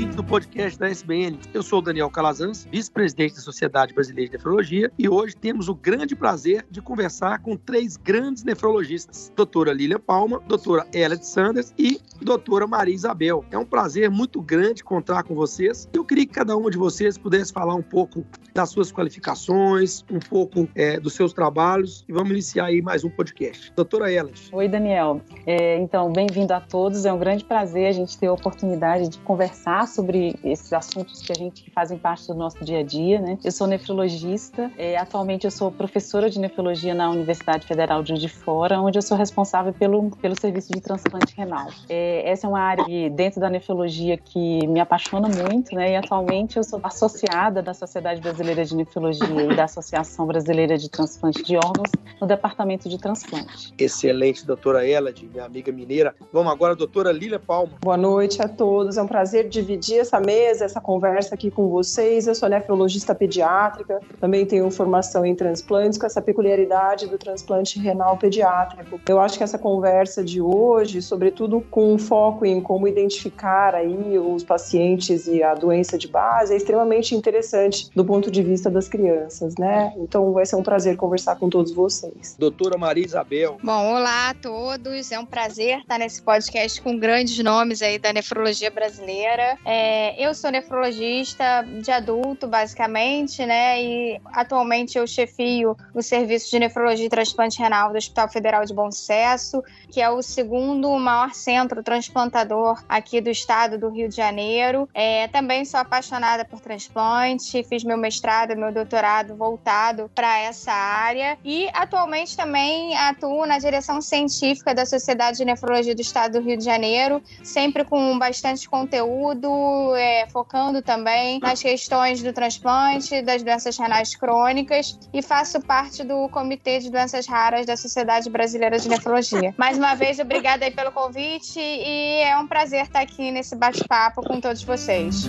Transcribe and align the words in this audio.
Ouvintes 0.00 0.16
do 0.16 0.24
podcast 0.24 0.78
da 0.78 0.88
SBN. 0.88 1.38
Eu 1.52 1.62
sou 1.62 1.80
o 1.80 1.82
Daniel 1.82 2.08
Calazans, 2.08 2.66
vice-presidente 2.72 3.34
da 3.34 3.42
Sociedade 3.42 3.92
Brasileira 3.92 4.30
de 4.30 4.36
Nefrologia, 4.38 4.90
e 4.98 5.06
hoje 5.06 5.36
temos 5.36 5.68
o 5.68 5.74
grande 5.74 6.16
prazer 6.16 6.64
de 6.70 6.80
conversar 6.80 7.40
com 7.40 7.54
três 7.54 7.98
grandes 7.98 8.42
nefrologistas: 8.42 9.30
doutora 9.36 9.74
Lília 9.74 9.98
Palma, 9.98 10.40
doutora 10.48 10.86
Elliot 10.94 11.26
Sanders 11.26 11.74
e 11.76 12.00
doutora 12.22 12.66
Maria 12.66 12.94
Isabel. 12.94 13.44
É 13.50 13.58
um 13.58 13.64
prazer 13.66 14.08
muito 14.10 14.40
grande 14.40 14.82
contar 14.82 15.22
com 15.22 15.34
vocês. 15.34 15.86
Eu 15.92 16.02
queria 16.02 16.24
que 16.24 16.32
cada 16.32 16.56
uma 16.56 16.70
de 16.70 16.78
vocês 16.78 17.18
pudesse 17.18 17.52
falar 17.52 17.74
um 17.74 17.82
pouco 17.82 18.24
das 18.54 18.70
suas 18.70 18.90
qualificações, 18.90 20.02
um 20.10 20.18
pouco 20.18 20.66
é, 20.74 20.98
dos 20.98 21.12
seus 21.12 21.34
trabalhos, 21.34 22.06
e 22.08 22.12
vamos 22.12 22.30
iniciar 22.30 22.66
aí 22.66 22.80
mais 22.80 23.04
um 23.04 23.10
podcast. 23.10 23.70
Doutora 23.76 24.10
Elliot. 24.10 24.48
Oi, 24.50 24.66
Daniel. 24.66 25.20
É, 25.46 25.76
então, 25.76 26.10
bem-vindo 26.10 26.54
a 26.54 26.60
todos. 26.60 27.04
É 27.04 27.12
um 27.12 27.18
grande 27.18 27.44
prazer 27.44 27.86
a 27.88 27.92
gente 27.92 28.18
ter 28.18 28.28
a 28.28 28.32
oportunidade 28.32 29.08
de 29.10 29.18
conversar 29.18 29.89
sobre 29.90 30.38
esses 30.44 30.72
assuntos 30.72 31.20
que 31.22 31.32
a 31.32 31.34
gente 31.34 31.62
que 31.62 31.70
fazem 31.70 31.98
parte 31.98 32.26
do 32.26 32.34
nosso 32.34 32.64
dia 32.64 32.80
a 32.80 32.82
dia, 32.82 33.20
né? 33.20 33.38
Eu 33.44 33.52
sou 33.52 33.66
nefrologista, 33.66 34.70
é, 34.78 34.96
atualmente 34.96 35.44
eu 35.44 35.50
sou 35.50 35.70
professora 35.70 36.30
de 36.30 36.38
nefrologia 36.38 36.94
na 36.94 37.10
Universidade 37.10 37.66
Federal 37.66 38.02
de 38.02 38.10
Juiz 38.10 38.20
de 38.20 38.28
Fora, 38.28 38.80
onde 38.80 38.98
eu 38.98 39.02
sou 39.02 39.16
responsável 39.16 39.72
pelo, 39.72 40.10
pelo 40.16 40.38
serviço 40.38 40.72
de 40.72 40.80
transplante 40.80 41.34
renal. 41.36 41.68
É, 41.88 42.30
essa 42.30 42.46
é 42.46 42.48
uma 42.48 42.60
área 42.60 43.10
dentro 43.10 43.40
da 43.40 43.50
nefrologia 43.50 44.16
que 44.16 44.66
me 44.66 44.80
apaixona 44.80 45.28
muito, 45.28 45.74
né? 45.74 45.92
E 45.92 45.96
atualmente 45.96 46.56
eu 46.56 46.64
sou 46.64 46.80
associada 46.82 47.62
da 47.62 47.74
Sociedade 47.74 48.20
Brasileira 48.20 48.64
de 48.64 48.76
Nefrologia 48.76 49.52
e 49.52 49.56
da 49.56 49.64
Associação 49.64 50.26
Brasileira 50.26 50.78
de 50.78 50.88
Transplante 50.88 51.42
de 51.42 51.56
Órgãos 51.56 51.90
no 52.20 52.26
Departamento 52.26 52.88
de 52.88 52.98
Transplante. 52.98 53.74
Excelente, 53.78 54.46
doutora 54.46 54.86
Elad, 54.86 55.20
minha 55.22 55.44
amiga 55.44 55.72
mineira. 55.72 56.14
Vamos 56.32 56.52
agora, 56.52 56.76
doutora 56.76 57.12
Lília 57.12 57.38
Palma. 57.38 57.72
Boa 57.80 57.96
noite 57.96 58.40
a 58.40 58.48
todos. 58.48 58.96
É 58.96 59.02
um 59.02 59.06
prazer 59.06 59.48
dividir 59.48 59.79
essa 59.98 60.20
mesa, 60.20 60.64
essa 60.64 60.80
conversa 60.80 61.34
aqui 61.34 61.50
com 61.50 61.68
vocês. 61.68 62.26
Eu 62.26 62.34
sou 62.34 62.48
nefrologista 62.48 63.14
pediátrica, 63.14 64.00
também 64.20 64.44
tenho 64.46 64.70
formação 64.70 65.24
em 65.24 65.34
transplantes, 65.34 65.98
com 65.98 66.06
essa 66.06 66.20
peculiaridade 66.20 67.06
do 67.06 67.18
transplante 67.18 67.78
renal 67.78 68.16
pediátrico. 68.16 69.00
Eu 69.08 69.20
acho 69.20 69.38
que 69.38 69.44
essa 69.44 69.58
conversa 69.58 70.22
de 70.22 70.40
hoje, 70.40 71.02
sobretudo 71.02 71.60
com 71.70 71.98
foco 71.98 72.44
em 72.44 72.60
como 72.60 72.86
identificar 72.86 73.74
aí 73.74 74.18
os 74.18 74.44
pacientes 74.44 75.26
e 75.26 75.42
a 75.42 75.54
doença 75.54 75.96
de 75.96 76.08
base, 76.08 76.52
é 76.52 76.56
extremamente 76.56 77.14
interessante 77.14 77.90
do 77.94 78.04
ponto 78.04 78.30
de 78.30 78.42
vista 78.42 78.70
das 78.70 78.88
crianças, 78.88 79.54
né? 79.56 79.92
Então 79.96 80.32
vai 80.32 80.46
ser 80.46 80.56
um 80.56 80.62
prazer 80.62 80.96
conversar 80.96 81.36
com 81.36 81.48
todos 81.48 81.72
vocês. 81.72 82.36
Doutora 82.38 82.76
Maria 82.78 83.04
Isabel. 83.04 83.58
Bom, 83.62 83.94
olá 83.94 84.30
a 84.30 84.34
todos. 84.34 85.12
É 85.12 85.18
um 85.18 85.26
prazer 85.26 85.80
estar 85.80 85.98
nesse 85.98 86.22
podcast 86.22 86.80
com 86.82 86.98
grandes 86.98 87.38
nomes 87.42 87.82
aí 87.82 87.98
da 87.98 88.12
nefrologia 88.12 88.70
brasileira. 88.70 89.58
É, 89.72 90.20
eu 90.20 90.34
sou 90.34 90.50
nefrologista 90.50 91.64
de 91.80 91.92
adulto, 91.92 92.48
basicamente, 92.48 93.46
né? 93.46 93.80
E 93.80 94.20
atualmente 94.32 94.98
eu 94.98 95.06
chefio 95.06 95.76
o 95.94 96.02
serviço 96.02 96.50
de 96.50 96.58
nefrologia 96.58 97.06
e 97.06 97.08
transplante 97.08 97.60
renal 97.60 97.92
do 97.92 97.96
Hospital 97.96 98.28
Federal 98.28 98.64
de 98.64 98.74
Bom 98.74 98.90
Sucesso, 98.90 99.62
que 99.88 100.00
é 100.00 100.10
o 100.10 100.22
segundo 100.22 100.90
maior 100.98 101.32
centro 101.34 101.84
transplantador 101.84 102.82
aqui 102.88 103.20
do 103.20 103.30
estado 103.30 103.78
do 103.78 103.90
Rio 103.90 104.08
de 104.08 104.16
Janeiro. 104.16 104.88
É, 104.92 105.28
também 105.28 105.64
sou 105.64 105.78
apaixonada 105.78 106.44
por 106.44 106.58
transplante, 106.58 107.62
fiz 107.62 107.84
meu 107.84 107.96
mestrado, 107.96 108.56
meu 108.56 108.72
doutorado 108.72 109.36
voltado 109.36 110.10
para 110.12 110.36
essa 110.36 110.72
área 110.72 111.38
e 111.44 111.68
atualmente 111.72 112.36
também 112.36 112.96
atuo 112.96 113.46
na 113.46 113.60
direção 113.60 114.00
científica 114.00 114.74
da 114.74 114.84
Sociedade 114.84 115.38
de 115.38 115.44
Nefrologia 115.44 115.94
do 115.94 116.00
Estado 116.00 116.40
do 116.40 116.44
Rio 116.44 116.56
de 116.56 116.64
Janeiro, 116.64 117.22
sempre 117.44 117.84
com 117.84 118.18
bastante 118.18 118.68
conteúdo 118.68 119.59
é, 119.94 120.26
focando 120.30 120.82
também 120.82 121.38
nas 121.40 121.60
questões 121.60 122.22
do 122.22 122.32
transplante, 122.32 123.22
das 123.22 123.42
doenças 123.42 123.76
renais 123.76 124.14
crônicas 124.14 124.98
e 125.12 125.22
faço 125.22 125.60
parte 125.60 126.02
do 126.04 126.28
Comitê 126.28 126.78
de 126.78 126.90
Doenças 126.90 127.26
Raras 127.26 127.66
da 127.66 127.76
Sociedade 127.76 128.28
Brasileira 128.30 128.78
de 128.78 128.88
Nefrologia. 128.88 129.54
Mais 129.56 129.78
uma 129.78 129.94
vez, 129.94 130.18
obrigada 130.18 130.70
pelo 130.70 130.92
convite 130.92 131.58
e 131.58 132.22
é 132.22 132.36
um 132.38 132.46
prazer 132.46 132.82
estar 132.82 133.00
aqui 133.00 133.30
nesse 133.30 133.56
bate-papo 133.56 134.22
com 134.22 134.40
todos 134.40 134.62
vocês. 134.62 135.28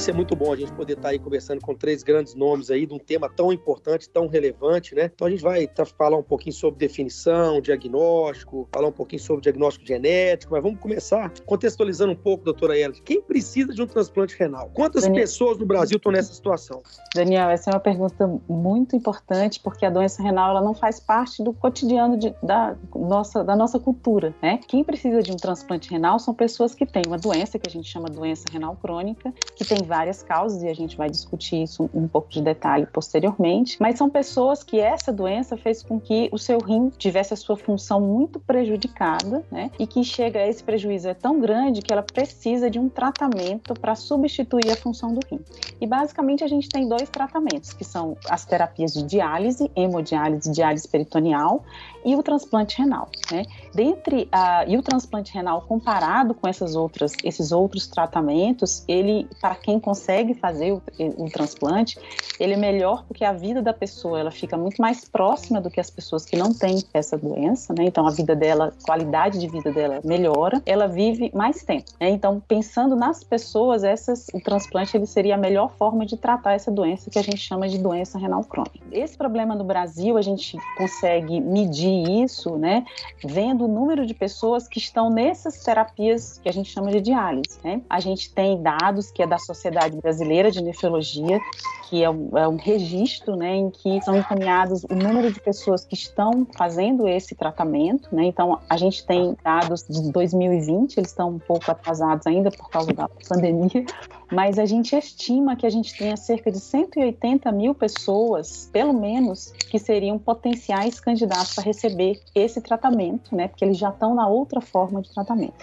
Ser 0.00 0.14
muito 0.14 0.34
bom 0.34 0.52
a 0.52 0.56
gente 0.56 0.72
poder 0.72 0.94
estar 0.94 1.10
aí 1.10 1.18
conversando 1.18 1.60
com 1.60 1.74
três 1.74 2.02
grandes 2.02 2.34
nomes 2.34 2.70
aí 2.70 2.86
de 2.86 2.94
um 2.94 2.98
tema 2.98 3.28
tão 3.28 3.52
importante, 3.52 4.08
tão 4.08 4.26
relevante, 4.26 4.94
né? 4.94 5.10
Então 5.14 5.26
a 5.26 5.30
gente 5.30 5.42
vai 5.42 5.66
tá, 5.66 5.84
falar 5.84 6.16
um 6.16 6.22
pouquinho 6.22 6.54
sobre 6.54 6.78
definição, 6.78 7.60
diagnóstico, 7.60 8.68
falar 8.72 8.88
um 8.88 8.92
pouquinho 8.92 9.20
sobre 9.20 9.42
diagnóstico 9.42 9.86
genético, 9.86 10.52
mas 10.52 10.62
vamos 10.62 10.80
começar 10.80 11.32
contextualizando 11.44 12.12
um 12.12 12.16
pouco, 12.16 12.44
doutora 12.44 12.78
Elis. 12.78 13.00
Quem 13.00 13.20
precisa 13.20 13.72
de 13.72 13.82
um 13.82 13.86
transplante 13.86 14.36
renal? 14.38 14.70
Quantas 14.74 15.02
Daniel... 15.02 15.22
pessoas 15.22 15.58
no 15.58 15.66
Brasil 15.66 15.96
estão 15.96 16.12
nessa 16.12 16.32
situação? 16.32 16.82
Daniel, 17.14 17.50
essa 17.50 17.70
é 17.70 17.74
uma 17.74 17.80
pergunta 17.80 18.26
muito 18.48 18.96
importante, 18.96 19.60
porque 19.60 19.84
a 19.84 19.90
doença 19.90 20.22
renal 20.22 20.50
ela 20.50 20.62
não 20.62 20.74
faz 20.74 20.98
parte 20.98 21.42
do 21.42 21.52
cotidiano 21.52 22.16
de, 22.16 22.34
da, 22.42 22.76
nossa, 22.94 23.44
da 23.44 23.54
nossa 23.54 23.78
cultura, 23.78 24.34
né? 24.42 24.60
Quem 24.66 24.82
precisa 24.82 25.22
de 25.22 25.32
um 25.32 25.36
transplante 25.36 25.90
renal 25.90 26.18
são 26.18 26.34
pessoas 26.34 26.74
que 26.74 26.86
têm 26.86 27.02
uma 27.06 27.18
doença 27.18 27.58
que 27.58 27.68
a 27.68 27.70
gente 27.70 27.88
chama 27.88 28.08
doença 28.08 28.44
renal 28.50 28.76
crônica, 28.76 29.32
que 29.56 29.64
tem 29.64 29.89
várias 29.90 30.22
causas 30.22 30.62
e 30.62 30.68
a 30.68 30.74
gente 30.74 30.96
vai 30.96 31.10
discutir 31.10 31.64
isso 31.64 31.90
um 31.92 32.06
pouco 32.06 32.30
de 32.30 32.40
detalhe 32.40 32.86
posteriormente, 32.86 33.76
mas 33.80 33.98
são 33.98 34.08
pessoas 34.08 34.62
que 34.62 34.78
essa 34.78 35.12
doença 35.12 35.56
fez 35.56 35.82
com 35.82 36.00
que 36.00 36.28
o 36.32 36.38
seu 36.38 36.60
rim 36.60 36.90
tivesse 36.96 37.34
a 37.34 37.36
sua 37.36 37.56
função 37.56 38.00
muito 38.00 38.38
prejudicada, 38.38 39.44
né? 39.50 39.70
E 39.80 39.86
que 39.88 40.04
chega 40.04 40.38
a 40.38 40.46
esse 40.46 40.62
prejuízo 40.62 41.08
é 41.08 41.14
tão 41.14 41.40
grande 41.40 41.82
que 41.82 41.92
ela 41.92 42.04
precisa 42.04 42.70
de 42.70 42.78
um 42.78 42.88
tratamento 42.88 43.74
para 43.74 43.96
substituir 43.96 44.70
a 44.70 44.76
função 44.76 45.12
do 45.12 45.20
rim. 45.28 45.40
E 45.80 45.86
basicamente 45.86 46.44
a 46.44 46.46
gente 46.46 46.68
tem 46.68 46.88
dois 46.88 47.08
tratamentos, 47.10 47.72
que 47.72 47.84
são 47.84 48.16
as 48.28 48.44
terapias 48.44 48.92
de 48.92 49.02
diálise, 49.02 49.70
hemodiálise, 49.74 50.52
diálise 50.52 50.86
peritoneal 50.86 51.64
e 52.04 52.14
o 52.14 52.22
transplante 52.22 52.78
renal, 52.78 53.08
né? 53.30 53.44
Dentre 53.74 54.28
a, 54.30 54.64
e 54.66 54.76
o 54.76 54.82
transplante 54.82 55.34
renal 55.34 55.62
comparado 55.62 56.32
com 56.32 56.46
essas 56.46 56.76
outras, 56.76 57.12
esses 57.24 57.50
outros 57.50 57.86
tratamentos, 57.86 58.84
ele 58.86 59.28
para 59.40 59.54
quem 59.54 59.69
quem 59.70 59.78
consegue 59.78 60.34
fazer 60.34 60.72
o, 60.72 60.82
o, 60.98 61.30
transplante, 61.30 61.96
ele 62.40 62.54
é 62.54 62.56
melhor 62.56 63.04
porque 63.06 63.24
a 63.24 63.32
vida 63.32 63.62
da 63.62 63.72
pessoa 63.72 64.18
ela 64.18 64.30
fica 64.32 64.56
muito 64.56 64.82
mais 64.82 65.04
próxima 65.04 65.60
do 65.60 65.70
que 65.70 65.78
as 65.78 65.88
pessoas 65.88 66.24
que 66.24 66.36
não 66.36 66.52
têm 66.52 66.82
essa 66.92 67.16
doença, 67.16 67.72
né? 67.72 67.84
Então 67.84 68.04
a 68.04 68.10
vida 68.10 68.34
dela, 68.34 68.74
a 68.76 68.84
qualidade 68.84 69.38
de 69.38 69.46
vida 69.46 69.70
dela 69.70 70.00
melhora, 70.04 70.60
ela 70.66 70.88
vive 70.88 71.30
mais 71.32 71.62
tempo. 71.62 71.88
Né? 72.00 72.10
Então 72.10 72.42
pensando 72.48 72.96
nas 72.96 73.22
pessoas, 73.22 73.84
essas, 73.84 74.26
o 74.34 74.40
transplante 74.40 74.96
ele 74.96 75.06
seria 75.06 75.36
a 75.36 75.38
melhor 75.38 75.70
forma 75.78 76.04
de 76.04 76.16
tratar 76.16 76.54
essa 76.54 76.70
doença 76.70 77.08
que 77.08 77.18
a 77.18 77.22
gente 77.22 77.38
chama 77.38 77.68
de 77.68 77.78
doença 77.78 78.18
renal 78.18 78.42
crônica. 78.42 78.80
Esse 78.90 79.16
problema 79.16 79.54
no 79.54 79.62
Brasil 79.62 80.16
a 80.16 80.22
gente 80.22 80.58
consegue 80.76 81.40
medir 81.40 82.24
isso, 82.24 82.56
né? 82.56 82.84
Vendo 83.24 83.66
o 83.66 83.68
número 83.68 84.04
de 84.04 84.14
pessoas 84.14 84.66
que 84.66 84.80
estão 84.80 85.10
nessas 85.10 85.62
terapias 85.62 86.40
que 86.42 86.48
a 86.48 86.52
gente 86.52 86.72
chama 86.72 86.90
de 86.90 87.00
diálise. 87.00 87.60
Né? 87.62 87.82
A 87.88 88.00
gente 88.00 88.32
tem 88.32 88.60
dados 88.60 89.12
que 89.12 89.22
é 89.22 89.26
da 89.28 89.38
Sociedade 89.38 89.59
Brasileira 90.00 90.50
de 90.50 90.62
Nefrologia, 90.62 91.40
que 91.88 92.04
é 92.04 92.08
um, 92.08 92.30
é 92.38 92.46
um 92.46 92.56
registro 92.56 93.34
né, 93.34 93.56
em 93.56 93.70
que 93.70 94.00
são 94.02 94.16
encaminhados 94.16 94.84
o 94.84 94.94
número 94.94 95.32
de 95.32 95.40
pessoas 95.40 95.84
que 95.84 95.94
estão 95.94 96.46
fazendo 96.56 97.08
esse 97.08 97.34
tratamento. 97.34 98.14
Né? 98.14 98.24
Então, 98.24 98.60
a 98.68 98.76
gente 98.76 99.04
tem 99.04 99.36
dados 99.42 99.84
de 99.88 100.12
2020, 100.12 100.98
eles 100.98 101.10
estão 101.10 101.30
um 101.30 101.38
pouco 101.38 101.70
atrasados 101.70 102.26
ainda 102.26 102.50
por 102.50 102.70
causa 102.70 102.92
da 102.92 103.08
pandemia, 103.28 103.84
mas 104.30 104.58
a 104.58 104.64
gente 104.64 104.94
estima 104.96 105.56
que 105.56 105.66
a 105.66 105.70
gente 105.70 105.96
tenha 105.96 106.16
cerca 106.16 106.50
de 106.50 106.60
180 106.60 107.50
mil 107.52 107.74
pessoas, 107.74 108.68
pelo 108.72 108.92
menos, 108.92 109.52
que 109.70 109.78
seriam 109.78 110.18
potenciais 110.18 111.00
candidatos 111.00 111.54
para 111.54 111.64
receber 111.64 112.20
esse 112.34 112.60
tratamento, 112.60 113.34
né? 113.34 113.48
porque 113.48 113.64
eles 113.64 113.78
já 113.78 113.90
estão 113.90 114.14
na 114.14 114.28
outra 114.28 114.60
forma 114.60 115.02
de 115.02 115.12
tratamento. 115.12 115.54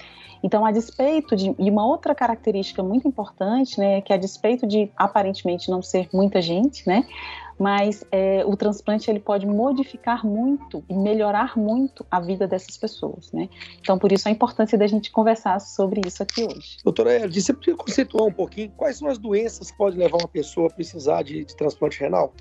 Então, 0.43 0.65
a 0.65 0.71
despeito 0.71 1.35
de. 1.35 1.53
E 1.57 1.69
uma 1.69 1.85
outra 1.85 2.13
característica 2.13 2.83
muito 2.83 3.07
importante, 3.07 3.79
né, 3.79 3.97
é 3.97 4.01
que 4.01 4.13
a 4.13 4.17
despeito 4.17 4.67
de 4.67 4.89
aparentemente 4.95 5.69
não 5.69 5.81
ser 5.81 6.07
muita 6.13 6.41
gente, 6.41 6.87
né, 6.87 7.05
mas 7.59 8.03
é, 8.11 8.43
o 8.45 8.55
transplante 8.55 9.09
ele 9.09 9.19
pode 9.19 9.45
modificar 9.45 10.25
muito 10.25 10.83
e 10.89 10.93
melhorar 10.93 11.57
muito 11.57 12.05
a 12.09 12.19
vida 12.19 12.47
dessas 12.47 12.77
pessoas, 12.77 13.31
né? 13.31 13.49
Então, 13.79 13.97
por 13.97 14.11
isso 14.11 14.27
a 14.27 14.31
importância 14.31 14.77
da 14.77 14.87
gente 14.87 15.11
conversar 15.11 15.59
sobre 15.59 16.01
isso 16.05 16.21
aqui 16.21 16.43
hoje. 16.43 16.77
Doutora 16.83 17.15
Elide, 17.15 17.41
você 17.41 17.53
podia 17.53 17.75
conceituar 17.75 18.25
um 18.25 18.33
pouquinho 18.33 18.71
quais 18.77 18.97
são 18.97 19.07
as 19.07 19.17
doenças 19.17 19.71
que 19.71 19.77
podem 19.77 19.99
levar 19.99 20.17
uma 20.17 20.27
pessoa 20.27 20.67
a 20.67 20.69
precisar 20.69 21.23
de, 21.23 21.43
de 21.43 21.55
transplante 21.55 21.99
renal? 21.99 22.33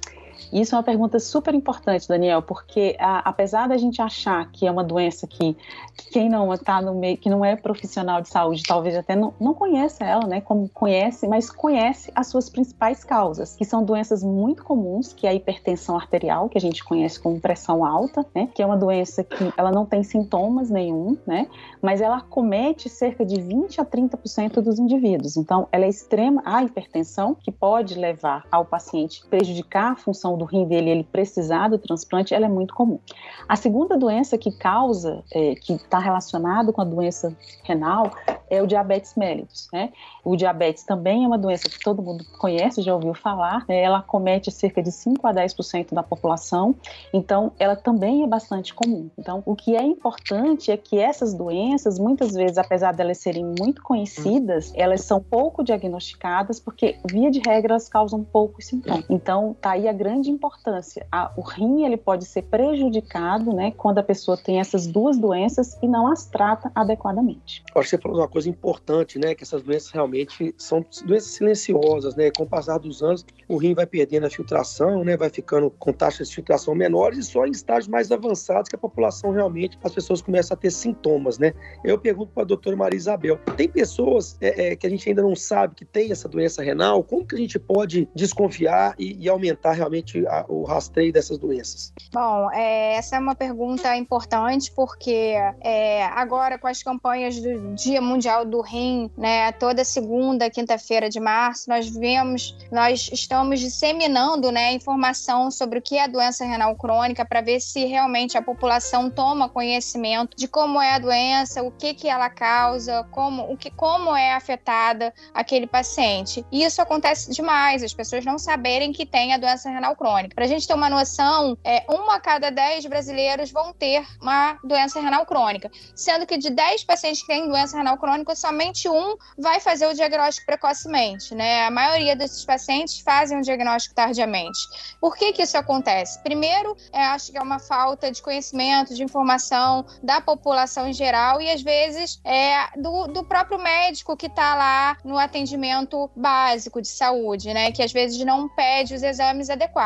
Isso 0.52 0.74
é 0.74 0.78
uma 0.78 0.84
pergunta 0.84 1.18
super 1.18 1.54
importante, 1.54 2.08
Daniel, 2.08 2.42
porque 2.42 2.96
a, 2.98 3.28
apesar 3.28 3.68
da 3.68 3.76
gente 3.76 4.00
achar 4.00 4.50
que 4.50 4.66
é 4.66 4.70
uma 4.70 4.84
doença 4.84 5.26
que, 5.26 5.56
que 5.96 6.10
quem 6.10 6.28
não 6.28 6.52
está 6.52 6.80
no 6.80 6.94
meio, 6.94 7.16
que 7.16 7.28
não 7.28 7.44
é 7.44 7.56
profissional 7.56 8.20
de 8.20 8.28
saúde, 8.28 8.62
talvez 8.62 8.96
até 8.96 9.16
não, 9.16 9.34
não 9.40 9.54
conheça 9.54 10.04
ela, 10.04 10.26
né? 10.26 10.40
Como 10.40 10.68
conhece, 10.68 11.26
mas 11.26 11.50
conhece 11.50 12.10
as 12.14 12.28
suas 12.28 12.48
principais 12.48 13.04
causas, 13.04 13.56
que 13.56 13.64
são 13.64 13.84
doenças 13.84 14.22
muito 14.22 14.64
comuns, 14.64 15.12
que 15.12 15.26
é 15.26 15.30
a 15.30 15.34
hipertensão 15.34 15.96
arterial, 15.96 16.48
que 16.48 16.58
a 16.58 16.60
gente 16.60 16.84
conhece 16.84 17.18
como 17.20 17.40
pressão 17.40 17.84
alta, 17.84 18.24
né? 18.34 18.48
Que 18.54 18.62
é 18.62 18.66
uma 18.66 18.76
doença 18.76 19.24
que 19.24 19.52
ela 19.56 19.70
não 19.70 19.84
tem 19.84 20.02
sintomas 20.02 20.70
nenhum, 20.70 21.16
né? 21.26 21.48
Mas 21.82 22.00
ela 22.00 22.20
comete 22.20 22.88
cerca 22.88 23.24
de 23.24 23.40
20 23.40 23.80
a 23.80 23.84
30% 23.84 24.60
dos 24.60 24.78
indivíduos. 24.78 25.36
Então, 25.36 25.68
ela 25.72 25.84
é 25.84 25.88
extrema, 25.88 26.42
a 26.44 26.62
hipertensão, 26.62 27.34
que 27.34 27.50
pode 27.50 27.94
levar 27.94 28.44
ao 28.50 28.64
paciente 28.64 29.24
prejudicar 29.28 29.92
a 29.92 29.96
função 29.96 30.25
do 30.34 30.46
rim 30.46 30.64
dele, 30.64 30.88
ele 30.88 31.04
precisar 31.04 31.68
do 31.68 31.78
transplante, 31.78 32.32
ela 32.32 32.46
é 32.46 32.48
muito 32.48 32.74
comum. 32.74 32.98
A 33.46 33.54
segunda 33.54 33.98
doença 33.98 34.38
que 34.38 34.50
causa, 34.50 35.22
é, 35.30 35.54
que 35.56 35.74
está 35.74 35.98
relacionado 35.98 36.72
com 36.72 36.80
a 36.80 36.84
doença 36.84 37.36
renal, 37.62 38.10
é 38.48 38.62
o 38.62 38.66
diabetes 38.66 39.14
mellitus, 39.16 39.68
né? 39.72 39.92
O 40.24 40.36
diabetes 40.36 40.84
também 40.84 41.24
é 41.24 41.26
uma 41.26 41.38
doença 41.38 41.68
que 41.68 41.78
todo 41.80 42.02
mundo 42.02 42.24
conhece, 42.38 42.80
já 42.80 42.94
ouviu 42.94 43.14
falar, 43.14 43.64
né? 43.68 43.82
ela 43.82 44.00
comete 44.00 44.50
cerca 44.50 44.82
de 44.82 44.90
5 44.90 45.26
a 45.26 45.34
10% 45.34 45.92
da 45.92 46.02
população, 46.02 46.74
então 47.12 47.52
ela 47.58 47.76
também 47.76 48.22
é 48.22 48.26
bastante 48.26 48.72
comum. 48.74 49.10
Então, 49.18 49.42
o 49.44 49.54
que 49.54 49.76
é 49.76 49.82
importante 49.82 50.70
é 50.70 50.76
que 50.76 50.98
essas 50.98 51.34
doenças, 51.34 51.98
muitas 51.98 52.34
vezes, 52.34 52.58
apesar 52.58 52.92
de 52.92 53.02
elas 53.02 53.18
serem 53.18 53.44
muito 53.58 53.82
conhecidas, 53.82 54.72
elas 54.74 55.02
são 55.02 55.20
pouco 55.20 55.62
diagnosticadas 55.62 56.60
porque, 56.60 56.96
via 57.08 57.30
de 57.30 57.40
regra, 57.44 57.74
elas 57.74 57.88
causam 57.88 58.22
poucos 58.22 58.66
sintomas. 58.66 59.04
Então, 59.08 59.56
tá 59.60 59.72
aí 59.72 59.88
a 59.88 59.92
grande 59.92 60.15
importância. 60.24 61.06
A, 61.10 61.32
o 61.36 61.40
rim, 61.40 61.84
ele 61.84 61.96
pode 61.96 62.24
ser 62.24 62.42
prejudicado, 62.42 63.52
né, 63.52 63.72
quando 63.76 63.98
a 63.98 64.02
pessoa 64.02 64.36
tem 64.36 64.60
essas 64.60 64.86
duas 64.86 65.18
doenças 65.18 65.78
e 65.82 65.88
não 65.88 66.10
as 66.10 66.26
trata 66.26 66.70
adequadamente. 66.74 67.62
Acho 67.74 67.84
que 67.84 67.90
você 67.90 67.98
falou 67.98 68.18
uma 68.18 68.28
coisa 68.28 68.48
importante, 68.48 69.18
né, 69.18 69.34
que 69.34 69.42
essas 69.42 69.62
doenças 69.62 69.90
realmente 69.90 70.54
são 70.56 70.84
doenças 71.04 71.30
silenciosas, 71.30 72.14
né, 72.14 72.30
com 72.30 72.44
o 72.44 72.46
passar 72.46 72.78
dos 72.78 73.02
anos, 73.02 73.24
o 73.48 73.56
rim 73.56 73.74
vai 73.74 73.86
perdendo 73.86 74.26
a 74.26 74.30
filtração, 74.30 75.04
né, 75.04 75.16
vai 75.16 75.30
ficando 75.30 75.70
com 75.70 75.92
taxas 75.92 76.28
de 76.28 76.34
filtração 76.34 76.74
menores 76.74 77.18
e 77.18 77.22
só 77.22 77.46
em 77.46 77.50
estágios 77.50 77.88
mais 77.88 78.10
avançados 78.10 78.68
que 78.68 78.76
a 78.76 78.78
população 78.78 79.30
realmente, 79.30 79.78
as 79.82 79.92
pessoas 79.92 80.22
começam 80.22 80.54
a 80.54 80.58
ter 80.58 80.70
sintomas, 80.70 81.38
né. 81.38 81.52
Eu 81.84 81.98
pergunto 81.98 82.32
para 82.32 82.42
a 82.42 82.46
doutora 82.46 82.76
Maria 82.76 82.96
Isabel, 82.96 83.38
tem 83.56 83.68
pessoas 83.68 84.36
é, 84.40 84.72
é, 84.72 84.76
que 84.76 84.86
a 84.86 84.90
gente 84.90 85.08
ainda 85.08 85.22
não 85.22 85.34
sabe 85.34 85.74
que 85.74 85.84
tem 85.84 86.10
essa 86.10 86.28
doença 86.28 86.62
renal, 86.62 87.02
como 87.02 87.26
que 87.26 87.34
a 87.34 87.38
gente 87.38 87.58
pode 87.58 88.08
desconfiar 88.14 88.94
e, 88.98 89.16
e 89.24 89.28
aumentar 89.28 89.72
realmente 89.72 90.05
a, 90.28 90.44
o 90.48 90.64
rastreio 90.64 91.12
dessas 91.12 91.38
doenças? 91.38 91.92
Bom, 92.12 92.50
é, 92.52 92.94
essa 92.94 93.16
é 93.16 93.18
uma 93.18 93.34
pergunta 93.34 93.94
importante 93.96 94.72
porque 94.74 95.34
é, 95.60 96.04
agora 96.04 96.58
com 96.58 96.66
as 96.66 96.82
campanhas 96.82 97.40
do 97.40 97.74
Dia 97.74 98.00
Mundial 98.00 98.44
do 98.44 98.60
Rim, 98.60 99.10
né, 99.16 99.52
toda 99.52 99.84
segunda, 99.84 100.50
quinta-feira 100.50 101.08
de 101.08 101.18
março, 101.18 101.68
nós 101.68 101.88
vemos, 101.88 102.56
nós 102.70 103.10
estamos 103.12 103.60
disseminando, 103.60 104.52
né, 104.52 104.72
informação 104.72 105.50
sobre 105.50 105.78
o 105.78 105.82
que 105.82 105.96
é 105.96 106.04
a 106.04 106.06
doença 106.06 106.44
renal 106.44 106.74
crônica 106.76 107.24
para 107.24 107.40
ver 107.40 107.60
se 107.60 107.84
realmente 107.84 108.38
a 108.38 108.42
população 108.42 109.10
toma 109.10 109.48
conhecimento 109.48 110.36
de 110.36 110.46
como 110.46 110.80
é 110.80 110.94
a 110.94 110.98
doença, 110.98 111.62
o 111.62 111.70
que 111.70 111.94
que 111.94 112.08
ela 112.08 112.30
causa, 112.30 113.04
como 113.10 113.50
o 113.52 113.56
que 113.56 113.70
como 113.70 114.14
é 114.14 114.34
afetada 114.34 115.12
aquele 115.34 115.66
paciente. 115.66 116.44
E 116.52 116.62
isso 116.62 116.80
acontece 116.80 117.30
demais, 117.30 117.82
as 117.82 117.94
pessoas 117.94 118.24
não 118.24 118.38
saberem 118.38 118.92
que 118.92 119.06
tem 119.06 119.32
a 119.32 119.38
doença 119.38 119.70
renal 119.70 119.95
crônica. 119.96 120.34
Para 120.34 120.44
a 120.44 120.48
gente 120.48 120.66
ter 120.66 120.74
uma 120.74 120.90
noção, 120.90 121.56
é, 121.64 121.84
uma 121.88 122.16
a 122.16 122.20
cada 122.20 122.50
dez 122.50 122.86
brasileiros 122.86 123.50
vão 123.50 123.72
ter 123.72 124.04
uma 124.20 124.58
doença 124.64 125.00
renal 125.00 125.26
crônica, 125.26 125.70
sendo 125.94 126.26
que 126.26 126.38
de 126.38 126.50
10 126.50 126.84
pacientes 126.84 127.20
que 127.20 127.26
têm 127.26 127.48
doença 127.48 127.76
renal 127.76 127.98
crônica, 127.98 128.34
somente 128.34 128.88
um 128.88 129.16
vai 129.38 129.60
fazer 129.60 129.86
o 129.86 129.94
diagnóstico 129.94 130.46
precocemente, 130.46 131.34
né? 131.34 131.64
A 131.64 131.70
maioria 131.70 132.16
desses 132.16 132.44
pacientes 132.44 133.00
fazem 133.00 133.38
o 133.38 133.42
diagnóstico 133.42 133.94
tardiamente. 133.94 134.58
Por 135.00 135.16
que 135.16 135.32
que 135.32 135.42
isso 135.42 135.56
acontece? 135.56 136.22
Primeiro, 136.22 136.76
é, 136.92 137.04
acho 137.04 137.30
que 137.30 137.38
é 137.38 137.42
uma 137.42 137.58
falta 137.58 138.10
de 138.10 138.22
conhecimento, 138.22 138.94
de 138.94 139.02
informação 139.02 139.84
da 140.02 140.20
população 140.20 140.88
em 140.88 140.92
geral 140.92 141.40
e 141.40 141.50
às 141.50 141.62
vezes 141.62 142.20
é 142.24 142.68
do, 142.76 143.06
do 143.08 143.24
próprio 143.24 143.58
médico 143.58 144.16
que 144.16 144.26
está 144.26 144.54
lá 144.54 144.96
no 145.04 145.18
atendimento 145.18 146.10
básico 146.16 146.80
de 146.80 146.88
saúde, 146.88 147.52
né? 147.52 147.72
Que 147.72 147.82
às 147.82 147.92
vezes 147.92 148.24
não 148.24 148.48
pede 148.48 148.94
os 148.94 149.02
exames 149.02 149.50
adequados, 149.50 149.85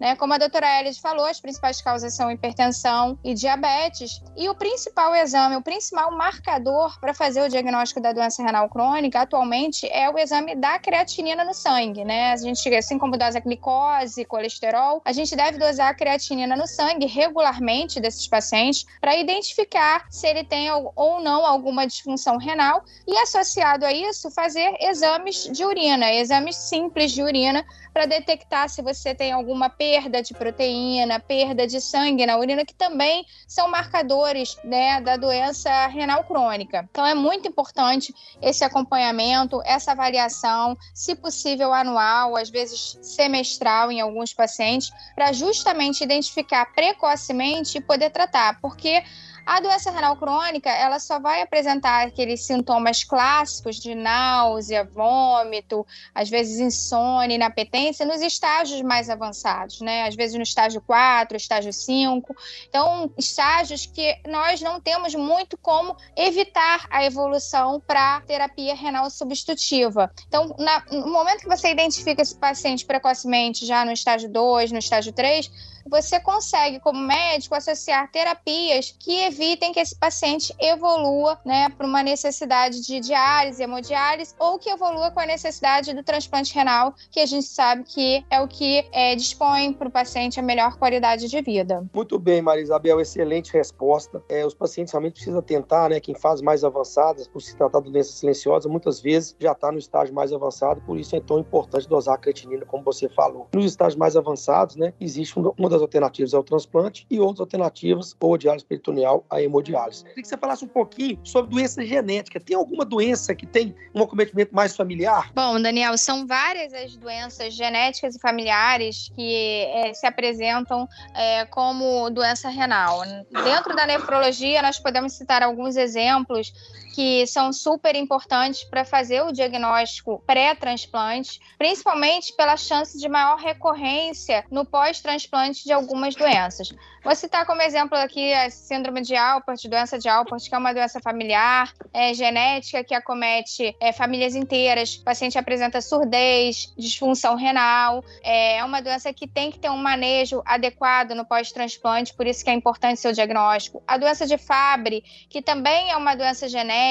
né? 0.00 0.16
Como 0.16 0.32
a 0.32 0.38
doutora 0.38 0.80
Ellis 0.80 0.98
falou, 0.98 1.26
as 1.26 1.40
principais 1.40 1.80
causas 1.80 2.14
são 2.14 2.30
hipertensão 2.30 3.18
e 3.22 3.34
diabetes 3.34 4.22
e 4.36 4.48
o 4.48 4.54
principal 4.54 5.14
exame, 5.14 5.56
o 5.56 5.62
principal 5.62 6.10
marcador 6.16 6.98
para 7.00 7.12
fazer 7.12 7.42
o 7.42 7.48
diagnóstico 7.48 8.00
da 8.00 8.12
doença 8.12 8.42
renal 8.42 8.68
crônica 8.68 9.20
atualmente 9.20 9.86
é 9.88 10.08
o 10.08 10.18
exame 10.18 10.54
da 10.54 10.78
creatinina 10.78 11.44
no 11.44 11.54
sangue, 11.54 12.04
né? 12.04 12.32
A 12.32 12.36
gente, 12.36 12.74
assim 12.74 12.98
como 12.98 13.16
dosa 13.16 13.40
glicose, 13.40 14.24
colesterol, 14.24 15.02
a 15.04 15.12
gente 15.12 15.36
deve 15.36 15.58
dosar 15.58 15.88
a 15.88 15.94
creatinina 15.94 16.56
no 16.56 16.66
sangue 16.66 17.06
regularmente 17.06 18.00
desses 18.00 18.26
pacientes 18.26 18.84
para 19.00 19.16
identificar 19.16 20.06
se 20.10 20.26
ele 20.26 20.44
tem 20.44 20.70
ou 20.70 21.20
não 21.20 21.44
alguma 21.44 21.86
disfunção 21.86 22.38
renal 22.38 22.84
e 23.06 23.16
associado 23.18 23.84
a 23.84 23.92
isso 23.92 24.30
fazer 24.30 24.74
exames 24.80 25.48
de 25.50 25.64
urina, 25.64 26.12
exames 26.12 26.56
simples 26.56 27.12
de 27.12 27.22
urina 27.22 27.64
para 27.94 28.06
detectar 28.06 28.68
se 28.68 28.82
você 28.82 29.14
tem 29.14 29.30
alguma 29.30 29.70
perda 29.70 30.20
de 30.20 30.34
proteína, 30.34 31.20
perda 31.20 31.64
de 31.64 31.80
sangue 31.80 32.26
na 32.26 32.36
urina, 32.36 32.64
que 32.64 32.74
também 32.74 33.24
são 33.46 33.70
marcadores 33.70 34.58
né, 34.64 35.00
da 35.00 35.16
doença 35.16 35.86
renal 35.86 36.24
crônica. 36.24 36.88
Então 36.90 37.06
é 37.06 37.14
muito 37.14 37.46
importante 37.46 38.12
esse 38.42 38.64
acompanhamento, 38.64 39.62
essa 39.64 39.92
avaliação, 39.92 40.76
se 40.92 41.14
possível 41.14 41.72
anual, 41.72 42.36
às 42.36 42.50
vezes 42.50 42.98
semestral 43.00 43.92
em 43.92 44.00
alguns 44.00 44.34
pacientes, 44.34 44.90
para 45.14 45.32
justamente 45.32 46.02
identificar 46.02 46.66
precocemente 46.74 47.78
e 47.78 47.80
poder 47.80 48.10
tratar, 48.10 48.60
porque 48.60 49.04
a 49.46 49.60
doença 49.60 49.90
renal 49.90 50.16
crônica, 50.16 50.70
ela 50.70 50.98
só 50.98 51.18
vai 51.18 51.42
apresentar 51.42 52.06
aqueles 52.06 52.42
sintomas 52.42 53.04
clássicos 53.04 53.76
de 53.76 53.94
náusea, 53.94 54.84
vômito, 54.84 55.86
às 56.14 56.28
vezes 56.28 56.58
insônia, 56.58 57.34
inapetência, 57.34 58.06
nos 58.06 58.22
estágios 58.22 58.80
mais 58.82 59.10
avançados, 59.10 59.80
né? 59.80 60.06
Às 60.06 60.14
vezes 60.14 60.36
no 60.36 60.42
estágio 60.42 60.80
4, 60.80 61.36
estágio 61.36 61.72
5. 61.72 62.34
Então, 62.68 63.12
estágios 63.18 63.86
que 63.86 64.16
nós 64.26 64.60
não 64.60 64.80
temos 64.80 65.14
muito 65.14 65.56
como 65.58 65.96
evitar 66.16 66.86
a 66.90 67.04
evolução 67.04 67.80
para 67.80 68.20
terapia 68.22 68.74
renal 68.74 69.10
substitutiva. 69.10 70.10
Então, 70.26 70.54
na, 70.58 70.84
no 70.90 71.12
momento 71.12 71.40
que 71.40 71.48
você 71.48 71.70
identifica 71.70 72.22
esse 72.22 72.36
paciente 72.36 72.84
precocemente, 72.84 73.66
já 73.66 73.84
no 73.84 73.92
estágio 73.92 74.28
2, 74.28 74.72
no 74.72 74.78
estágio 74.78 75.12
3, 75.12 75.73
você 75.86 76.18
consegue, 76.20 76.80
como 76.80 76.98
médico, 76.98 77.54
associar 77.54 78.10
terapias 78.10 78.94
que 78.98 79.24
evitem 79.24 79.72
que 79.72 79.80
esse 79.80 79.94
paciente 79.94 80.54
evolua 80.58 81.38
né, 81.44 81.68
para 81.70 81.86
uma 81.86 82.02
necessidade 82.02 82.80
de 82.80 83.00
diálise, 83.00 83.62
hemodiálise, 83.62 84.34
ou 84.38 84.58
que 84.58 84.70
evolua 84.70 85.10
com 85.10 85.20
a 85.20 85.26
necessidade 85.26 85.92
do 85.92 86.02
transplante 86.02 86.54
renal, 86.54 86.94
que 87.10 87.20
a 87.20 87.26
gente 87.26 87.46
sabe 87.46 87.84
que 87.84 88.24
é 88.30 88.40
o 88.40 88.48
que 88.48 88.86
é, 88.92 89.14
dispõe 89.14 89.72
para 89.72 89.88
o 89.88 89.90
paciente 89.90 90.40
a 90.40 90.42
melhor 90.42 90.76
qualidade 90.76 91.28
de 91.28 91.42
vida. 91.42 91.84
Muito 91.94 92.18
bem, 92.18 92.40
Maria 92.40 92.62
Isabel, 92.62 93.00
excelente 93.00 93.52
resposta. 93.52 94.22
É, 94.28 94.44
os 94.44 94.54
pacientes 94.54 94.92
realmente 94.92 95.14
precisam 95.14 95.42
tentar, 95.42 95.90
né, 95.90 96.00
quem 96.00 96.14
faz 96.14 96.40
mais 96.40 96.64
avançadas, 96.64 97.28
por 97.28 97.40
se 97.40 97.56
tratar 97.56 97.80
de 97.80 97.90
doença 97.90 98.12
silenciosa, 98.12 98.68
muitas 98.68 99.00
vezes 99.00 99.36
já 99.38 99.52
está 99.52 99.70
no 99.70 99.78
estágio 99.78 100.14
mais 100.14 100.32
avançado, 100.32 100.80
por 100.82 100.98
isso 100.98 101.14
é 101.14 101.20
tão 101.20 101.38
importante 101.38 101.88
dosar 101.88 102.14
a 102.14 102.18
creatinina, 102.18 102.64
como 102.64 102.82
você 102.82 103.08
falou. 103.08 103.48
Nos 103.54 103.64
estágios 103.64 103.96
mais 103.96 104.16
avançados, 104.16 104.76
né, 104.76 104.92
existe 105.00 105.38
uma 105.38 105.73
das 105.74 105.82
alternativas 105.82 106.32
é 106.32 106.38
o 106.38 106.42
transplante 106.42 107.06
e 107.10 107.20
outras 107.20 107.40
alternativas, 107.40 108.16
ou 108.20 108.34
a 108.34 108.38
diálise 108.38 108.64
peritoneal, 108.64 109.24
a 109.28 109.42
hemodiálise. 109.42 110.04
Queria 110.04 110.22
que 110.22 110.28
você 110.28 110.36
falasse 110.36 110.64
um 110.64 110.68
pouquinho 110.68 111.18
sobre 111.24 111.50
doença 111.50 111.84
genética. 111.84 112.40
Tem 112.40 112.56
alguma 112.56 112.84
doença 112.84 113.34
que 113.34 113.46
tem 113.46 113.74
um 113.94 114.02
acometimento 114.02 114.54
mais 114.54 114.76
familiar? 114.76 115.30
Bom, 115.34 115.60
Daniel, 115.60 115.96
são 115.98 116.26
várias 116.26 116.72
as 116.72 116.96
doenças 116.96 117.54
genéticas 117.54 118.16
e 118.16 118.20
familiares 118.20 119.10
que 119.14 119.34
é, 119.72 119.92
se 119.92 120.06
apresentam 120.06 120.88
é, 121.14 121.44
como 121.46 122.10
doença 122.10 122.48
renal. 122.48 123.02
Dentro 123.44 123.74
da 123.74 123.86
nefrologia, 123.86 124.62
nós 124.62 124.78
podemos 124.78 125.12
citar 125.12 125.42
alguns 125.42 125.76
exemplos 125.76 126.52
que 126.94 127.26
são 127.26 127.52
super 127.52 127.96
importantes 127.96 128.62
para 128.62 128.84
fazer 128.84 129.22
o 129.22 129.32
diagnóstico 129.32 130.22
pré-transplante, 130.24 131.40
principalmente 131.58 132.32
pela 132.36 132.56
chance 132.56 132.96
de 132.96 133.08
maior 133.08 133.36
recorrência 133.36 134.44
no 134.48 134.64
pós-transplante 134.64 135.64
de 135.64 135.72
algumas 135.72 136.14
doenças. 136.14 136.68
Vou 137.02 137.14
citar 137.14 137.44
como 137.44 137.60
exemplo 137.60 137.98
aqui 137.98 138.32
a 138.32 138.48
síndrome 138.48 139.02
de 139.02 139.14
Alport, 139.14 139.62
doença 139.68 139.98
de 139.98 140.08
Alport, 140.08 140.48
que 140.48 140.54
é 140.54 140.56
uma 140.56 140.72
doença 140.72 141.00
familiar, 141.00 141.70
é, 141.92 142.14
genética, 142.14 142.82
que 142.82 142.94
acomete 142.94 143.76
é, 143.78 143.92
famílias 143.92 144.34
inteiras. 144.34 144.94
O 144.94 145.04
paciente 145.04 145.36
apresenta 145.36 145.82
surdez, 145.82 146.72
disfunção 146.78 147.34
renal. 147.34 148.02
É 148.22 148.64
uma 148.64 148.80
doença 148.80 149.12
que 149.12 149.28
tem 149.28 149.50
que 149.50 149.58
ter 149.58 149.68
um 149.68 149.76
manejo 149.76 150.42
adequado 150.46 151.10
no 151.10 151.26
pós-transplante, 151.26 152.14
por 152.14 152.26
isso 152.26 152.42
que 152.42 152.48
é 152.48 152.54
importante 152.54 153.00
seu 153.00 153.12
diagnóstico. 153.12 153.82
A 153.86 153.98
doença 153.98 154.26
de 154.26 154.38
Fabry, 154.38 155.02
que 155.28 155.42
também 155.42 155.90
é 155.90 155.96
uma 155.98 156.14
doença 156.14 156.48
genética, 156.48 156.83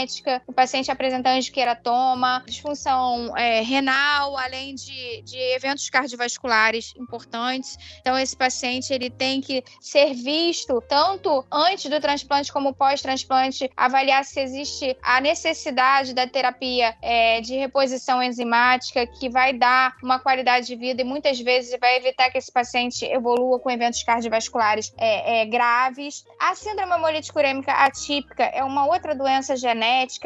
o 0.47 0.53
paciente 0.53 0.91
apresenta 0.91 1.31
angiqueratoma, 1.31 2.43
disfunção 2.45 3.35
é, 3.35 3.61
renal, 3.61 4.37
além 4.37 4.75
de, 4.75 5.21
de 5.23 5.37
eventos 5.55 5.89
cardiovasculares 5.89 6.93
importantes. 6.97 7.77
Então, 7.99 8.17
esse 8.17 8.35
paciente 8.35 8.93
ele 8.93 9.09
tem 9.09 9.41
que 9.41 9.63
ser 9.79 10.03
ser 10.03 10.13
visto 10.13 10.81
tanto 10.81 11.45
antes 11.51 11.89
do 11.89 11.99
transplante 11.99 12.51
como 12.51 12.73
pós-transplante, 12.73 13.69
avaliar 13.77 14.25
se 14.25 14.39
existe 14.39 14.97
a 15.01 15.21
necessidade 15.21 16.13
da 16.13 16.27
terapia 16.27 16.95
é, 17.01 17.39
de 17.39 17.55
reposição 17.55 18.21
enzimática 18.21 19.07
que 19.07 19.29
vai 19.29 19.53
dar 19.53 19.95
uma 20.03 20.19
qualidade 20.19 20.67
de 20.67 20.75
vida 20.75 21.01
e 21.01 21.05
muitas 21.05 21.39
vezes 21.39 21.77
vai 21.79 21.97
evitar 21.97 22.29
que 22.31 22.37
esse 22.37 22.51
paciente 22.51 23.05
evolua 23.05 23.59
com 23.59 23.69
eventos 23.69 24.03
cardiovasculares 24.03 24.93
é, 24.97 25.41
é, 25.41 25.45
graves. 25.45 26.25
A 26.39 26.55
síndrome 26.55 26.93
hemolítica 26.93 27.39
urêmica 27.39 27.71
atípica 27.71 28.43
é 28.43 28.63
uma 28.63 28.85
outra 28.85 29.15
doença 29.15 29.55
genética 29.55 29.82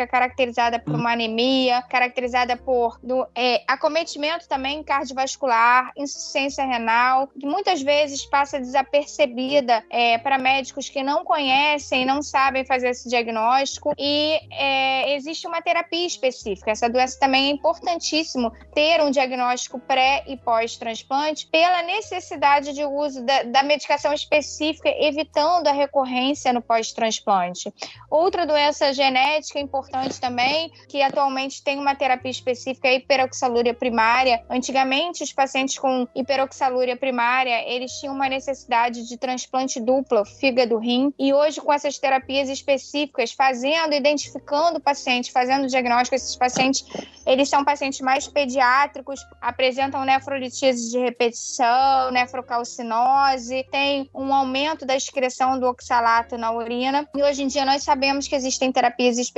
caracterizada 0.10 0.80
por 0.80 0.96
uma 0.96 1.14
anemia, 1.14 1.82
caracterizada 1.84 2.56
por 2.58 3.00
do, 3.02 3.28
é, 3.36 3.64
acometimento 3.68 4.48
também 4.48 4.84
cardiovascular, 4.84 5.92
insuficiência 5.96 6.66
renal, 6.66 7.28
que 7.28 7.46
muitas 7.46 7.82
vezes 7.82 8.26
passa 8.26 8.60
desapercebida 8.60 9.84
é, 9.90 10.18
para 10.18 10.38
médicos 10.38 10.90
que 10.90 11.04
não 11.04 11.24
conhecem, 11.24 12.06
não 12.06 12.22
sabem 12.22 12.66
fazer 12.66 12.90
esse 12.90 13.10
diagnóstico 13.10 13.94
e 13.98 14.40
é, 14.52 15.16
existe 15.16 15.48
uma 15.48 15.62
terapia 15.62 16.06
específica. 16.06 16.72
Essa 16.72 16.90
doença 16.90 17.20
também 17.20 17.48
é 17.48 17.52
importantíssimo 17.52 18.52
ter 18.74 19.02
um 19.02 19.12
diagnóstico 19.12 19.80
pré 19.80 20.24
e 20.28 20.38
pós-transplante 20.38 21.48
pela 21.48 21.82
necessidade 21.84 22.74
de 22.74 22.84
uso 22.84 23.24
da, 23.26 23.44
da 23.44 23.64
medicação 23.64 24.14
específica, 24.14 24.90
evitando 24.90 25.68
a 25.68 25.72
recorrência 25.72 26.54
no 26.54 26.62
pós-transplante. 26.62 27.74
Outra 28.10 28.46
doença 28.46 28.94
genética 28.94 29.47
importante 29.56 30.20
também, 30.20 30.72
que 30.90 31.02
atualmente 31.02 31.64
tem 31.64 31.80
uma 31.80 31.96
terapia 31.96 32.32
específica, 32.32 32.88
é 32.88 32.92
a 32.92 32.94
hiperoxalúria 32.96 33.74
primária. 33.74 34.44
Antigamente, 34.50 35.24
os 35.24 35.32
pacientes 35.32 35.78
com 35.78 36.08
hiperoxalúria 36.14 36.98
primária, 36.98 37.64
eles 37.68 37.92
tinham 37.94 38.14
uma 38.14 38.28
necessidade 38.28 39.08
de 39.08 39.18
transplante 39.18 39.80
duplo, 39.80 40.26
fígado, 40.26 40.78
rim, 40.78 41.14
e 41.18 41.34
hoje 41.34 41.62
com 41.62 41.72
essas 41.72 41.98
terapias 41.98 42.50
específicas, 42.50 43.32
fazendo, 43.32 43.94
identificando 43.94 44.80
o 44.80 44.82
paciente, 44.82 45.32
fazendo 45.32 45.64
o 45.64 45.68
diagnóstico, 45.68 46.16
esses 46.16 46.36
pacientes, 46.36 46.86
eles 47.26 47.50
são 47.50 47.64
pacientes 47.64 48.02
mais 48.02 48.28
pediátricos, 48.28 49.20
apresentam 49.42 50.04
nefrolitise 50.04 50.92
de 50.92 51.00
repetição, 51.00 52.12
nefrocalcinose, 52.12 53.66
tem 53.72 54.10
um 54.14 54.34
aumento 54.34 54.86
da 54.86 54.96
excreção 54.96 55.60
do 55.60 55.68
oxalato 55.68 56.38
na 56.38 56.52
urina, 56.52 57.08
e 57.16 57.24
hoje 57.24 57.44
em 57.44 57.48
dia 57.48 57.66
nós 57.66 57.84
sabemos 57.84 58.28
que 58.28 58.36
existem 58.36 58.72
terapias 58.72 59.18
específicas 59.18 59.37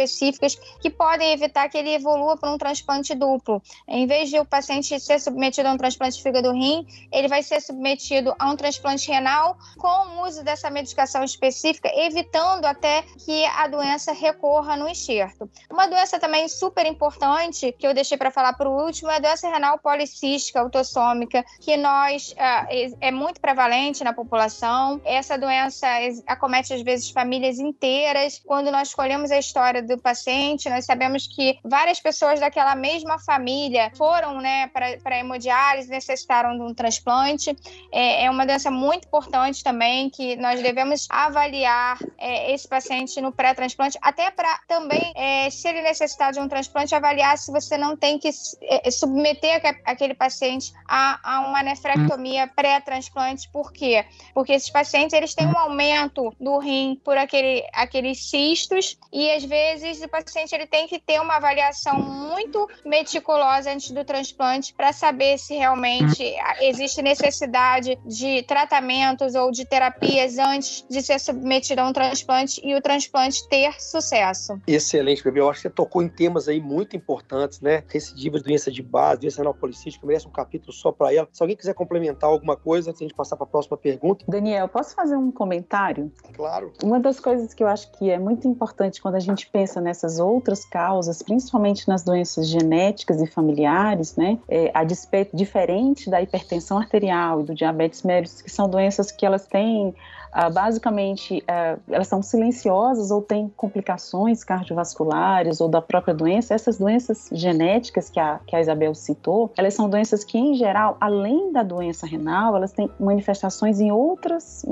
que 0.82 0.90
podem 0.90 1.34
evitar 1.34 1.70
que 1.70 1.78
ele 1.78 1.94
evolua 1.94 2.38
para 2.38 2.52
um 2.52 2.58
transplante 2.58 3.14
duplo. 3.16 3.62
Em 3.88 4.06
vez 4.06 4.30
de 4.30 4.40
o 4.40 4.46
paciente 4.46 5.00
ser 5.00 5.20
submetido 5.20 5.68
a 5.68 5.74
um 5.74 5.78
transplante 5.78 6.22
fígado-rim, 6.22 6.86
ele 7.12 7.28
vai 7.28 7.44
ser 7.44 7.62
submetido 7.62 8.34
a 8.38 8.50
um 8.50 8.56
transplante 8.56 9.10
renal 9.12 9.58
com 9.78 9.88
o 9.88 10.28
uso 10.28 10.44
dessa 10.44 10.70
medicação 10.70 11.24
específica, 11.24 11.90
evitando 11.94 12.66
até 12.66 13.04
que 13.26 13.46
a 13.46 13.68
doença 13.68 14.12
recorra 14.12 14.76
no 14.76 14.88
enxerto. 14.88 15.50
Uma 15.70 15.88
doença 15.88 16.20
também 16.20 16.48
super 16.48 16.86
importante, 16.86 17.74
que 17.78 17.88
eu 17.88 17.94
deixei 17.94 18.18
para 18.18 18.32
falar 18.32 18.54
para 18.54 18.70
o 18.70 18.86
último, 18.86 19.10
é 19.10 19.16
a 19.16 19.20
doença 19.20 19.50
renal 19.50 19.80
policística 19.80 20.60
autossômica, 20.60 21.44
que 21.60 21.76
nós 21.78 22.32
uh, 22.32 22.98
é 23.00 23.12
muito 23.12 23.40
prevalente 23.40 24.04
na 24.04 24.14
população. 24.14 25.02
Essa 25.04 25.38
doença 25.38 25.88
acomete 26.28 26.74
às 26.74 26.82
vezes 26.82 27.10
famílias 27.10 27.60
inteiras. 27.60 28.42
Quando 28.46 28.72
nós 28.72 28.90
escolhemos 28.90 29.32
a 29.32 29.38
história 29.38 29.82
do 29.90 30.02
paciente, 30.02 30.70
nós 30.70 30.86
sabemos 30.86 31.28
que 31.28 31.60
várias 31.64 32.00
pessoas 32.00 32.40
daquela 32.40 32.76
mesma 32.76 33.20
família 33.20 33.92
foram 33.96 34.40
né, 34.40 34.68
para 34.68 35.20
hemodiálise, 35.20 35.90
necessitaram 35.90 36.56
de 36.56 36.64
um 36.64 36.74
transplante. 36.74 37.56
É, 37.92 38.26
é 38.26 38.32
uma 38.32 38.46
doença 38.46 38.72
muito 38.72 39.08
importante 39.08 39.64
também 39.64 40.10
que 40.10 40.36
nós 40.36 40.62
devemos 40.62 41.08
avaliar 41.10 41.98
é, 42.18 42.54
esse 42.54 42.68
paciente 42.68 43.20
no 43.20 43.32
pré-transplante, 43.32 43.98
até 44.02 44.30
para 44.32 44.60
também, 44.68 45.12
é, 45.16 45.50
se 45.50 45.68
ele 45.68 45.82
necessitar 45.82 46.32
de 46.32 46.40
um 46.40 46.48
transplante, 46.48 46.94
avaliar 46.94 47.38
se 47.38 47.52
você 47.52 47.78
não 47.78 47.98
tem 47.98 48.20
que 48.20 48.30
é, 48.62 48.92
submeter 48.92 49.62
aquele 49.86 50.14
paciente 50.14 50.72
a, 50.88 51.20
a 51.24 51.40
uma 51.42 51.64
nefrectomia 51.64 52.48
pré-transplante. 52.48 53.50
Por 53.52 53.72
quê? 53.72 54.06
Porque 54.34 54.54
esses 54.54 54.70
pacientes 54.70 55.14
eles 55.14 55.34
têm 55.34 55.48
um 55.48 55.58
aumento 55.58 56.34
do 56.40 56.60
rim 56.60 57.00
por 57.04 57.18
aquele, 57.18 57.66
aqueles 57.74 58.30
cistos 58.30 58.98
e 59.12 59.32
às 59.32 59.44
vezes 59.44 59.79
o 60.04 60.10
paciente 60.10 60.54
ele 60.54 60.68
tem 60.68 60.88
que 60.88 61.00
ter 61.00 61.20
uma 61.20 61.36
avaliação 61.36 62.00
muito 62.00 62.68
meticulosa 62.86 63.72
antes 63.72 63.92
do 63.92 64.04
transplante 64.04 64.74
para 64.74 64.94
saber 64.94 65.38
se 65.38 65.56
realmente 65.56 66.36
existe 66.62 67.02
necessidade 67.02 67.98
de 68.06 68.44
tratamentos 68.44 69.36
ou 69.36 69.52
de 69.52 69.66
terapias 69.66 70.38
antes 70.38 70.86
de 70.90 71.02
ser 71.02 71.20
submetido 71.20 71.82
a 71.82 71.88
um 71.88 71.94
transplante 71.94 72.62
e 72.64 72.76
o 72.76 72.82
transplante 72.82 73.48
ter 73.48 73.80
sucesso. 73.82 74.60
Excelente, 74.68 75.24
bebê. 75.24 75.40
Eu 75.40 75.50
acho 75.50 75.62
que 75.62 75.68
você 75.68 75.74
tocou 75.74 76.02
em 76.02 76.10
temas 76.10 76.48
aí 76.48 76.60
muito 76.60 76.96
importantes, 76.96 77.62
né? 77.62 77.84
Recidivas, 77.88 78.44
doença 78.44 78.72
de 78.72 78.82
base, 78.82 79.22
doença 79.22 79.38
renal 79.38 79.54
policística, 79.54 80.06
merece 80.06 80.28
um 80.28 80.32
capítulo 80.32 80.74
só 80.74 80.92
para 80.92 81.14
ela. 81.14 81.28
Se 81.32 81.42
alguém 81.42 81.56
quiser 81.56 81.74
complementar 81.74 82.30
alguma 82.30 82.56
coisa 82.56 82.90
antes 82.90 83.00
de 83.00 83.06
a 83.06 83.08
gente 83.08 83.16
passar 83.16 83.36
para 83.36 83.46
a 83.46 83.50
próxima 83.50 83.78
pergunta. 83.78 84.26
Daniel, 84.28 84.68
posso 84.68 84.96
fazer 84.96 85.16
um 85.16 85.32
comentário? 85.32 86.12
Claro. 86.36 86.74
Uma 86.84 87.00
das 87.00 87.20
coisas 87.20 87.54
que 87.54 87.64
eu 87.64 87.68
acho 87.68 87.92
que 87.94 88.10
é 88.10 88.18
muito 88.18 88.48
importante 88.48 89.02
quando 89.02 89.16
a 89.16 89.20
gente 89.20 89.50
pensa 89.50 89.59
nessas 89.82 90.20
outras 90.20 90.66
causas, 90.66 91.22
principalmente 91.22 91.88
nas 91.88 92.04
doenças 92.04 92.48
genéticas 92.48 93.22
e 93.22 93.28
familiares, 93.28 94.16
né? 94.16 94.38
É, 94.48 94.72
a 94.74 94.84
despeito 94.84 95.36
diferente 95.36 96.10
da 96.10 96.22
hipertensão 96.22 96.78
arterial 96.78 97.42
e 97.42 97.44
do 97.44 97.54
diabetes 97.54 98.04
mellitus, 98.04 98.42
que 98.42 98.50
são 98.50 98.70
doenças 98.70 99.12
que 99.12 99.26
elas 99.26 99.48
têm 99.48 99.94
ah, 100.32 100.50
basicamente, 100.50 101.44
ah, 101.48 101.78
elas 101.90 102.08
são 102.08 102.22
silenciosas 102.22 103.12
ou 103.12 103.22
têm 103.22 103.52
complicações 103.56 104.44
cardiovasculares 104.44 105.62
ou 105.62 105.68
da 105.68 105.82
própria 105.82 106.14
doença. 106.14 106.54
Essas 106.54 106.78
doenças 106.78 107.30
genéticas 107.32 108.10
que 108.10 108.20
a, 108.20 108.40
que 108.46 108.56
a 108.56 108.62
Isabel 108.62 108.94
citou, 108.96 109.52
elas 109.58 109.74
são 109.74 109.90
doenças 109.90 110.24
que, 110.24 110.38
em 110.38 110.56
geral, 110.56 110.98
além 111.00 111.52
da 111.52 111.64
doença 111.64 112.06
renal, 112.06 112.56
elas 112.56 112.72
têm 112.72 112.90
manifestações 113.00 113.80
em 113.80 113.92
outras 113.92 114.66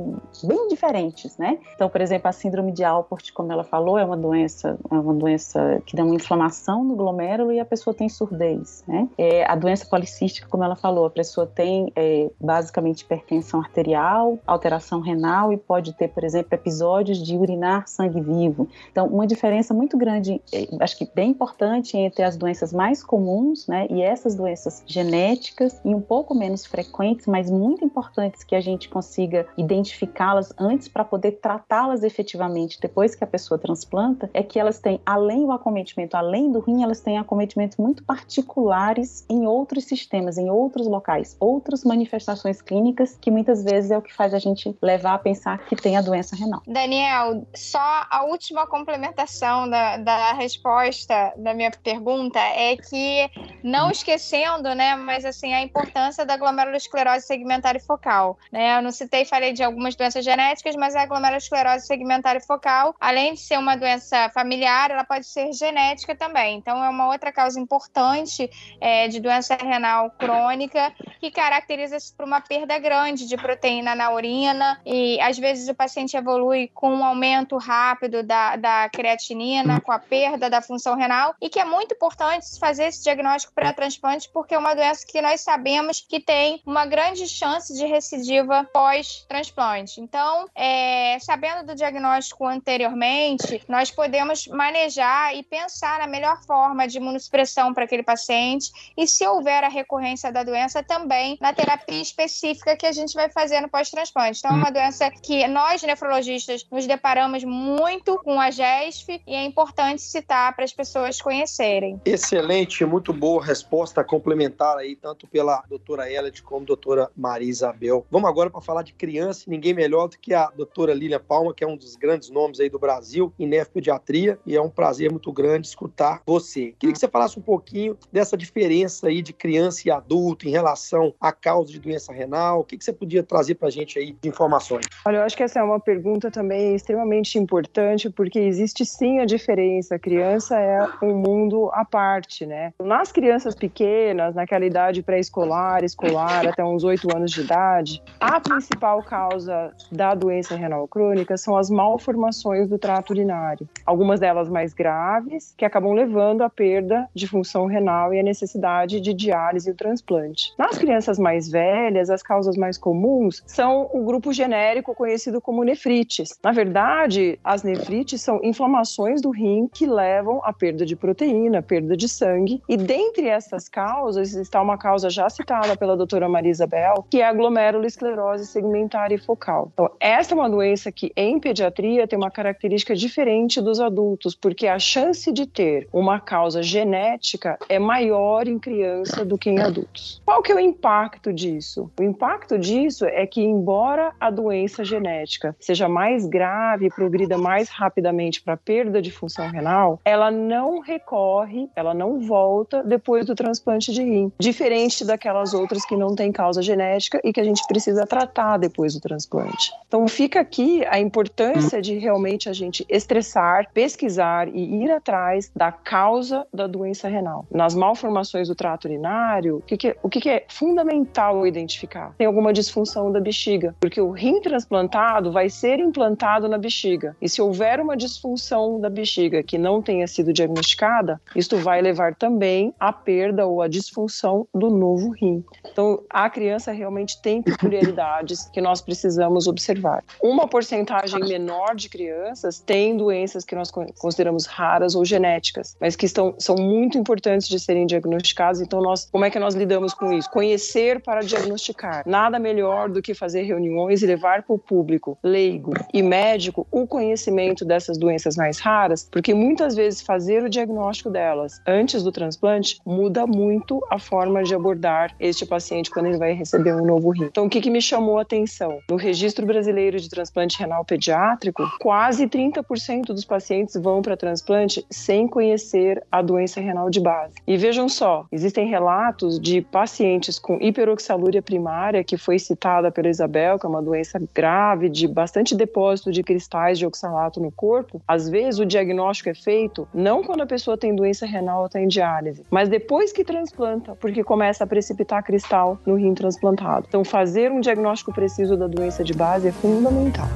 bem 0.44 0.68
diferentes, 0.68 1.38
né? 1.38 1.58
Então, 1.76 1.90
por 1.90 2.02
exemplo, 2.02 2.28
a 2.28 2.32
síndrome 2.32 2.72
de 2.72 2.84
Alport, 2.84 3.32
como 3.34 3.52
ela 3.52 3.64
falou, 3.64 3.98
é 3.98 4.06
uma 4.06 4.18
doença, 4.18 4.78
é 4.90 4.96
uma 4.96 5.14
doença 5.14 5.82
que 5.86 5.96
dá 5.96 6.04
uma 6.04 6.16
inflamação 6.16 6.84
no 6.84 6.96
glomérulo 6.96 7.52
e 7.52 7.60
a 7.60 7.66
pessoa 7.66 7.94
tem 7.94 8.10
surdez, 8.10 8.84
né? 8.88 9.08
É, 9.18 9.46
a 9.46 9.56
doença 9.56 9.86
policística, 9.86 10.48
como 10.48 10.64
ela 10.64 10.76
falou, 10.76 11.06
a 11.06 11.10
pessoa 11.10 11.46
tem 11.48 11.92
é, 11.96 12.30
basicamente 12.40 13.02
hipertensão 13.02 13.60
arterial, 13.60 14.38
alteração 14.46 15.00
renal 15.00 15.47
e 15.52 15.58
pode 15.58 15.94
ter, 15.94 16.10
por 16.10 16.24
exemplo, 16.24 16.54
episódios 16.54 17.18
de 17.18 17.36
urinar 17.36 17.88
sangue 17.88 18.22
vivo. 18.22 18.68
Então, 18.92 19.08
uma 19.08 19.28
diferença 19.28 19.74
muito 19.74 19.98
grande, 19.98 20.42
eh, 20.54 20.68
acho 20.80 20.98
que 20.98 21.10
bem 21.14 21.32
importante 21.32 21.98
entre 21.98 22.24
as 22.24 22.38
doenças 22.38 22.74
mais 22.74 23.04
comuns, 23.04 23.68
né, 23.68 23.88
e 23.90 24.02
essas 24.02 24.36
doenças 24.36 24.84
genéticas 24.86 25.80
e 25.84 25.94
um 25.94 26.02
pouco 26.02 26.34
menos 26.34 26.66
frequentes, 26.66 27.26
mas 27.28 27.50
muito 27.50 27.84
importantes 27.84 28.44
que 28.44 28.56
a 28.56 28.62
gente 28.62 28.90
consiga 28.90 29.48
identificá-las 29.58 30.54
antes 30.58 30.88
para 30.88 31.04
poder 31.04 31.34
tratá-las 31.34 32.04
efetivamente 32.04 32.80
depois 32.82 33.16
que 33.16 33.24
a 33.24 33.28
pessoa 33.28 33.58
transplanta, 33.58 34.30
é 34.34 34.44
que 34.44 34.60
elas 34.60 34.80
têm, 34.80 35.00
além 35.06 35.46
do 35.46 35.52
acometimento, 35.52 36.16
além 36.16 36.52
do 36.52 36.60
rim, 36.60 36.84
elas 36.84 37.00
têm 37.00 37.18
acometimentos 37.18 37.78
muito 37.78 38.04
particulares 38.04 39.26
em 39.30 39.46
outros 39.46 39.86
sistemas, 39.86 40.38
em 40.38 40.50
outros 40.50 40.88
locais, 40.88 41.36
outras 41.40 41.84
manifestações 41.84 42.62
clínicas 42.62 43.18
que 43.20 43.32
muitas 43.32 43.64
vezes 43.64 43.92
é 43.92 43.98
o 43.98 44.02
que 44.02 44.14
faz 44.14 44.34
a 44.34 44.40
gente 44.40 44.76
levar 44.82 45.14
a 45.14 45.20
pensar 45.20 45.37
pensar 45.38 45.58
que 45.66 45.76
tem 45.76 45.96
a 45.96 46.02
doença 46.02 46.36
renal. 46.36 46.62
Daniel, 46.68 47.48
só 47.56 48.06
a 48.10 48.24
última 48.26 48.66
complementação 48.66 49.70
da, 49.70 49.98
da 49.98 50.34
resposta 50.34 51.34
da 51.38 51.54
minha 51.54 51.72
pergunta 51.72 52.40
é 52.40 52.76
que, 52.76 53.30
não 53.64 53.92
esquecendo, 53.92 54.74
né, 54.74 54.96
mas 54.96 55.24
assim, 55.24 55.54
a 55.54 55.62
importância 55.62 56.26
da 56.26 56.36
glomerulosclerose 56.36 57.26
segmentar 57.26 57.76
e 57.76 57.80
focal. 57.80 58.38
Né? 58.52 58.78
Eu 58.78 58.82
não 58.82 58.92
citei, 58.92 59.26
falei 59.26 59.54
de 59.54 59.64
algumas 59.64 59.96
doenças 59.96 60.26
genéticas, 60.26 60.76
mas 60.76 60.96
a 60.96 61.06
glomerulosclerose 61.06 61.86
segmentar 61.86 62.36
e 62.36 62.42
focal, 62.42 62.96
além 63.00 63.34
de 63.34 63.42
ser 63.42 63.58
uma 63.58 63.76
doença 63.76 64.30
familiar, 64.30 64.92
ela 64.92 65.04
pode 65.04 65.28
ser 65.28 65.54
genética 65.54 66.16
também. 66.16 66.58
Então, 66.58 66.84
é 66.84 66.90
uma 66.90 67.08
outra 67.08 67.32
causa 67.32 67.60
importante 67.60 68.50
é, 68.82 69.08
de 69.08 69.20
doença 69.20 69.56
renal 69.56 70.12
crônica 70.12 70.94
que 71.20 71.30
caracteriza-se 71.30 72.14
por 72.16 72.26
uma 72.26 72.42
perda 72.42 72.78
grande 72.80 73.28
de 73.28 73.38
proteína 73.38 73.96
na 73.96 74.12
urina 74.12 74.80
e, 74.86 75.20
às 75.28 75.38
vezes, 75.38 75.68
o 75.68 75.76
paciente 75.76 76.16
evolui 76.16 76.70
com 76.74 76.94
um 76.94 77.04
aumento 77.04 77.58
rápido 77.58 78.24
da, 78.24 78.56
da 78.56 78.90
creatinina, 78.90 79.82
com 79.82 79.92
a 79.92 80.00
perda 80.00 80.50
da 80.50 80.62
função 80.62 80.96
renal 80.96 81.36
e 81.42 81.50
que 81.50 81.60
é 81.60 81.66
muito 81.66 81.94
importante 81.94 82.58
fazer 82.60 82.86
esse 82.86 83.04
diagnóstico 83.04 83.54
pré-transplante 83.54 84.30
porque 84.34 84.56
é 84.56 84.58
uma 84.58 84.74
doença 84.74 85.06
que 85.06 85.22
nós 85.22 85.42
sabemos 85.42 86.00
que 86.00 86.20
tem 86.20 86.62
uma 86.66 86.86
grande 86.86 87.28
chance 87.28 87.74
de 87.74 87.86
recidiva 87.86 88.64
pós-transplante. 88.74 90.00
Então, 90.00 90.48
é, 90.56 91.18
sabendo 91.20 91.66
do 91.66 91.76
diagnóstico 91.76 92.46
anteriormente, 92.46 93.62
nós 93.68 93.92
podemos 93.92 94.48
manejar 94.48 95.36
e 95.36 95.44
pensar 95.44 96.00
na 96.00 96.08
melhor 96.08 96.42
forma 96.44 96.88
de 96.88 96.98
imunossupressão 96.98 97.74
para 97.74 97.84
aquele 97.84 98.04
paciente 98.04 98.72
e, 98.96 99.06
se 99.08 99.28
houver 99.28 99.64
a 99.64 99.70
recorrência 99.70 100.32
da 100.32 100.44
doença, 100.44 100.82
também 100.82 101.38
na 101.42 101.52
terapia 101.54 102.02
específica 102.02 102.78
que 102.78 102.86
a 102.86 102.92
gente 102.92 103.14
vai 103.14 103.30
fazer 103.30 103.60
no 103.60 103.70
pós-transplante. 103.70 104.40
Então, 104.40 104.52
é 104.52 104.56
uma 104.56 104.72
doença 104.72 105.10
que 105.22 105.48
nós, 105.48 105.82
nefrologistas, 105.84 106.66
nos 106.72 106.86
deparamos 106.86 107.44
muito 107.44 108.18
com 108.24 108.40
a 108.40 108.52
GESF 108.52 109.22
e 109.26 109.34
é 109.34 109.44
importante 109.44 110.02
citar 110.02 110.56
para 110.56 110.66
as 110.66 110.74
pessoas 110.74 111.22
conhecerem. 111.22 112.00
Excelente, 112.06 112.86
muito 112.86 113.14
boa 113.14 113.44
resposta 113.44 114.04
complementar 114.04 114.78
aí, 114.78 114.96
tanto 114.96 115.28
pela 115.28 115.64
doutora 115.70 116.12
Elliot 116.12 116.44
como 116.44 116.66
doutora 116.66 117.10
Maria 117.16 117.50
Isabel. 117.50 118.06
Vamos 118.10 118.30
agora 118.30 118.50
para 118.50 118.62
falar 118.62 118.84
de 118.84 118.94
criança, 118.94 119.46
ninguém 119.48 119.74
melhor 119.74 120.08
do 120.08 120.18
que 120.18 120.34
a 120.34 120.48
doutora 120.48 120.94
Lília 120.94 121.20
Palma, 121.20 121.54
que 121.54 121.64
é 121.64 121.68
um 121.68 121.78
dos 121.78 121.96
grandes 121.96 122.30
nomes 122.30 122.60
aí 122.60 122.70
do 122.70 122.80
Brasil 122.80 123.34
em 123.40 123.48
nefropediatria, 123.48 124.40
e 124.46 124.56
é 124.56 124.62
um 124.62 124.70
prazer 124.70 125.12
muito 125.12 125.32
grande 125.32 125.68
escutar 125.68 126.22
você. 126.26 126.74
Queria 126.80 126.94
que 126.94 127.00
você 127.00 127.08
falasse 127.08 127.38
um 127.38 127.42
pouquinho 127.42 127.98
dessa 128.12 128.38
diferença 128.38 129.08
aí 129.08 129.22
de 129.22 129.34
criança 129.34 129.82
e 129.86 129.92
adulto 129.92 130.48
em 130.48 130.52
relação 130.52 131.14
à 131.20 131.32
causa 131.32 131.72
de 131.72 131.80
doença 131.80 132.12
renal. 132.14 132.62
O 132.62 132.64
que, 132.64 132.78
que 132.78 132.84
você 132.84 132.94
podia 132.94 133.24
trazer 133.24 133.56
para 133.56 133.68
a 133.68 133.72
gente 133.72 134.00
aí 134.00 134.16
de 134.20 134.30
informações? 134.30 134.86
Olha, 135.08 135.20
eu 135.20 135.24
acho 135.24 135.38
que 135.38 135.44
essa 135.44 135.62
é 135.62 135.64
uma 135.64 135.80
pergunta 135.80 136.30
também 136.30 136.76
extremamente 136.76 137.40
importante, 137.40 138.10
porque 138.10 138.40
existe 138.40 138.86
sim 138.86 139.20
a 139.20 139.26
diferença. 139.26 139.96
A 139.96 140.00
criança 140.00 140.60
é 140.60 140.86
um 141.02 141.16
mundo 141.16 141.70
à 141.72 141.86
parte, 141.86 142.46
né? 142.46 142.74
Nas 142.78 143.10
crianças 143.10 143.56
pequenas, 143.56 144.36
naquela 144.36 144.66
idade 144.66 145.02
pré-escolar, 145.02 145.82
escolar, 145.86 146.46
até 146.46 146.62
uns 146.62 146.84
8 146.84 147.08
anos 147.16 147.32
de 147.32 147.40
idade, 147.40 148.04
a 148.20 148.42
principal 148.42 149.02
causa 149.02 149.72
da 149.90 150.14
doença 150.14 150.58
renal 150.58 150.86
crônica 150.90 151.38
são 151.38 151.56
as 151.56 151.70
malformações 151.70 152.68
do 152.68 152.78
trato 152.78 153.12
urinário. 153.12 153.66
Algumas 153.86 154.20
delas 154.20 154.50
mais 154.50 154.74
graves, 154.74 155.54
que 155.56 155.64
acabam 155.64 155.94
levando 155.94 156.42
à 156.42 156.50
perda 156.50 157.08
de 157.16 157.28
função 157.28 157.66
renal 157.66 158.14
e 158.14 158.20
a 158.20 158.24
necessidade 158.24 159.00
de 159.00 159.14
diálise 159.14 159.70
e 159.70 159.74
transplante. 159.74 160.54
Nas 160.58 160.78
crianças 160.78 161.18
mais 161.18 161.50
velhas, 161.50 162.10
as 162.10 162.22
causas 162.22 162.58
mais 162.58 162.78
comuns 162.78 163.42
são 163.48 163.90
o 163.94 164.04
grupo 164.04 164.34
genérico 164.34 164.97
conhecido 164.98 165.40
como 165.40 165.64
nefrites. 165.64 166.30
Na 166.44 166.52
verdade, 166.52 167.40
as 167.44 167.64
nefrites 167.64 168.22
são 168.22 168.40
inflamações 168.44 169.22
do 169.22 169.30
rim 169.30 169.70
que 169.72 169.86
levam 169.86 170.42
à 170.44 170.52
perda 170.52 170.86
de 170.86 170.96
proteína, 170.96 171.62
perda 171.62 171.96
de 171.96 172.10
sangue, 172.10 172.62
e 172.68 172.76
dentre 172.76 173.28
essas 173.28 173.70
causas 173.70 174.34
está 174.34 174.62
uma 174.62 174.78
causa 174.78 175.10
já 175.10 175.30
citada 175.30 175.78
pela 175.78 175.96
doutora 175.96 176.28
Maria 176.28 176.52
Isabel, 176.52 177.06
que 177.10 177.22
é 177.22 177.26
a 177.26 177.34
glomerulosclerose 177.34 178.48
segmentar 178.48 179.12
e 179.12 179.18
focal. 179.18 179.70
Então, 179.74 179.90
essa 180.00 180.34
é 180.34 180.36
uma 180.36 180.50
doença 180.50 180.92
que 180.92 181.12
em 181.16 181.40
pediatria 181.40 182.08
tem 182.08 182.18
uma 182.18 182.32
característica 182.32 182.96
diferente 182.96 183.62
dos 183.62 183.80
adultos, 183.80 184.34
porque 184.34 184.68
a 184.68 184.80
chance 184.80 185.32
de 185.32 185.46
ter 185.46 185.88
uma 185.94 186.20
causa 186.20 186.64
genética 186.64 187.58
é 187.70 187.78
maior 187.78 188.48
em 188.48 188.58
criança 188.58 189.24
do 189.24 189.38
que 189.38 189.50
em 189.50 189.60
adultos. 189.60 190.22
Qual 190.26 190.42
que 190.42 190.52
é 190.52 190.56
o 190.56 190.60
impacto 190.60 191.32
disso? 191.32 191.92
O 192.00 192.04
impacto 192.04 192.58
disso 192.58 193.06
é 193.06 193.26
que 193.28 193.42
embora 193.42 194.14
a 194.20 194.32
doença 194.32 194.77
genética 194.84 195.56
seja 195.60 195.88
mais 195.88 196.26
grave, 196.26 196.90
progrida 196.90 197.38
mais 197.38 197.70
rapidamente 197.70 198.42
para 198.42 198.58
perda 198.58 199.02
de 199.02 199.12
função 199.12 199.50
renal, 199.50 200.00
ela 200.04 200.32
não 200.32 200.80
recorre, 200.80 201.70
ela 201.76 201.94
não 201.94 202.20
volta 202.20 202.84
depois 202.84 203.26
do 203.26 203.36
transplante 203.36 203.92
de 203.92 204.02
rim, 204.02 204.32
diferente 204.40 205.06
daquelas 205.06 205.54
outras 205.54 205.86
que 205.86 205.96
não 205.96 206.16
têm 206.16 206.32
causa 206.32 206.62
genética 206.62 207.20
e 207.24 207.32
que 207.34 207.40
a 207.40 207.44
gente 207.44 207.66
precisa 207.68 208.06
tratar 208.06 208.58
depois 208.58 208.94
do 208.94 209.00
transplante. 209.00 209.72
Então 209.88 210.08
fica 210.08 210.40
aqui 210.40 210.86
a 210.86 211.00
importância 211.00 211.82
de 211.82 211.98
realmente 211.98 212.50
a 212.50 212.54
gente 212.54 212.86
estressar, 212.90 213.70
pesquisar 213.74 214.48
e 214.48 214.84
ir 214.84 214.92
atrás 214.92 215.52
da 215.56 215.72
causa 215.72 216.46
da 216.54 216.68
doença 216.68 217.08
renal. 217.08 217.46
Nas 217.52 217.74
malformações 217.76 218.48
do 218.48 218.56
trato 218.56 218.86
urinário, 218.86 219.58
o 219.58 219.62
que, 219.62 219.78
que, 219.78 219.96
o 220.02 220.10
que, 220.10 220.20
que 220.20 220.30
é 220.30 220.46
fundamental 220.48 221.46
identificar? 221.46 222.14
Tem 222.18 222.28
alguma 222.28 222.52
disfunção 222.54 223.12
da 223.12 223.20
bexiga, 223.20 223.76
porque 223.80 224.02
o 224.02 224.12
rim 224.12 224.42
transplantado 224.68 225.32
vai 225.32 225.50
ser 225.50 225.80
implantado 225.80 226.48
na 226.48 226.58
bexiga. 226.58 227.16
E 227.22 227.30
se 227.30 227.42
houver 227.42 227.80
uma 227.80 227.96
disfunção 227.96 228.80
da 228.80 228.90
bexiga 228.90 229.42
que 229.42 229.58
não 229.58 229.82
tenha 229.82 230.08
sido 230.08 230.34
diagnosticada, 230.34 231.20
isto 231.36 231.58
vai 231.58 231.82
levar 231.82 232.14
também 232.16 232.74
à 232.80 232.92
perda 232.92 233.46
ou 233.46 233.62
à 233.62 233.68
disfunção 233.68 234.48
do 234.54 234.70
novo 234.70 235.12
rim. 235.12 235.44
Então, 235.72 236.04
a 236.10 236.30
criança 236.30 236.72
realmente 236.72 237.22
tem 237.22 237.42
peculiaridades 237.42 238.50
que 238.50 238.60
nós 238.60 238.82
precisamos 238.82 239.48
observar. 239.48 240.04
Uma 240.22 240.48
porcentagem 240.48 241.20
menor 241.22 241.76
de 241.76 241.90
crianças 241.90 242.60
tem 242.60 242.98
doenças 242.98 243.46
que 243.46 243.56
nós 243.56 243.72
consideramos 243.72 244.46
raras 244.46 244.96
ou 244.96 245.06
genéticas, 245.06 245.76
mas 245.80 245.96
que 245.96 246.06
estão, 246.06 246.36
são 246.38 246.56
muito 246.56 246.98
importantes 246.98 247.48
de 247.48 247.60
serem 247.60 247.86
diagnosticadas. 247.86 248.60
Então, 248.60 248.82
nós, 248.82 249.06
como 249.10 249.24
é 249.24 249.30
que 249.30 249.40
nós 249.40 249.56
lidamos 249.56 249.94
com 249.94 250.12
isso? 250.12 250.30
Conhecer 250.30 251.02
para 251.02 251.22
diagnosticar. 251.22 252.04
Nada 252.06 252.38
melhor 252.38 252.90
do 252.90 253.02
que 253.02 253.14
fazer 253.14 253.44
reuniões 253.44 254.02
e 254.02 254.06
levar 254.06 254.44
para 254.44 254.57
o 254.58 254.60
público 254.60 255.18
leigo 255.24 255.72
e 255.94 256.02
médico 256.02 256.68
o 256.72 256.86
conhecimento 256.86 257.64
dessas 257.64 257.98
doenças 257.98 258.36
mais 258.36 258.60
raras, 258.60 259.08
porque 259.10 259.34
muitas 259.34 259.76
vezes 259.76 260.02
fazer 260.02 260.44
o 260.44 260.50
diagnóstico 260.50 261.10
delas 261.10 261.62
antes 261.66 262.04
do 262.04 262.12
transplante 262.12 262.80
muda 262.86 263.26
muito 263.26 263.86
a 263.90 264.00
forma 264.00 264.44
de 264.44 264.56
abordar 264.56 265.16
este 265.20 265.46
paciente 265.46 265.92
quando 265.92 266.08
ele 266.08 266.18
vai 266.18 266.34
receber 266.34 266.74
um 266.74 266.86
novo 266.86 267.12
rim. 267.12 267.26
Então, 267.26 267.46
o 267.46 267.50
que, 267.50 267.62
que 267.62 267.70
me 267.70 267.82
chamou 267.82 268.18
a 268.18 268.24
atenção? 268.24 268.80
No 268.90 268.96
Registro 268.96 269.46
Brasileiro 269.46 270.00
de 270.00 270.10
Transplante 270.10 270.60
Renal 270.60 270.84
Pediátrico, 270.84 271.64
quase 271.80 272.28
30% 272.28 273.08
dos 273.08 273.26
pacientes 273.26 273.76
vão 273.80 274.02
para 274.02 274.18
transplante 274.18 274.86
sem 274.90 275.28
conhecer 275.28 276.04
a 276.12 276.22
doença 276.22 276.60
renal 276.60 276.90
de 276.90 277.00
base. 277.00 277.36
E 277.46 277.58
vejam 277.58 277.88
só, 277.88 278.26
existem 278.32 278.68
relatos 278.68 279.40
de 279.40 279.62
pacientes 279.62 280.40
com 280.40 280.58
hiperoxalúria 280.60 281.42
primária, 281.42 282.04
que 282.04 282.18
foi 282.18 282.40
citada 282.40 282.92
pela 282.92 283.10
Isabel, 283.10 283.60
que 283.60 283.66
é 283.66 283.70
uma 283.70 283.82
doença 283.82 284.20
grave 284.34 284.47
de 284.92 285.08
bastante 285.08 285.56
depósito 285.56 286.12
de 286.12 286.24
cristais 286.24 286.78
de 286.78 286.86
oxalato 286.86 287.40
no 287.40 287.52
corpo. 287.52 288.02
Às 288.08 288.30
vezes, 288.30 288.60
o 288.60 288.66
diagnóstico 288.66 289.30
é 289.30 289.34
feito 289.34 289.88
não 289.94 290.24
quando 290.24 290.42
a 290.42 290.46
pessoa 290.46 290.78
tem 290.78 290.96
doença 290.96 291.26
renal 291.26 291.62
ou 291.62 291.66
está 291.68 291.80
em 291.80 291.88
diálise, 291.88 292.44
mas 292.50 292.70
depois 292.70 293.12
que 293.12 293.24
transplanta, 293.24 293.96
porque 293.96 294.24
começa 294.24 294.64
a 294.64 294.68
precipitar 294.68 295.24
cristal 295.24 295.80
no 295.86 295.96
rim 295.96 296.14
transplantado. 296.14 296.86
Então, 296.88 297.04
fazer 297.04 297.52
um 297.52 297.60
diagnóstico 297.60 298.14
preciso 298.14 298.56
da 298.56 298.68
doença 298.68 299.04
de 299.04 299.14
base 299.14 299.48
é 299.48 299.52
fundamental. 299.52 300.28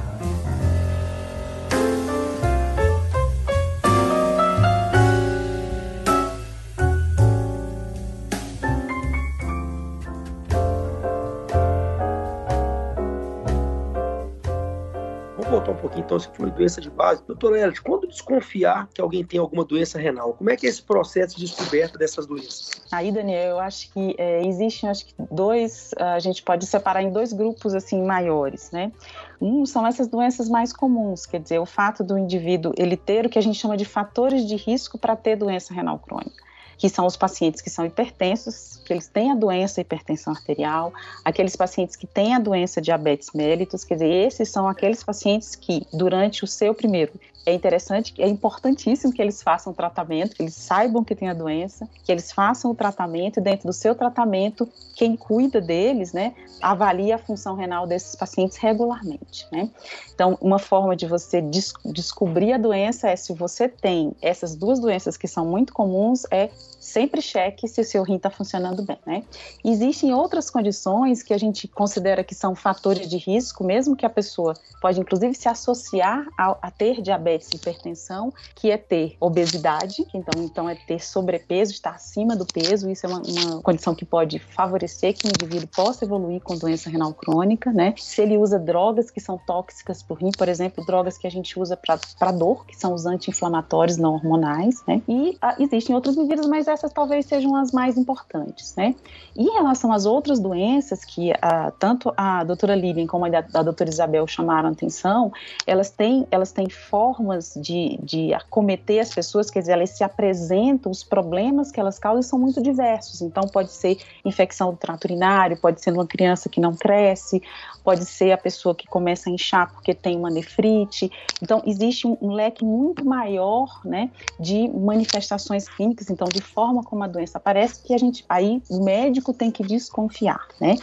Pouquinho, 15.82 16.04
então, 16.04 16.18
se 16.18 16.28
for 16.32 16.50
doença 16.50 16.80
de 16.80 16.88
base. 16.88 17.22
Doutora 17.26 17.60
Elis, 17.60 17.78
quando 17.80 18.06
desconfiar 18.06 18.88
que 18.94 19.00
alguém 19.00 19.24
tem 19.24 19.38
alguma 19.38 19.64
doença 19.64 19.98
renal, 19.98 20.32
como 20.34 20.50
é 20.50 20.56
que 20.56 20.66
é 20.66 20.70
esse 20.70 20.82
processo 20.82 21.36
de 21.36 21.44
descoberta 21.44 21.98
dessas 21.98 22.26
doenças? 22.26 22.70
Aí, 22.90 23.10
Daniel, 23.10 23.50
eu 23.50 23.58
acho 23.58 23.92
que 23.92 24.14
é, 24.16 24.46
existem, 24.46 24.88
acho 24.88 25.06
que 25.06 25.14
dois, 25.30 25.90
a 25.98 26.18
gente 26.18 26.42
pode 26.42 26.66
separar 26.66 27.02
em 27.02 27.10
dois 27.10 27.32
grupos, 27.32 27.74
assim, 27.74 28.02
maiores, 28.02 28.70
né? 28.70 28.92
Um 29.40 29.66
são 29.66 29.86
essas 29.86 30.06
doenças 30.06 30.48
mais 30.48 30.72
comuns, 30.72 31.26
quer 31.26 31.40
dizer, 31.40 31.58
o 31.58 31.66
fato 31.66 32.04
do 32.04 32.16
indivíduo 32.16 32.72
ele 32.76 32.96
ter 32.96 33.26
o 33.26 33.28
que 33.28 33.38
a 33.38 33.42
gente 33.42 33.58
chama 33.58 33.76
de 33.76 33.84
fatores 33.84 34.46
de 34.46 34.54
risco 34.56 34.96
para 34.96 35.16
ter 35.16 35.36
doença 35.36 35.74
renal 35.74 35.98
crônica. 35.98 36.51
Que 36.82 36.88
são 36.88 37.06
os 37.06 37.16
pacientes 37.16 37.60
que 37.60 37.70
são 37.70 37.86
hipertensos, 37.86 38.80
que 38.84 38.92
eles 38.92 39.06
têm 39.06 39.30
a 39.30 39.36
doença 39.36 39.80
hipertensão 39.80 40.32
arterial, 40.32 40.92
aqueles 41.24 41.54
pacientes 41.54 41.94
que 41.94 42.08
têm 42.08 42.34
a 42.34 42.40
doença 42.40 42.82
diabetes 42.82 43.30
mellitus, 43.32 43.84
quer 43.84 43.94
dizer, 43.94 44.08
esses 44.08 44.48
são 44.48 44.66
aqueles 44.66 45.00
pacientes 45.04 45.54
que, 45.54 45.86
durante 45.92 46.42
o 46.42 46.46
seu 46.48 46.74
primeiro 46.74 47.12
é 47.44 47.52
interessante, 47.52 48.14
é 48.18 48.28
importantíssimo 48.28 49.12
que 49.12 49.20
eles 49.20 49.42
façam 49.42 49.72
o 49.72 49.76
tratamento, 49.76 50.36
que 50.36 50.42
eles 50.42 50.54
saibam 50.54 51.02
que 51.02 51.14
tem 51.14 51.28
a 51.28 51.34
doença, 51.34 51.88
que 52.04 52.12
eles 52.12 52.30
façam 52.30 52.70
o 52.70 52.74
tratamento 52.74 53.40
e 53.40 53.42
dentro 53.42 53.66
do 53.66 53.72
seu 53.72 53.94
tratamento, 53.94 54.68
quem 54.94 55.16
cuida 55.16 55.60
deles, 55.60 56.12
né, 56.12 56.34
avalia 56.60 57.16
a 57.16 57.18
função 57.18 57.56
renal 57.56 57.86
desses 57.86 58.14
pacientes 58.14 58.56
regularmente, 58.58 59.46
né. 59.50 59.70
Então, 60.14 60.38
uma 60.40 60.58
forma 60.58 60.94
de 60.94 61.06
você 61.06 61.40
des 61.40 61.72
descobrir 61.84 62.52
a 62.52 62.58
doença 62.58 63.08
é 63.08 63.16
se 63.16 63.32
você 63.32 63.68
tem 63.68 64.14
essas 64.22 64.54
duas 64.54 64.78
doenças 64.78 65.16
que 65.16 65.26
são 65.26 65.44
muito 65.44 65.72
comuns, 65.72 66.24
é 66.30 66.48
sempre 66.78 67.22
cheque 67.22 67.66
se 67.66 67.80
o 67.80 67.84
seu 67.84 68.02
rim 68.02 68.16
está 68.16 68.28
funcionando 68.28 68.82
bem, 68.82 68.98
né? 69.06 69.22
Existem 69.64 70.12
outras 70.12 70.50
condições 70.50 71.22
que 71.22 71.32
a 71.32 71.38
gente 71.38 71.66
considera 71.68 72.24
que 72.24 72.34
são 72.34 72.54
fatores 72.54 73.08
de 73.08 73.16
risco, 73.16 73.64
mesmo 73.64 73.96
que 73.96 74.04
a 74.04 74.10
pessoa 74.10 74.54
pode 74.80 75.00
inclusive 75.00 75.34
se 75.34 75.48
associar 75.48 76.26
a, 76.36 76.56
a 76.60 76.70
ter 76.70 77.00
diabetes 77.00 77.31
hipertensão, 77.34 78.32
que 78.54 78.70
é 78.70 78.76
ter 78.76 79.16
obesidade, 79.18 80.06
então, 80.14 80.42
então 80.42 80.68
é 80.68 80.74
ter 80.74 81.02
sobrepeso, 81.02 81.72
estar 81.72 81.94
acima 81.94 82.36
do 82.36 82.46
peso, 82.46 82.90
isso 82.90 83.06
é 83.06 83.08
uma, 83.08 83.22
uma 83.22 83.62
condição 83.62 83.94
que 83.94 84.04
pode 84.04 84.38
favorecer 84.38 85.14
que 85.16 85.26
o 85.26 85.30
indivíduo 85.30 85.68
possa 85.74 86.04
evoluir 86.04 86.42
com 86.42 86.56
doença 86.56 86.90
renal 86.90 87.14
crônica, 87.14 87.72
né? 87.72 87.94
Se 87.96 88.20
ele 88.20 88.36
usa 88.36 88.58
drogas 88.58 89.10
que 89.10 89.20
são 89.20 89.38
tóxicas 89.38 90.02
para 90.02 90.14
o 90.14 90.16
rim, 90.16 90.30
por 90.36 90.48
exemplo, 90.48 90.84
drogas 90.84 91.16
que 91.16 91.26
a 91.26 91.30
gente 91.30 91.58
usa 91.58 91.76
para 91.76 92.32
dor, 92.32 92.66
que 92.66 92.76
são 92.76 92.92
os 92.92 93.06
anti-inflamatórios 93.06 93.96
não 93.96 94.14
hormonais, 94.14 94.82
né? 94.86 95.02
E 95.08 95.38
a, 95.40 95.50
ah, 95.50 95.56
existem 95.58 95.94
outras 95.94 96.16
medidas, 96.16 96.46
mas 96.46 96.68
essa 96.68 96.82
essas 96.82 96.92
talvez 96.92 97.26
sejam 97.26 97.54
as 97.54 97.70
mais 97.70 97.96
importantes, 97.96 98.74
né? 98.76 98.94
E 99.36 99.44
em 99.44 99.52
relação 99.52 99.92
às 99.92 100.04
outras 100.04 100.40
doenças 100.40 101.04
que 101.04 101.32
a, 101.40 101.70
tanto 101.70 102.12
a 102.16 102.42
doutora 102.42 102.74
Lilian 102.74 103.06
como 103.06 103.24
a, 103.24 103.28
a 103.28 103.62
doutora 103.62 103.88
Isabel 103.88 104.26
chamaram 104.26 104.70
atenção, 104.70 105.32
elas 105.66 105.90
têm, 105.90 106.26
elas 106.30 106.50
têm 106.50 106.68
formas 106.68 107.21
de, 107.56 107.98
de 108.02 108.34
acometer 108.34 109.00
as 109.00 109.14
pessoas, 109.14 109.50
quer 109.50 109.60
dizer, 109.60 109.72
elas 109.72 109.90
se 109.90 110.04
apresentam, 110.04 110.90
os 110.90 111.04
problemas 111.04 111.70
que 111.70 111.78
elas 111.78 111.98
causam 111.98 112.22
são 112.22 112.38
muito 112.38 112.62
diversos. 112.62 113.22
Então, 113.22 113.44
pode 113.44 113.72
ser 113.72 113.98
infecção 114.24 114.70
do 114.70 114.76
trato 114.76 115.04
urinário, 115.04 115.56
pode 115.56 115.80
ser 115.80 115.92
uma 115.92 116.06
criança 116.06 116.48
que 116.48 116.60
não 116.60 116.74
cresce, 116.74 117.42
pode 117.84 118.04
ser 118.04 118.32
a 118.32 118.38
pessoa 118.38 118.74
que 118.74 118.86
começa 118.86 119.28
a 119.28 119.32
inchar 119.32 119.72
porque 119.72 119.94
tem 119.94 120.16
uma 120.16 120.30
nefrite. 120.30 121.10
Então, 121.40 121.62
existe 121.66 122.06
um, 122.06 122.16
um 122.20 122.32
leque 122.32 122.64
muito 122.64 123.04
maior, 123.04 123.80
né, 123.84 124.10
de 124.38 124.68
manifestações 124.68 125.68
clínicas, 125.68 126.10
então, 126.10 126.28
de 126.28 126.40
forma 126.40 126.82
como 126.82 127.02
a 127.04 127.06
doença 127.06 127.38
aparece 127.38 127.82
que 127.82 127.94
a 127.94 127.98
gente 127.98 128.24
aí 128.28 128.62
o 128.70 128.84
médico 128.84 129.32
tem 129.32 129.50
que 129.50 129.62
desconfiar, 129.62 130.46
né? 130.60 130.76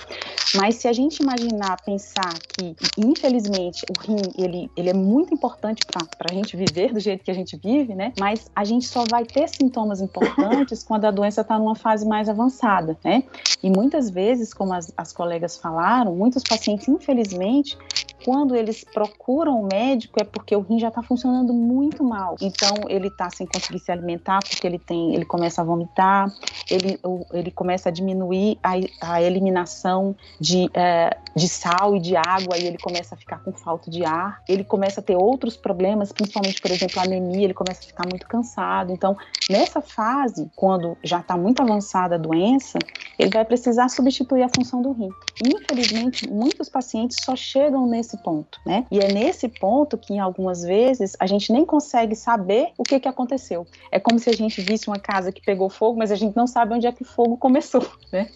Mas 0.56 0.76
se 0.76 0.88
a 0.88 0.94
gente 0.94 1.22
imaginar, 1.22 1.82
pensar 1.84 2.34
que 2.58 2.76
infelizmente 2.98 3.86
o 3.90 4.02
rim 4.02 4.18
ele, 4.38 4.70
ele 4.76 4.90
é 4.90 4.94
muito 4.94 5.34
importante 5.34 5.82
para 5.86 6.30
a 6.30 6.34
gente 6.34 6.58
viver 6.58 6.94
do 6.94 7.00
jeito 7.00 7.24
que 7.24 7.32
a 7.32 7.34
gente 7.34 7.58
vive, 7.58 7.96
né? 7.96 8.14
Mas 8.20 8.50
a 8.56 8.64
gente 8.64 8.88
só 8.88 9.04
vai 9.10 9.26
ter 9.26 9.48
sintomas 9.48 10.02
importantes 10.02 10.84
quando 10.84 11.06
a 11.06 11.12
doença 11.12 11.42
está 11.42 11.58
numa 11.58 11.76
fase 11.76 12.06
mais 12.06 12.28
avançada, 12.28 12.98
né? 13.04 13.24
E 13.62 13.70
muitas 13.70 14.10
vezes, 14.10 14.54
como 14.54 14.74
as, 14.74 14.92
as 14.98 15.14
colegas 15.14 15.58
falaram, 15.58 16.16
muitos 16.16 16.44
pacientes 16.44 16.89
infelizmente 16.90 17.78
quando 18.24 18.56
eles 18.56 18.84
procuram 18.84 19.62
o 19.62 19.68
médico 19.68 20.22
é 20.22 20.24
porque 20.24 20.56
o 20.56 20.62
rim 20.62 20.80
já 20.80 20.90
está 20.90 21.02
funcionando 21.02 21.54
muito 21.54 22.04
mal. 22.04 22.36
Então 22.42 22.90
ele 22.90 23.08
está 23.08 23.30
sem 23.30 23.46
conseguir 23.48 23.80
se 23.80 23.92
alimentar 23.92 24.40
porque 24.48 24.66
ele 24.66 24.80
tem, 24.80 25.16
ele 25.16 25.26
começa 25.26 25.62
a 25.62 25.64
vomitar, 25.64 26.32
ele, 26.70 27.00
ele 27.34 27.52
começa 27.52 27.90
a 27.90 27.92
diminuir 27.92 28.58
a, 28.64 28.74
a 29.02 29.22
eliminação 29.22 30.16
de, 30.40 30.70
é, 30.74 31.18
de 31.36 31.48
sal 31.48 31.96
e 31.96 32.00
de 32.00 32.16
água 32.16 32.58
e 32.58 32.66
ele 32.66 32.78
começa 32.78 33.16
a 33.16 33.18
ficar 33.18 33.40
com 33.44 33.52
falta 33.52 33.90
de 33.90 34.06
ar. 34.06 34.42
Ele 34.48 34.64
começa 34.64 35.00
a 35.00 35.04
ter 35.04 35.16
outros 35.16 35.56
problemas, 35.56 36.12
principalmente, 36.12 36.62
por 36.62 36.72
exemplo, 36.72 37.00
a 37.00 37.04
anemia, 37.04 37.46
ele 37.46 37.54
começa 37.54 37.82
a 37.82 37.88
ficar 37.88 38.08
muito 38.10 38.28
cansado. 38.28 38.92
Então, 38.92 39.18
nessa 39.50 39.82
fase, 39.82 40.50
quando 40.56 40.98
já 41.04 41.20
está 41.20 41.38
muito 41.38 41.62
avançada 41.62 42.16
a 42.16 42.18
doença, 42.18 42.80
ele 43.18 43.30
vai 43.30 43.46
precisar 43.46 43.90
substituir 43.90 44.44
a 44.44 44.50
função 44.50 44.82
do 44.82 44.92
rim. 44.92 45.10
Infelizmente, 45.44 46.30
muitos 46.30 46.70
pacientes 46.70 47.18
só 47.24 47.36
chegam 47.36 47.86
nesse 47.88 48.09
ponto, 48.18 48.60
né? 48.66 48.86
E 48.92 49.00
é 49.00 49.12
nesse 49.12 49.48
ponto 49.48 49.98
que, 49.98 50.14
em 50.14 50.20
algumas 50.20 50.64
vezes, 50.64 51.16
a 51.20 51.28
gente 51.28 51.52
nem 51.52 51.66
consegue 51.66 52.16
saber 52.16 52.70
o 52.78 52.84
que, 52.84 53.00
que 53.00 53.08
aconteceu. 53.08 53.66
É 53.92 54.00
como 54.00 54.20
se 54.20 54.30
a 54.30 54.34
gente 54.34 54.62
visse 54.62 54.88
uma 54.88 55.00
casa 55.00 55.32
que 55.32 55.42
pegou 55.42 55.70
fogo, 55.70 55.98
mas 55.98 56.12
a 56.12 56.16
gente 56.16 56.36
não 56.36 56.48
sabe 56.48 56.74
onde 56.74 56.88
é 56.88 56.92
que 56.92 57.02
o 57.02 57.06
fogo 57.06 57.38
começou, 57.38 57.86
né? 58.12 58.30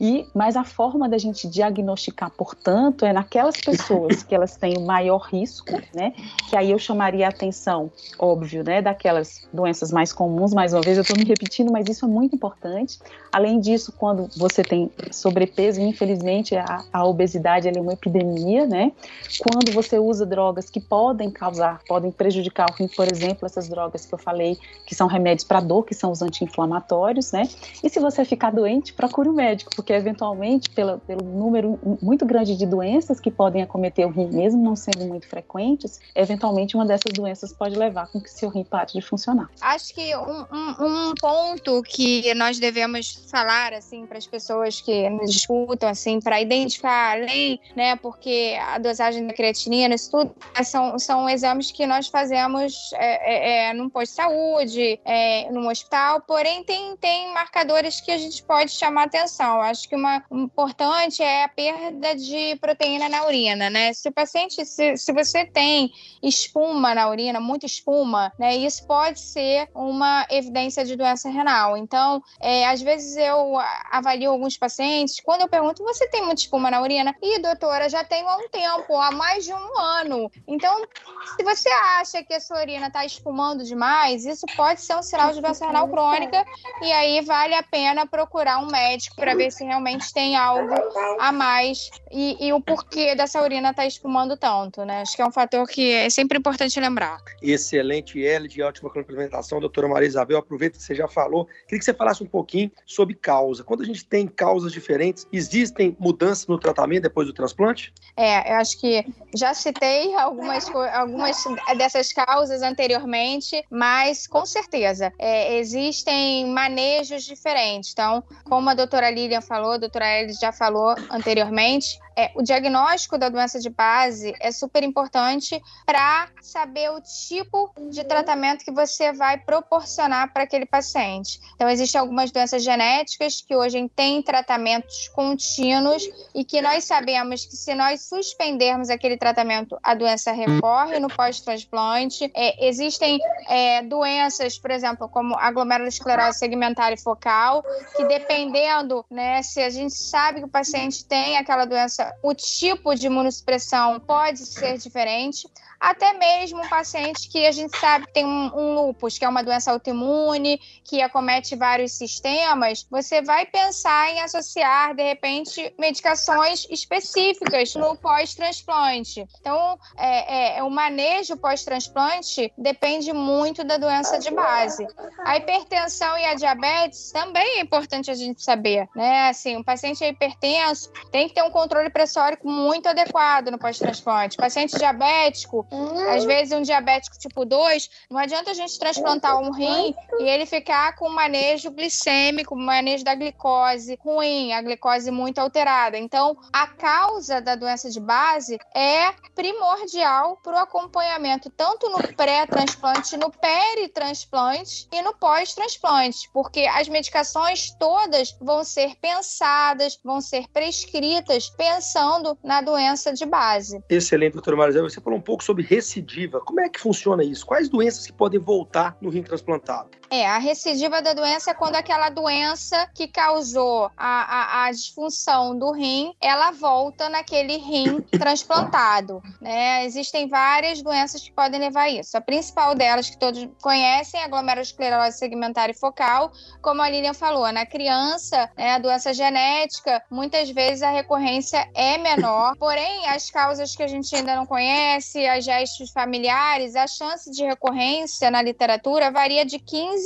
E, 0.00 0.26
mas 0.34 0.56
a 0.56 0.64
forma 0.64 1.08
da 1.08 1.18
gente 1.18 1.48
diagnosticar, 1.48 2.30
portanto, 2.30 3.04
é 3.04 3.12
naquelas 3.12 3.56
pessoas 3.56 4.22
que 4.22 4.34
elas 4.34 4.56
têm 4.56 4.76
o 4.76 4.86
maior 4.86 5.18
risco, 5.18 5.72
né? 5.94 6.12
Que 6.48 6.56
aí 6.56 6.70
eu 6.70 6.78
chamaria 6.78 7.26
a 7.26 7.30
atenção, 7.30 7.90
óbvio, 8.18 8.62
né? 8.64 8.80
Daquelas 8.80 9.48
doenças 9.52 9.90
mais 9.90 10.12
comuns, 10.12 10.52
mais 10.52 10.72
uma 10.72 10.82
vez 10.82 10.96
eu 10.96 11.02
estou 11.02 11.16
me 11.16 11.24
repetindo, 11.24 11.70
mas 11.72 11.88
isso 11.88 12.04
é 12.04 12.08
muito 12.08 12.34
importante. 12.34 12.98
Além 13.32 13.60
disso, 13.60 13.92
quando 13.96 14.28
você 14.36 14.62
tem 14.62 14.90
sobrepeso, 15.10 15.80
infelizmente 15.80 16.56
a, 16.56 16.84
a 16.92 17.04
obesidade 17.04 17.68
é 17.68 17.80
uma 17.80 17.92
epidemia, 17.92 18.66
né? 18.66 18.92
Quando 19.38 19.72
você 19.72 19.98
usa 19.98 20.24
drogas 20.24 20.70
que 20.70 20.80
podem 20.80 21.30
causar, 21.30 21.80
podem 21.86 22.10
prejudicar 22.10 22.66
o 22.70 22.74
rim, 22.74 22.88
por 22.88 23.10
exemplo, 23.10 23.46
essas 23.46 23.68
drogas 23.68 24.06
que 24.06 24.14
eu 24.14 24.18
falei, 24.18 24.58
que 24.86 24.94
são 24.94 25.06
remédios 25.06 25.44
para 25.44 25.60
dor, 25.60 25.84
que 25.84 25.94
são 25.94 26.10
os 26.10 26.22
anti-inflamatórios, 26.22 27.32
né? 27.32 27.48
E 27.82 27.88
se 27.88 28.00
você 28.00 28.24
ficar 28.24 28.50
doente, 28.50 28.92
procure 28.92 29.28
o 29.28 29.32
um 29.32 29.34
médico, 29.34 29.70
porque 29.74 29.92
eventualmente, 29.92 30.70
pelo 30.70 31.00
número 31.22 31.78
muito 32.02 32.24
grande 32.24 32.56
de 32.56 32.66
doenças 32.66 33.20
que 33.20 33.30
podem 33.30 33.62
acometer 33.62 34.06
o 34.06 34.10
rim, 34.10 34.28
mesmo 34.28 34.62
não 34.62 34.74
sendo 34.74 35.04
muito 35.06 35.28
frequentes, 35.28 36.00
eventualmente 36.14 36.74
uma 36.74 36.86
dessas 36.86 37.12
doenças 37.12 37.52
pode 37.52 37.76
levar 37.76 38.06
com 38.08 38.20
que 38.20 38.30
seu 38.30 38.48
rim 38.48 38.64
pare 38.64 38.92
de 38.92 39.02
funcionar. 39.02 39.50
Acho 39.60 39.94
que 39.94 40.16
um, 40.16 40.46
um, 40.52 41.10
um 41.10 41.14
ponto 41.20 41.82
que 41.82 42.32
nós 42.34 42.58
devemos 42.58 43.26
falar 43.30 43.72
assim 43.72 44.06
para 44.06 44.18
as 44.18 44.26
pessoas 44.26 44.80
que 44.80 45.08
nos 45.10 45.30
escutam 45.30 45.88
assim 45.88 46.20
para 46.20 46.40
identificar 46.40 47.16
além, 47.18 47.60
né, 47.76 47.96
porque 47.96 48.56
a 48.60 48.78
dosagem 48.88 49.26
da 49.26 49.32
creatinina, 49.32 49.94
isso 49.94 50.10
tudo 50.10 50.34
são, 50.64 50.98
são 50.98 51.28
exames 51.28 51.70
que 51.70 51.86
nós 51.86 52.08
fazemos 52.08 52.90
é, 52.94 53.66
é, 53.66 53.68
é 53.68 53.72
num 53.72 53.88
posto 53.88 54.12
de 54.12 54.16
saúde, 54.16 55.00
é, 55.04 55.50
num 55.50 55.68
hospital, 55.68 56.22
porém 56.22 56.64
tem, 56.64 56.96
tem 56.96 57.32
marcadores 57.32 58.00
que 58.00 58.10
a 58.10 58.18
gente 58.18 58.42
pode 58.42 58.72
chamar 58.72 59.04
atenção. 59.04 59.60
Acho 59.60 59.88
que 59.88 59.96
uma 59.96 60.24
importante 60.30 61.22
é 61.22 61.44
a 61.44 61.48
perda 61.48 62.14
de 62.14 62.56
proteína 62.56 63.08
na 63.08 63.24
urina, 63.26 63.70
né? 63.70 63.92
Se 63.92 64.08
o 64.08 64.12
paciente, 64.12 64.64
se, 64.64 64.96
se 64.96 65.12
você 65.12 65.44
tem 65.44 65.92
espuma 66.22 66.94
na 66.94 67.08
urina, 67.08 67.40
muita 67.40 67.66
espuma, 67.66 68.32
né, 68.38 68.56
isso 68.56 68.86
pode 68.86 69.20
ser 69.20 69.68
uma 69.74 70.26
evidência 70.30 70.84
de 70.84 70.96
doença 70.96 71.28
renal. 71.28 71.76
Então, 71.76 72.22
é, 72.40 72.66
às 72.66 72.80
vezes 72.80 73.16
eu 73.16 73.56
avalio 73.90 74.30
alguns 74.30 74.56
pacientes, 74.56 75.20
quando 75.20 75.42
eu 75.42 75.48
pergunto, 75.48 75.82
você 75.82 76.08
tem 76.08 76.22
muita 76.24 76.40
espuma 76.40 76.70
na 76.70 76.80
urina? 76.80 77.14
E 77.22 77.38
doutora, 77.40 77.88
já 77.88 78.04
tenho 78.04 78.28
há 78.28 78.36
um 78.36 78.48
tempo, 78.48 78.77
há 79.00 79.10
mais 79.10 79.44
de 79.44 79.52
um 79.52 79.78
ano. 79.78 80.30
Então, 80.46 80.82
se 81.36 81.44
você 81.44 81.68
acha 81.68 82.22
que 82.22 82.34
a 82.34 82.40
sua 82.40 82.60
urina 82.60 82.88
está 82.88 83.04
espumando 83.04 83.64
demais, 83.64 84.24
isso 84.24 84.46
pode 84.56 84.80
ser 84.80 84.96
um 84.96 85.02
sinal 85.02 85.32
de 85.32 85.40
doença 85.40 85.66
renal 85.66 85.88
crônica 85.88 86.44
e 86.82 86.92
aí 86.92 87.20
vale 87.22 87.54
a 87.54 87.62
pena 87.62 88.06
procurar 88.06 88.58
um 88.58 88.66
médico 88.66 89.16
para 89.16 89.34
ver 89.34 89.50
se 89.50 89.64
realmente 89.64 90.12
tem 90.12 90.36
algo 90.36 90.74
a 91.18 91.32
mais 91.32 91.90
e, 92.10 92.46
e 92.46 92.52
o 92.52 92.60
porquê 92.60 93.14
dessa 93.14 93.42
urina 93.42 93.70
estar 93.70 93.82
tá 93.82 93.86
espumando 93.86 94.36
tanto, 94.36 94.84
né? 94.84 95.02
Acho 95.02 95.16
que 95.16 95.22
é 95.22 95.26
um 95.26 95.32
fator 95.32 95.66
que 95.66 95.92
é 95.92 96.10
sempre 96.10 96.38
importante 96.38 96.78
lembrar. 96.80 97.18
Excelente, 97.42 98.24
L, 98.24 98.48
de 98.48 98.62
ótima 98.62 98.90
complementação, 98.90 99.60
doutora 99.60 99.88
Maria 99.88 100.08
Isabel. 100.08 100.38
Aproveita 100.38 100.78
que 100.78 100.82
você 100.82 100.94
já 100.94 101.08
falou. 101.08 101.46
Queria 101.66 101.78
que 101.78 101.84
você 101.84 101.94
falasse 101.94 102.22
um 102.22 102.26
pouquinho 102.26 102.70
sobre 102.86 103.14
causa. 103.14 103.64
Quando 103.64 103.82
a 103.82 103.86
gente 103.86 104.04
tem 104.04 104.26
causas 104.26 104.72
diferentes, 104.72 105.26
existem 105.32 105.96
mudanças 105.98 106.46
no 106.46 106.58
tratamento 106.58 107.02
depois 107.02 107.26
do 107.26 107.32
transplante? 107.32 107.92
É, 108.16 108.52
eu 108.52 108.56
acho 108.56 108.67
que 108.74 109.04
já 109.34 109.54
citei 109.54 110.14
algumas, 110.14 110.68
algumas 110.92 111.44
dessas 111.76 112.12
causas 112.12 112.62
anteriormente, 112.62 113.64
mas 113.70 114.26
com 114.26 114.44
certeza 114.46 115.12
é, 115.18 115.58
existem 115.58 116.46
manejos 116.46 117.24
diferentes. 117.24 117.92
Então, 117.92 118.22
como 118.44 118.70
a 118.70 118.74
doutora 118.74 119.10
Lilian 119.10 119.40
falou, 119.40 119.72
a 119.72 119.78
doutora 119.78 120.20
Ellis 120.20 120.38
já 120.38 120.52
falou 120.52 120.94
anteriormente, 121.10 121.98
é, 122.18 122.32
o 122.34 122.42
diagnóstico 122.42 123.16
da 123.16 123.28
doença 123.28 123.60
de 123.60 123.70
base 123.70 124.34
é 124.40 124.50
super 124.50 124.82
importante 124.82 125.62
para 125.86 126.28
saber 126.42 126.90
o 126.90 127.00
tipo 127.00 127.72
de 127.90 128.02
tratamento 128.02 128.64
que 128.64 128.72
você 128.72 129.12
vai 129.12 129.38
proporcionar 129.38 130.32
para 130.32 130.42
aquele 130.42 130.66
paciente. 130.66 131.38
Então, 131.54 131.68
existem 131.68 132.00
algumas 132.00 132.32
doenças 132.32 132.64
genéticas 132.64 133.40
que 133.40 133.54
hoje 133.54 133.88
têm 133.94 134.20
tratamentos 134.20 135.06
contínuos 135.14 136.02
e 136.34 136.44
que 136.44 136.60
nós 136.60 136.82
sabemos 136.82 137.44
que 137.44 137.54
se 137.54 137.72
nós 137.74 138.02
suspendermos 138.08 138.90
aquele 138.90 139.16
tratamento, 139.16 139.78
a 139.80 139.94
doença 139.94 140.32
recorre 140.32 140.98
no 140.98 141.08
pós-transplante. 141.08 142.28
É, 142.34 142.66
existem 142.66 143.20
é, 143.48 143.82
doenças, 143.82 144.58
por 144.58 144.72
exemplo, 144.72 145.08
como 145.08 145.36
glomerulosclerose 145.52 146.38
segmentar 146.38 146.92
e 146.92 146.96
focal, 146.96 147.62
que 147.96 148.04
dependendo, 148.04 149.04
né, 149.08 149.40
se 149.42 149.62
a 149.62 149.70
gente 149.70 149.94
sabe 149.94 150.40
que 150.40 150.46
o 150.46 150.48
paciente 150.48 151.04
tem 151.04 151.36
aquela 151.36 151.64
doença, 151.64 152.07
o 152.22 152.34
tipo 152.34 152.94
de 152.94 153.06
imunossupressão 153.06 153.98
pode 154.00 154.44
ser 154.46 154.78
diferente 154.78 155.48
até 155.80 156.12
mesmo 156.14 156.60
um 156.60 156.68
paciente 156.68 157.28
que 157.28 157.46
a 157.46 157.52
gente 157.52 157.76
sabe 157.78 158.06
que 158.06 158.12
tem 158.12 158.26
um, 158.26 158.50
um 158.54 158.74
lupus, 158.74 159.18
que 159.18 159.24
é 159.24 159.28
uma 159.28 159.42
doença 159.42 159.70
autoimune, 159.70 160.60
que 160.84 161.00
acomete 161.00 161.54
vários 161.54 161.92
sistemas, 161.92 162.86
você 162.90 163.22
vai 163.22 163.46
pensar 163.46 164.10
em 164.10 164.20
associar, 164.20 164.94
de 164.94 165.02
repente, 165.02 165.72
medicações 165.78 166.66
específicas 166.70 167.74
no 167.74 167.96
pós-transplante. 167.96 169.26
Então, 169.40 169.78
é, 169.96 170.56
é, 170.56 170.58
é 170.58 170.62
o 170.62 170.70
manejo 170.70 171.36
pós-transplante 171.36 172.52
depende 172.58 173.12
muito 173.12 173.62
da 173.62 173.76
doença 173.76 174.18
de 174.18 174.30
base. 174.30 174.86
A 175.24 175.36
hipertensão 175.36 176.16
e 176.18 176.24
a 176.24 176.34
diabetes 176.34 177.12
também 177.12 177.58
é 177.58 177.60
importante 177.60 178.10
a 178.10 178.14
gente 178.14 178.42
saber, 178.42 178.88
né? 178.94 179.28
Assim, 179.28 179.56
um 179.56 179.62
paciente 179.62 180.04
hipertenso 180.04 180.90
tem 181.10 181.28
que 181.28 181.34
ter 181.34 181.42
um 181.42 181.50
controle 181.50 181.90
pressórico 181.90 182.48
muito 182.48 182.88
adequado 182.88 183.50
no 183.50 183.58
pós-transplante. 183.58 184.36
Paciente 184.36 184.76
diabético 184.76 185.67
às 186.08 186.24
vezes, 186.24 186.52
um 186.52 186.62
diabético 186.62 187.18
tipo 187.18 187.44
2, 187.44 187.90
não 188.10 188.18
adianta 188.18 188.50
a 188.50 188.54
gente 188.54 188.78
transplantar 188.78 189.38
um 189.38 189.52
rim 189.52 189.94
e 190.18 190.24
ele 190.24 190.46
ficar 190.46 190.94
com 190.96 191.08
manejo 191.08 191.70
glicêmico, 191.70 192.56
manejo 192.56 193.04
da 193.04 193.14
glicose 193.14 193.98
ruim, 194.02 194.52
a 194.52 194.62
glicose 194.62 195.10
muito 195.10 195.38
alterada. 195.38 195.98
Então, 195.98 196.36
a 196.52 196.66
causa 196.66 197.40
da 197.40 197.54
doença 197.54 197.90
de 197.90 198.00
base 198.00 198.58
é 198.74 199.12
primordial 199.34 200.38
para 200.42 200.54
o 200.54 200.58
acompanhamento, 200.58 201.50
tanto 201.50 201.88
no 201.88 201.98
pré-transplante, 202.14 203.16
no 203.16 203.30
peri-transplante 203.30 204.88
e 204.92 205.02
no 205.02 205.14
pós-transplante, 205.14 206.28
porque 206.32 206.60
as 206.60 206.88
medicações 206.88 207.70
todas 207.78 208.36
vão 208.40 208.64
ser 208.64 208.96
pensadas, 208.96 209.98
vão 210.04 210.20
ser 210.20 210.48
prescritas 210.48 211.48
pensando 211.50 212.38
na 212.42 212.60
doença 212.60 213.12
de 213.12 213.26
base. 213.26 213.82
Excelente, 213.88 214.32
doutora 214.32 214.56
Marizela. 214.56 214.88
Você 214.88 215.00
falou 215.00 215.18
um 215.18 215.22
pouco 215.22 215.44
sobre 215.44 215.57
sobre 215.58 215.62
recidiva. 215.62 216.40
Como 216.40 216.60
é 216.60 216.68
que 216.68 216.80
funciona 216.80 217.24
isso? 217.24 217.44
Quais 217.44 217.68
doenças 217.68 218.06
que 218.06 218.12
podem 218.12 218.38
voltar 218.38 218.96
no 219.00 219.10
rim 219.10 219.22
transplantado? 219.22 219.90
É, 220.10 220.26
a 220.26 220.38
recidiva 220.38 221.02
da 221.02 221.12
doença 221.12 221.50
é 221.50 221.54
quando 221.54 221.76
aquela 221.76 222.08
doença 222.08 222.88
que 222.94 223.06
causou 223.06 223.90
a, 223.96 224.62
a, 224.62 224.64
a 224.64 224.70
disfunção 224.70 225.58
do 225.58 225.70
rim, 225.70 226.14
ela 226.20 226.50
volta 226.50 227.08
naquele 227.08 227.58
rim 227.58 228.00
transplantado. 228.00 229.22
Né? 229.40 229.84
Existem 229.84 230.26
várias 230.26 230.80
doenças 230.80 231.22
que 231.22 231.32
podem 231.32 231.60
levar 231.60 231.82
a 231.82 231.90
isso. 231.90 232.16
A 232.16 232.20
principal 232.20 232.74
delas, 232.74 233.10
que 233.10 233.18
todos 233.18 233.46
conhecem, 233.60 234.20
é 234.20 234.24
a 234.24 234.28
glomerulosclerose 234.28 235.18
segmentar 235.18 235.68
e 235.68 235.74
focal. 235.74 236.32
Como 236.62 236.80
a 236.80 236.88
Lilian 236.88 237.14
falou, 237.14 237.50
na 237.52 237.66
criança, 237.66 238.50
né, 238.56 238.72
a 238.72 238.78
doença 238.78 239.12
genética, 239.12 240.02
muitas 240.10 240.48
vezes 240.50 240.82
a 240.82 240.90
recorrência 240.90 241.68
é 241.74 241.98
menor. 241.98 242.54
Porém, 242.58 243.06
as 243.08 243.30
causas 243.30 243.76
que 243.76 243.82
a 243.82 243.88
gente 243.88 244.14
ainda 244.16 244.36
não 244.36 244.46
conhece, 244.46 245.26
as 245.26 245.44
gestos 245.44 245.90
familiares, 245.90 246.76
a 246.76 246.86
chance 246.86 247.30
de 247.30 247.44
recorrência 247.44 248.30
na 248.30 248.40
literatura 248.40 249.10
varia 249.10 249.44
de 249.44 249.58
15 249.58 249.97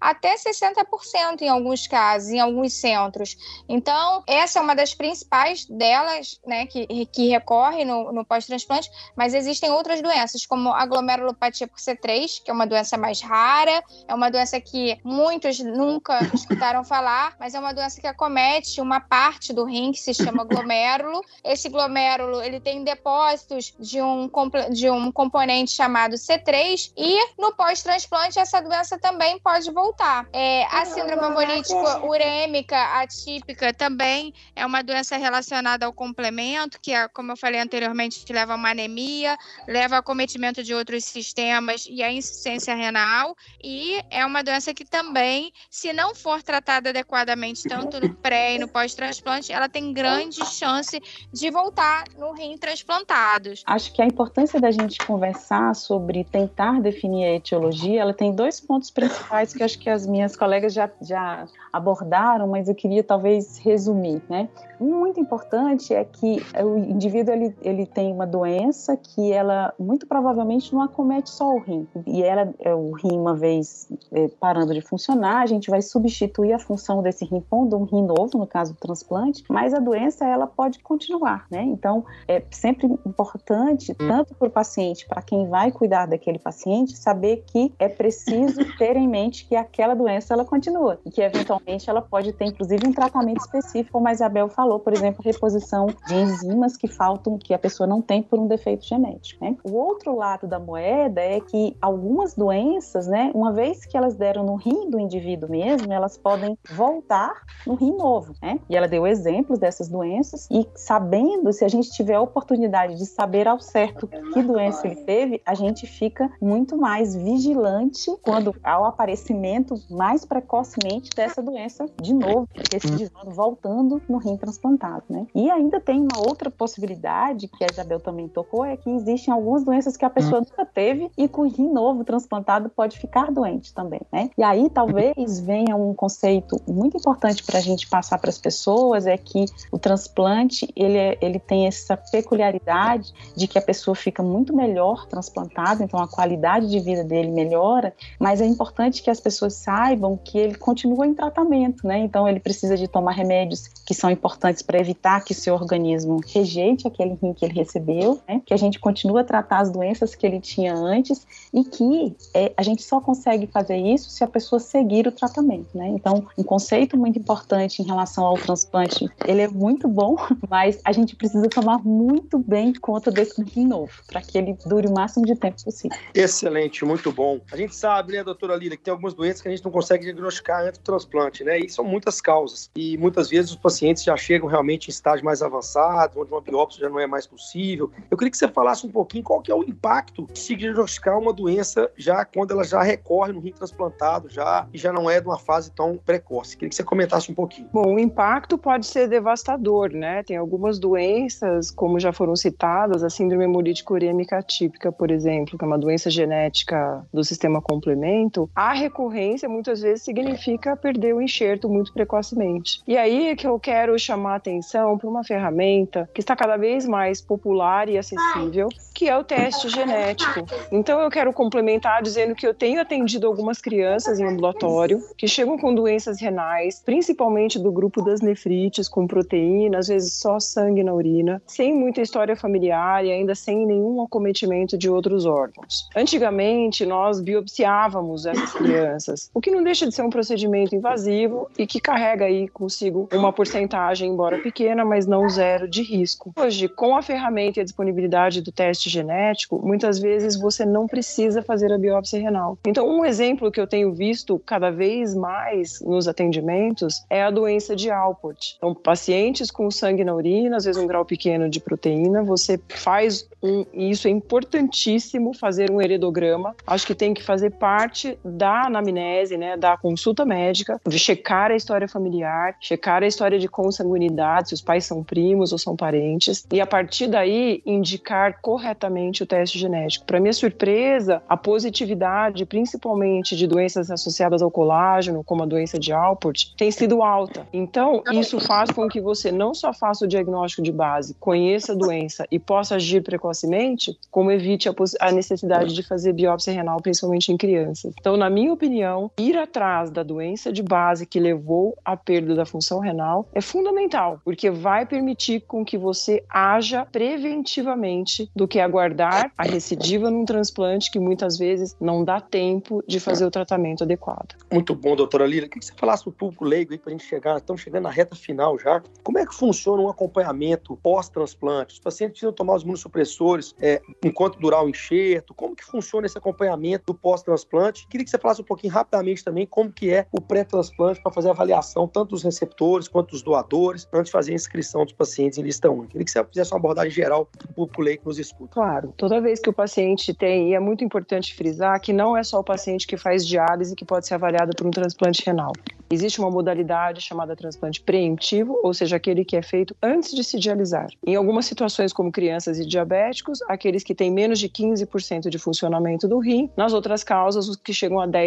até 0.00 0.34
60% 0.34 1.42
em 1.42 1.48
alguns 1.48 1.86
casos, 1.86 2.30
em 2.30 2.40
alguns 2.40 2.74
centros. 2.74 3.36
Então, 3.68 4.22
essa 4.26 4.58
é 4.58 4.62
uma 4.62 4.74
das 4.74 4.94
principais 4.94 5.66
delas, 5.66 6.40
né, 6.46 6.66
que, 6.66 6.86
que 7.06 7.28
recorre 7.28 7.84
no, 7.84 8.12
no 8.12 8.24
pós-transplante, 8.24 8.90
mas 9.16 9.34
existem 9.34 9.70
outras 9.70 10.00
doenças, 10.02 10.46
como 10.46 10.72
a 10.72 10.84
glomerulopatia 10.86 11.66
por 11.66 11.78
C3, 11.78 12.42
que 12.44 12.50
é 12.50 12.54
uma 12.54 12.66
doença 12.66 12.96
mais 12.96 13.20
rara, 13.20 13.82
é 14.06 14.14
uma 14.14 14.30
doença 14.30 14.60
que 14.60 14.98
muitos 15.04 15.58
nunca 15.60 16.18
escutaram 16.34 16.84
falar, 16.84 17.36
mas 17.38 17.54
é 17.54 17.58
uma 17.58 17.72
doença 17.72 18.00
que 18.00 18.06
acomete 18.06 18.80
uma 18.80 19.00
parte 19.00 19.52
do 19.52 19.64
rim 19.64 19.92
que 19.92 19.98
se 19.98 20.14
chama 20.14 20.44
glomérulo. 20.44 21.20
Esse 21.44 21.68
glomérulo, 21.68 22.42
ele 22.42 22.60
tem 22.60 22.84
depósitos 22.84 23.74
de 23.78 24.00
um, 24.00 24.30
de 24.70 24.90
um 24.90 25.10
componente 25.10 25.72
chamado 25.72 26.14
C3 26.14 26.92
e 26.96 27.18
no 27.38 27.54
pós-transplante 27.54 28.38
essa 28.38 28.60
doença 28.60 28.98
também 28.98 29.38
pode 29.42 29.70
voltar. 29.70 30.28
É, 30.32 30.64
a 30.66 30.84
síndrome 30.84 31.26
hemolítica 31.26 32.04
urêmica 32.04 32.76
atípica 33.00 33.72
também 33.72 34.32
é 34.54 34.64
uma 34.64 34.82
doença 34.82 35.16
relacionada 35.16 35.86
ao 35.86 35.92
complemento, 35.92 36.78
que, 36.80 36.92
é, 36.92 37.08
como 37.08 37.32
eu 37.32 37.36
falei 37.36 37.60
anteriormente, 37.60 38.24
que 38.24 38.32
leva 38.32 38.52
a 38.52 38.56
uma 38.56 38.70
anemia, 38.70 39.36
leva 39.66 39.98
a 39.98 40.02
cometimento 40.02 40.62
de 40.62 40.74
outros 40.74 41.04
sistemas 41.04 41.86
e 41.88 42.02
a 42.02 42.12
insuficiência 42.12 42.74
renal, 42.74 43.34
e 43.62 44.00
é 44.10 44.24
uma 44.24 44.42
doença 44.42 44.74
que 44.74 44.84
também, 44.84 45.52
se 45.70 45.92
não 45.92 46.14
for 46.14 46.42
tratada 46.42 46.90
adequadamente, 46.90 47.62
tanto 47.68 48.00
no 48.00 48.14
pré 48.14 48.54
e 48.54 48.58
no 48.58 48.68
pós-transplante, 48.68 49.52
ela 49.52 49.68
tem 49.68 49.92
grande 49.92 50.44
chance 50.46 51.00
de 51.32 51.50
voltar 51.50 52.04
no 52.18 52.32
rim 52.32 52.56
transplantados. 52.58 53.62
Acho 53.66 53.92
que 53.92 54.02
a 54.02 54.06
importância 54.06 54.60
da 54.60 54.70
gente 54.70 54.98
conversar 55.06 55.74
sobre 55.74 56.24
tentar 56.24 56.80
definir 56.80 57.24
a 57.24 57.34
etiologia, 57.34 58.00
ela 58.00 58.14
tem 58.14 58.34
dois 58.34 58.60
pontos 58.60 58.90
principais 58.90 59.29
que 59.56 59.62
acho 59.62 59.78
que 59.78 59.88
as 59.88 60.06
minhas 60.06 60.36
colegas 60.36 60.72
já, 60.72 60.90
já 61.00 61.46
abordaram, 61.72 62.46
mas 62.48 62.68
eu 62.68 62.74
queria 62.74 63.02
talvez 63.02 63.58
resumir, 63.58 64.22
né? 64.28 64.48
muito 64.80 65.20
importante 65.20 65.92
é 65.92 66.02
que 66.04 66.42
o 66.62 66.78
indivíduo 66.78 67.34
ele, 67.34 67.54
ele 67.60 67.86
tem 67.86 68.12
uma 68.12 68.26
doença 68.26 68.96
que 68.96 69.30
ela 69.30 69.74
muito 69.78 70.06
provavelmente 70.06 70.72
não 70.72 70.80
acomete 70.80 71.28
só 71.28 71.50
o 71.50 71.58
rim. 71.58 71.86
E 72.06 72.22
ela, 72.22 72.52
é, 72.58 72.74
o 72.74 72.92
rim, 72.92 73.18
uma 73.18 73.34
vez 73.34 73.88
é, 74.10 74.28
parando 74.40 74.72
de 74.72 74.80
funcionar, 74.80 75.42
a 75.42 75.46
gente 75.46 75.70
vai 75.70 75.82
substituir 75.82 76.54
a 76.54 76.58
função 76.58 77.02
desse 77.02 77.26
rim 77.26 77.40
pondo 77.40 77.76
um 77.76 77.84
rim 77.84 78.02
novo, 78.02 78.38
no 78.38 78.46
caso 78.46 78.72
do 78.72 78.78
transplante, 78.78 79.44
mas 79.50 79.74
a 79.74 79.78
doença 79.78 80.26
ela 80.26 80.46
pode 80.46 80.78
continuar, 80.78 81.46
né? 81.50 81.62
Então 81.62 82.04
é 82.26 82.42
sempre 82.50 82.86
importante, 83.06 83.94
tanto 83.94 84.34
para 84.34 84.48
o 84.48 84.50
paciente, 84.50 85.06
para 85.06 85.20
quem 85.20 85.46
vai 85.48 85.70
cuidar 85.70 86.06
daquele 86.06 86.38
paciente, 86.38 86.96
saber 86.96 87.44
que 87.46 87.72
é 87.78 87.88
preciso 87.88 88.60
ter 88.78 88.96
em 88.96 89.06
mente 89.06 89.19
que 89.28 89.54
aquela 89.54 89.94
doença 89.94 90.34
ela 90.34 90.44
continua 90.44 90.98
e 91.04 91.10
que 91.10 91.20
eventualmente 91.20 91.88
ela 91.88 92.00
pode 92.00 92.32
ter 92.32 92.46
inclusive 92.46 92.86
um 92.86 92.92
tratamento 92.92 93.40
específico, 93.40 93.92
como 93.92 94.08
a 94.08 94.12
Isabel 94.12 94.48
falou 94.48 94.80
por 94.80 94.92
exemplo, 94.92 95.22
reposição 95.24 95.86
de 96.06 96.14
enzimas 96.14 96.76
que 96.76 96.88
faltam, 96.88 97.38
que 97.38 97.54
a 97.54 97.58
pessoa 97.58 97.86
não 97.86 98.00
tem 98.00 98.22
por 98.22 98.38
um 98.38 98.46
defeito 98.46 98.84
genético. 98.84 99.44
Né? 99.44 99.56
O 99.64 99.72
outro 99.72 100.16
lado 100.16 100.46
da 100.46 100.58
moeda 100.58 101.20
é 101.20 101.40
que 101.40 101.76
algumas 101.80 102.34
doenças, 102.34 103.06
né, 103.06 103.30
uma 103.34 103.52
vez 103.52 103.84
que 103.84 103.96
elas 103.96 104.14
deram 104.16 104.44
no 104.44 104.56
rim 104.56 104.90
do 104.90 104.98
indivíduo 104.98 105.50
mesmo, 105.50 105.92
elas 105.92 106.16
podem 106.16 106.56
voltar 106.70 107.42
no 107.66 107.74
rim 107.74 107.96
novo. 107.96 108.34
Né? 108.42 108.58
E 108.68 108.76
ela 108.76 108.88
deu 108.88 109.06
exemplos 109.06 109.58
dessas 109.58 109.88
doenças 109.88 110.48
e 110.50 110.66
sabendo, 110.74 111.52
se 111.52 111.64
a 111.64 111.68
gente 111.68 111.90
tiver 111.90 112.14
a 112.14 112.20
oportunidade 112.20 112.96
de 112.96 113.06
saber 113.06 113.46
ao 113.46 113.60
certo 113.60 114.06
que 114.06 114.42
doença 114.42 114.86
ele 114.86 114.96
teve, 114.96 115.42
a 115.44 115.54
gente 115.54 115.86
fica 115.86 116.30
muito 116.40 116.76
mais 116.76 117.14
vigilante 117.14 118.10
quando 118.22 118.54
há 118.62 118.80
o 118.80 118.84
aparecimento 119.10 119.80
mais 119.90 120.24
precocemente 120.24 121.10
dessa 121.14 121.42
doença 121.42 121.86
de 122.00 122.14
novo, 122.14 122.48
esse 122.74 122.90
desvio 122.90 123.10
voltando 123.26 124.00
no 124.08 124.18
rim 124.18 124.36
transplantado 124.36 125.04
né? 125.08 125.26
E 125.34 125.50
ainda 125.50 125.80
tem 125.80 126.00
uma 126.00 126.18
outra 126.18 126.50
possibilidade 126.50 127.48
que 127.48 127.64
a 127.64 127.66
Isabel 127.70 128.00
também 128.00 128.28
tocou, 128.28 128.64
é 128.64 128.76
que 128.76 128.88
existem 128.90 129.32
algumas 129.32 129.64
doenças 129.64 129.96
que 129.96 130.04
a 130.04 130.10
pessoa 130.10 130.40
nunca 130.40 130.64
teve 130.64 131.10
e 131.16 131.28
com 131.28 131.42
o 131.42 131.48
rim 131.48 131.70
novo 131.72 132.04
transplantado 132.04 132.68
pode 132.68 132.98
ficar 132.98 133.30
doente 133.30 133.74
também, 133.74 134.00
né? 134.12 134.30
E 134.38 134.42
aí 134.42 134.70
talvez 134.70 135.40
venha 135.40 135.76
um 135.76 135.92
conceito 135.92 136.60
muito 136.66 136.96
importante 136.96 137.42
para 137.44 137.58
a 137.58 137.62
gente 137.62 137.88
passar 137.88 138.18
para 138.18 138.30
as 138.30 138.38
pessoas 138.38 139.06
é 139.06 139.16
que 139.16 139.44
o 139.72 139.78
transplante 139.78 140.68
ele, 140.76 140.96
é, 140.96 141.18
ele 141.20 141.38
tem 141.38 141.66
essa 141.66 141.96
peculiaridade 141.96 143.12
de 143.36 143.48
que 143.48 143.58
a 143.58 143.62
pessoa 143.62 143.94
fica 143.94 144.22
muito 144.22 144.54
melhor 144.54 145.06
transplantada, 145.06 145.82
então 145.82 146.00
a 146.00 146.08
qualidade 146.08 146.68
de 146.68 146.78
vida 146.78 147.02
dele 147.02 147.30
melhora, 147.30 147.92
mas 148.18 148.40
é 148.40 148.46
importante 148.46 148.99
importante 149.00 149.02
que 149.02 149.10
as 149.10 149.20
pessoas 149.20 149.54
saibam 149.54 150.16
que 150.16 150.38
ele 150.38 150.54
continua 150.54 151.06
em 151.06 151.14
tratamento, 151.14 151.86
né? 151.86 151.98
Então 151.98 152.28
ele 152.28 152.40
precisa 152.40 152.76
de 152.76 152.86
tomar 152.86 153.12
remédios 153.12 153.68
que 153.86 153.94
são 153.94 154.10
importantes 154.10 154.62
para 154.62 154.78
evitar 154.78 155.24
que 155.24 155.32
o 155.32 155.34
seu 155.34 155.54
organismo 155.54 156.20
rejeite 156.26 156.86
aquele 156.86 157.18
rim 157.20 157.32
que 157.32 157.44
ele 157.44 157.54
recebeu, 157.54 158.20
né? 158.28 158.40
Que 158.44 158.54
a 158.54 158.56
gente 158.56 158.78
continua 158.78 159.22
a 159.22 159.24
tratar 159.24 159.60
as 159.60 159.70
doenças 159.70 160.14
que 160.14 160.26
ele 160.26 160.40
tinha 160.40 160.74
antes 160.74 161.26
e 161.52 161.64
que 161.64 162.14
é, 162.34 162.52
a 162.56 162.62
gente 162.62 162.82
só 162.82 163.00
consegue 163.00 163.46
fazer 163.46 163.76
isso 163.76 164.10
se 164.10 164.22
a 164.22 164.26
pessoa 164.26 164.60
seguir 164.60 165.06
o 165.06 165.12
tratamento, 165.12 165.76
né? 165.76 165.88
Então, 165.88 166.26
um 166.36 166.42
conceito 166.42 166.96
muito 166.96 167.18
importante 167.18 167.82
em 167.82 167.86
relação 167.86 168.24
ao 168.24 168.34
transplante, 168.34 169.08
ele 169.26 169.42
é 169.42 169.48
muito 169.48 169.88
bom, 169.88 170.16
mas 170.48 170.80
a 170.84 170.92
gente 170.92 171.16
precisa 171.16 171.48
tomar 171.48 171.78
muito 171.78 172.38
bem 172.38 172.72
conta 172.74 173.10
desse 173.10 173.42
rim 173.42 173.66
novo, 173.66 173.92
para 174.06 174.20
que 174.20 174.36
ele 174.36 174.56
dure 174.66 174.86
o 174.86 174.92
máximo 174.92 175.26
de 175.26 175.34
tempo 175.34 175.62
possível. 175.62 175.96
Excelente, 176.14 176.84
muito 176.84 177.12
bom. 177.12 177.40
A 177.52 177.56
gente 177.56 177.74
sabe, 177.74 178.12
né, 178.12 178.24
doutora 178.24 178.58
que 178.76 178.79
tem 178.82 178.92
algumas 178.92 179.14
doenças 179.14 179.42
que 179.42 179.48
a 179.48 179.50
gente 179.50 179.64
não 179.64 179.70
consegue 179.70 180.04
diagnosticar 180.04 180.62
antes 180.62 180.78
do 180.78 180.84
transplante, 180.84 181.44
né? 181.44 181.58
E 181.58 181.68
são 181.68 181.84
muitas 181.84 182.20
causas. 182.20 182.70
E 182.74 182.96
muitas 182.98 183.28
vezes 183.28 183.50
os 183.50 183.56
pacientes 183.56 184.02
já 184.02 184.16
chegam 184.16 184.48
realmente 184.48 184.88
em 184.88 184.90
estágio 184.90 185.24
mais 185.24 185.42
avançado, 185.42 186.20
onde 186.20 186.30
uma 186.30 186.40
biópsia 186.40 186.80
já 186.80 186.88
não 186.88 186.98
é 186.98 187.06
mais 187.06 187.26
possível. 187.26 187.90
Eu 188.10 188.16
queria 188.16 188.30
que 188.30 188.36
você 188.36 188.48
falasse 188.48 188.86
um 188.86 188.90
pouquinho 188.90 189.24
qual 189.24 189.40
que 189.40 189.50
é 189.50 189.54
o 189.54 189.62
impacto 189.62 190.26
de 190.32 190.38
se 190.38 190.56
diagnosticar 190.56 191.18
uma 191.18 191.32
doença 191.32 191.90
já 191.96 192.24
quando 192.24 192.52
ela 192.52 192.64
já 192.64 192.82
recorre 192.82 193.32
no 193.32 193.40
rim 193.40 193.52
transplantado, 193.52 194.28
já 194.28 194.66
e 194.72 194.78
já 194.78 194.92
não 194.92 195.08
é 195.08 195.20
de 195.20 195.26
uma 195.26 195.38
fase 195.38 195.70
tão 195.72 195.96
precoce. 195.96 196.56
Queria 196.56 196.70
que 196.70 196.74
você 196.74 196.84
comentasse 196.84 197.30
um 197.30 197.34
pouquinho. 197.34 197.68
Bom, 197.72 197.94
o 197.94 197.98
impacto 197.98 198.56
pode 198.56 198.86
ser 198.86 199.08
devastador, 199.08 199.92
né? 199.92 200.22
Tem 200.22 200.36
algumas 200.36 200.78
doenças, 200.78 201.70
como 201.70 202.00
já 202.00 202.12
foram 202.12 202.34
citadas, 202.36 203.02
a 203.02 203.10
síndrome 203.10 203.44
hemolítica 203.44 203.92
urêmica 203.92 204.38
atípica, 204.38 204.90
por 204.90 205.10
exemplo, 205.10 205.58
que 205.58 205.64
é 205.64 205.66
uma 205.66 205.78
doença 205.78 206.10
genética 206.10 207.04
do 207.12 207.22
sistema 207.24 207.60
complemento. 207.60 208.48
Recorrência 208.72 209.48
muitas 209.48 209.80
vezes 209.80 210.02
significa 210.02 210.76
perder 210.76 211.14
o 211.14 211.20
enxerto 211.20 211.68
muito 211.68 211.92
precocemente. 211.92 212.82
E 212.86 212.96
aí 212.96 213.28
é 213.28 213.36
que 213.36 213.46
eu 213.46 213.58
quero 213.58 213.98
chamar 213.98 214.32
a 214.32 214.36
atenção 214.36 214.98
para 214.98 215.08
uma 215.08 215.24
ferramenta 215.24 216.08
que 216.14 216.20
está 216.20 216.36
cada 216.36 216.56
vez 216.56 216.86
mais 216.86 217.20
popular 217.20 217.88
e 217.88 217.98
acessível, 217.98 218.68
que 218.94 219.08
é 219.08 219.16
o 219.16 219.24
teste 219.24 219.68
genético. 219.68 220.46
Então 220.70 221.00
eu 221.00 221.10
quero 221.10 221.32
complementar 221.32 222.02
dizendo 222.02 222.34
que 222.34 222.46
eu 222.46 222.54
tenho 222.54 222.80
atendido 222.80 223.26
algumas 223.26 223.60
crianças 223.60 224.18
em 224.18 224.24
ambulatório 224.24 225.02
que 225.16 225.26
chegam 225.26 225.58
com 225.58 225.74
doenças 225.74 226.20
renais, 226.20 226.82
principalmente 226.84 227.58
do 227.58 227.72
grupo 227.72 228.02
das 228.02 228.20
nefrites, 228.20 228.88
com 228.88 229.06
proteína, 229.06 229.78
às 229.78 229.88
vezes 229.88 230.14
só 230.14 230.38
sangue 230.38 230.82
na 230.82 230.92
urina, 230.92 231.42
sem 231.46 231.74
muita 231.74 232.00
história 232.00 232.36
familiar 232.36 233.04
e 233.04 233.10
ainda 233.10 233.34
sem 233.34 233.66
nenhum 233.66 234.02
acometimento 234.02 234.76
de 234.76 234.88
outros 234.88 235.26
órgãos. 235.26 235.88
Antigamente 235.94 236.84
nós 236.84 237.20
biopsiávamos 237.20 238.26
essas 238.26 238.59
crianças, 238.60 239.30
o 239.34 239.40
que 239.40 239.50
não 239.50 239.62
deixa 239.62 239.86
de 239.86 239.94
ser 239.94 240.02
um 240.02 240.10
procedimento 240.10 240.74
invasivo 240.74 241.50
e 241.58 241.66
que 241.66 241.80
carrega 241.80 242.26
aí 242.26 242.48
consigo 242.48 243.08
uma 243.12 243.32
porcentagem, 243.32 244.10
embora 244.10 244.38
pequena, 244.38 244.84
mas 244.84 245.06
não 245.06 245.28
zero 245.28 245.68
de 245.68 245.82
risco. 245.82 246.32
Hoje, 246.36 246.68
com 246.68 246.96
a 246.96 247.02
ferramenta 247.02 247.58
e 247.58 247.62
a 247.62 247.64
disponibilidade 247.64 248.40
do 248.40 248.52
teste 248.52 248.90
genético, 248.90 249.60
muitas 249.64 249.98
vezes 249.98 250.38
você 250.38 250.64
não 250.66 250.86
precisa 250.86 251.42
fazer 251.42 251.72
a 251.72 251.78
biópsia 251.78 252.20
renal. 252.20 252.58
Então, 252.66 252.88
um 252.88 253.04
exemplo 253.04 253.50
que 253.50 253.60
eu 253.60 253.66
tenho 253.66 253.92
visto 253.92 254.38
cada 254.44 254.70
vez 254.70 255.14
mais 255.14 255.80
nos 255.80 256.06
atendimentos 256.06 257.04
é 257.08 257.22
a 257.22 257.30
doença 257.30 257.74
de 257.74 257.90
Alport. 257.90 258.54
Então, 258.56 258.74
pacientes 258.74 259.50
com 259.50 259.70
sangue 259.70 260.04
na 260.04 260.14
urina, 260.14 260.56
às 260.56 260.64
vezes 260.64 260.80
um 260.80 260.86
grau 260.86 261.04
pequeno 261.04 261.48
de 261.48 261.60
proteína, 261.60 262.22
você 262.22 262.60
faz 262.68 263.28
um, 263.42 263.64
e 263.72 263.90
isso 263.90 264.06
é 264.06 264.10
importantíssimo 264.10 265.32
fazer 265.32 265.70
um 265.70 265.80
heredograma. 265.80 266.54
Acho 266.66 266.86
que 266.86 266.94
tem 266.94 267.14
que 267.14 267.22
fazer 267.22 267.50
parte 267.50 268.18
da 268.24 268.49
anamnese, 268.66 269.36
né, 269.36 269.56
da 269.56 269.76
consulta 269.76 270.24
médica, 270.24 270.80
de 270.86 270.98
checar 270.98 271.50
a 271.50 271.56
história 271.56 271.88
familiar, 271.88 272.56
checar 272.60 273.02
a 273.02 273.06
história 273.06 273.38
de 273.38 273.48
consanguinidade, 273.48 274.48
se 274.48 274.54
os 274.54 274.62
pais 274.62 274.84
são 274.84 275.02
primos 275.02 275.52
ou 275.52 275.58
são 275.58 275.76
parentes, 275.76 276.46
e 276.52 276.60
a 276.60 276.66
partir 276.66 277.08
daí 277.08 277.62
indicar 277.64 278.40
corretamente 278.40 279.22
o 279.22 279.26
teste 279.26 279.58
genético. 279.58 280.04
Para 280.06 280.20
minha 280.20 280.32
surpresa, 280.32 281.22
a 281.28 281.36
positividade, 281.36 282.46
principalmente 282.46 283.36
de 283.36 283.46
doenças 283.46 283.90
associadas 283.90 284.42
ao 284.42 284.50
colágeno, 284.50 285.22
como 285.24 285.42
a 285.42 285.46
doença 285.46 285.78
de 285.78 285.92
Alport, 285.92 286.54
tem 286.56 286.70
sido 286.70 287.02
alta. 287.02 287.46
Então, 287.52 288.02
isso 288.12 288.40
faz 288.40 288.70
com 288.70 288.88
que 288.88 289.00
você 289.00 289.30
não 289.30 289.54
só 289.54 289.72
faça 289.72 290.04
o 290.04 290.08
diagnóstico 290.08 290.62
de 290.62 290.72
base, 290.72 291.14
conheça 291.14 291.72
a 291.72 291.76
doença 291.76 292.26
e 292.30 292.38
possa 292.38 292.76
agir 292.76 293.02
precocemente, 293.02 293.96
como 294.10 294.30
evite 294.30 294.68
a, 294.68 294.74
a 295.00 295.12
necessidade 295.12 295.74
de 295.74 295.82
fazer 295.82 296.12
biópsia 296.12 296.52
renal, 296.52 296.80
principalmente 296.80 297.32
em 297.32 297.36
crianças. 297.36 297.92
Então, 297.98 298.16
na 298.16 298.30
minha 298.30 298.39
opinião, 298.48 299.10
ir 299.18 299.36
atrás 299.36 299.90
da 299.90 300.02
doença 300.02 300.52
de 300.52 300.62
base 300.62 301.04
que 301.04 301.20
levou 301.20 301.76
à 301.84 301.96
perda 301.96 302.34
da 302.34 302.46
função 302.46 302.78
renal 302.78 303.28
é 303.34 303.40
fundamental, 303.40 304.20
porque 304.24 304.50
vai 304.50 304.86
permitir 304.86 305.40
com 305.40 305.64
que 305.64 305.76
você 305.76 306.24
haja 306.28 306.86
preventivamente 306.86 308.30
do 308.34 308.46
que 308.46 308.60
aguardar 308.60 309.32
a 309.36 309.42
recidiva 309.42 310.10
num 310.10 310.24
transplante 310.24 310.90
que 310.90 310.98
muitas 310.98 311.38
vezes 311.38 311.76
não 311.80 312.04
dá 312.04 312.20
tempo 312.20 312.82
de 312.86 313.00
fazer 313.00 313.24
o 313.24 313.30
tratamento 313.30 313.84
adequado. 313.84 314.36
Muito 314.52 314.74
bom, 314.74 314.94
doutora 314.94 315.26
Lira. 315.26 315.46
Queria 315.46 315.60
que 315.60 315.66
você 315.66 315.74
falasse 315.76 316.04
para 316.04 316.10
o 316.10 316.14
público 316.14 316.44
leigo 316.44 316.72
aí 316.72 316.78
para 316.78 316.90
a 316.90 316.92
gente 316.92 317.04
chegar, 317.04 317.36
estamos 317.36 317.62
chegando 317.62 317.84
na 317.84 317.90
reta 317.90 318.14
final 318.14 318.58
já. 318.58 318.82
Como 319.02 319.18
é 319.18 319.26
que 319.26 319.34
funciona 319.34 319.82
um 319.82 319.88
acompanhamento 319.88 320.76
pós-transplante? 320.76 321.74
Os 321.74 321.80
pacientes 321.80 322.12
precisam 322.12 322.32
tomar 322.32 322.54
os 322.54 322.62
imunossupressores 322.62 323.54
é, 323.60 323.80
enquanto 324.04 324.38
durar 324.38 324.64
o 324.64 324.68
enxerto? 324.68 325.34
Como 325.34 325.56
que 325.56 325.64
funciona 325.64 326.06
esse 326.06 326.16
acompanhamento 326.16 326.84
do 326.86 326.94
pós-transplante? 326.94 327.86
Queria 327.88 328.04
que 328.04 328.10
você 328.10 328.18
falasse 328.18 328.29
um 328.38 328.44
pouquinho 328.44 328.72
rapidamente 328.72 329.24
também 329.24 329.46
como 329.46 329.72
que 329.72 329.90
é 329.90 330.06
o 330.12 330.20
pré-transplante 330.20 331.02
para 331.02 331.12
fazer 331.12 331.28
a 331.28 331.32
avaliação 331.32 331.88
tanto 331.88 332.10
dos 332.10 332.22
receptores 332.22 332.88
quanto 332.88 333.10
dos 333.10 333.22
doadores, 333.22 333.88
antes 333.92 334.06
de 334.06 334.12
fazer 334.12 334.32
a 334.32 334.34
inscrição 334.34 334.84
dos 334.84 334.92
pacientes 334.92 335.38
em 335.38 335.42
lista 335.42 335.70
única. 335.70 335.92
Queria 335.92 336.04
que 336.04 336.10
você 336.10 336.24
fizesse 336.24 336.52
uma 336.52 336.58
abordagem 336.58 336.90
geral 336.90 337.26
para 337.26 337.50
o 337.50 337.54
público 337.54 337.82
leigo 337.82 338.02
que 338.02 338.08
nos 338.08 338.18
escuta. 338.18 338.52
Claro, 338.52 338.94
toda 338.96 339.20
vez 339.20 339.40
que 339.40 339.50
o 339.50 339.52
paciente 339.52 340.14
tem, 340.14 340.50
e 340.50 340.54
é 340.54 340.60
muito 340.60 340.84
importante 340.84 341.34
frisar 341.34 341.80
que 341.80 341.92
não 341.92 342.16
é 342.16 342.22
só 342.22 342.38
o 342.38 342.44
paciente 342.44 342.86
que 342.86 342.96
faz 342.96 343.26
diálise 343.26 343.74
que 343.74 343.84
pode 343.84 344.06
ser 344.06 344.14
avaliado 344.14 344.52
por 344.56 344.66
um 344.66 344.70
transplante 344.70 345.24
renal. 345.24 345.52
Existe 345.92 346.20
uma 346.20 346.30
modalidade 346.30 347.00
chamada 347.00 347.34
transplante 347.34 347.80
preemptivo, 347.80 348.60
ou 348.62 348.72
seja, 348.72 348.94
aquele 348.94 349.24
que 349.24 349.36
é 349.36 349.42
feito 349.42 349.74
antes 349.82 350.14
de 350.14 350.22
se 350.22 350.38
dialisar. 350.38 350.86
Em 351.04 351.16
algumas 351.16 351.46
situações, 351.46 351.92
como 351.92 352.12
crianças 352.12 352.60
e 352.60 352.64
diabéticos, 352.64 353.40
aqueles 353.48 353.82
que 353.82 353.92
têm 353.92 354.08
menos 354.08 354.38
de 354.38 354.48
15% 354.48 355.28
de 355.28 355.38
funcionamento 355.38 356.06
do 356.06 356.20
rim. 356.20 356.48
Nas 356.56 356.72
outras 356.72 357.02
causas, 357.02 357.48
os 357.48 357.56
que 357.56 357.74
chegam 357.74 357.98
a 357.98 358.06
10% 358.06 358.19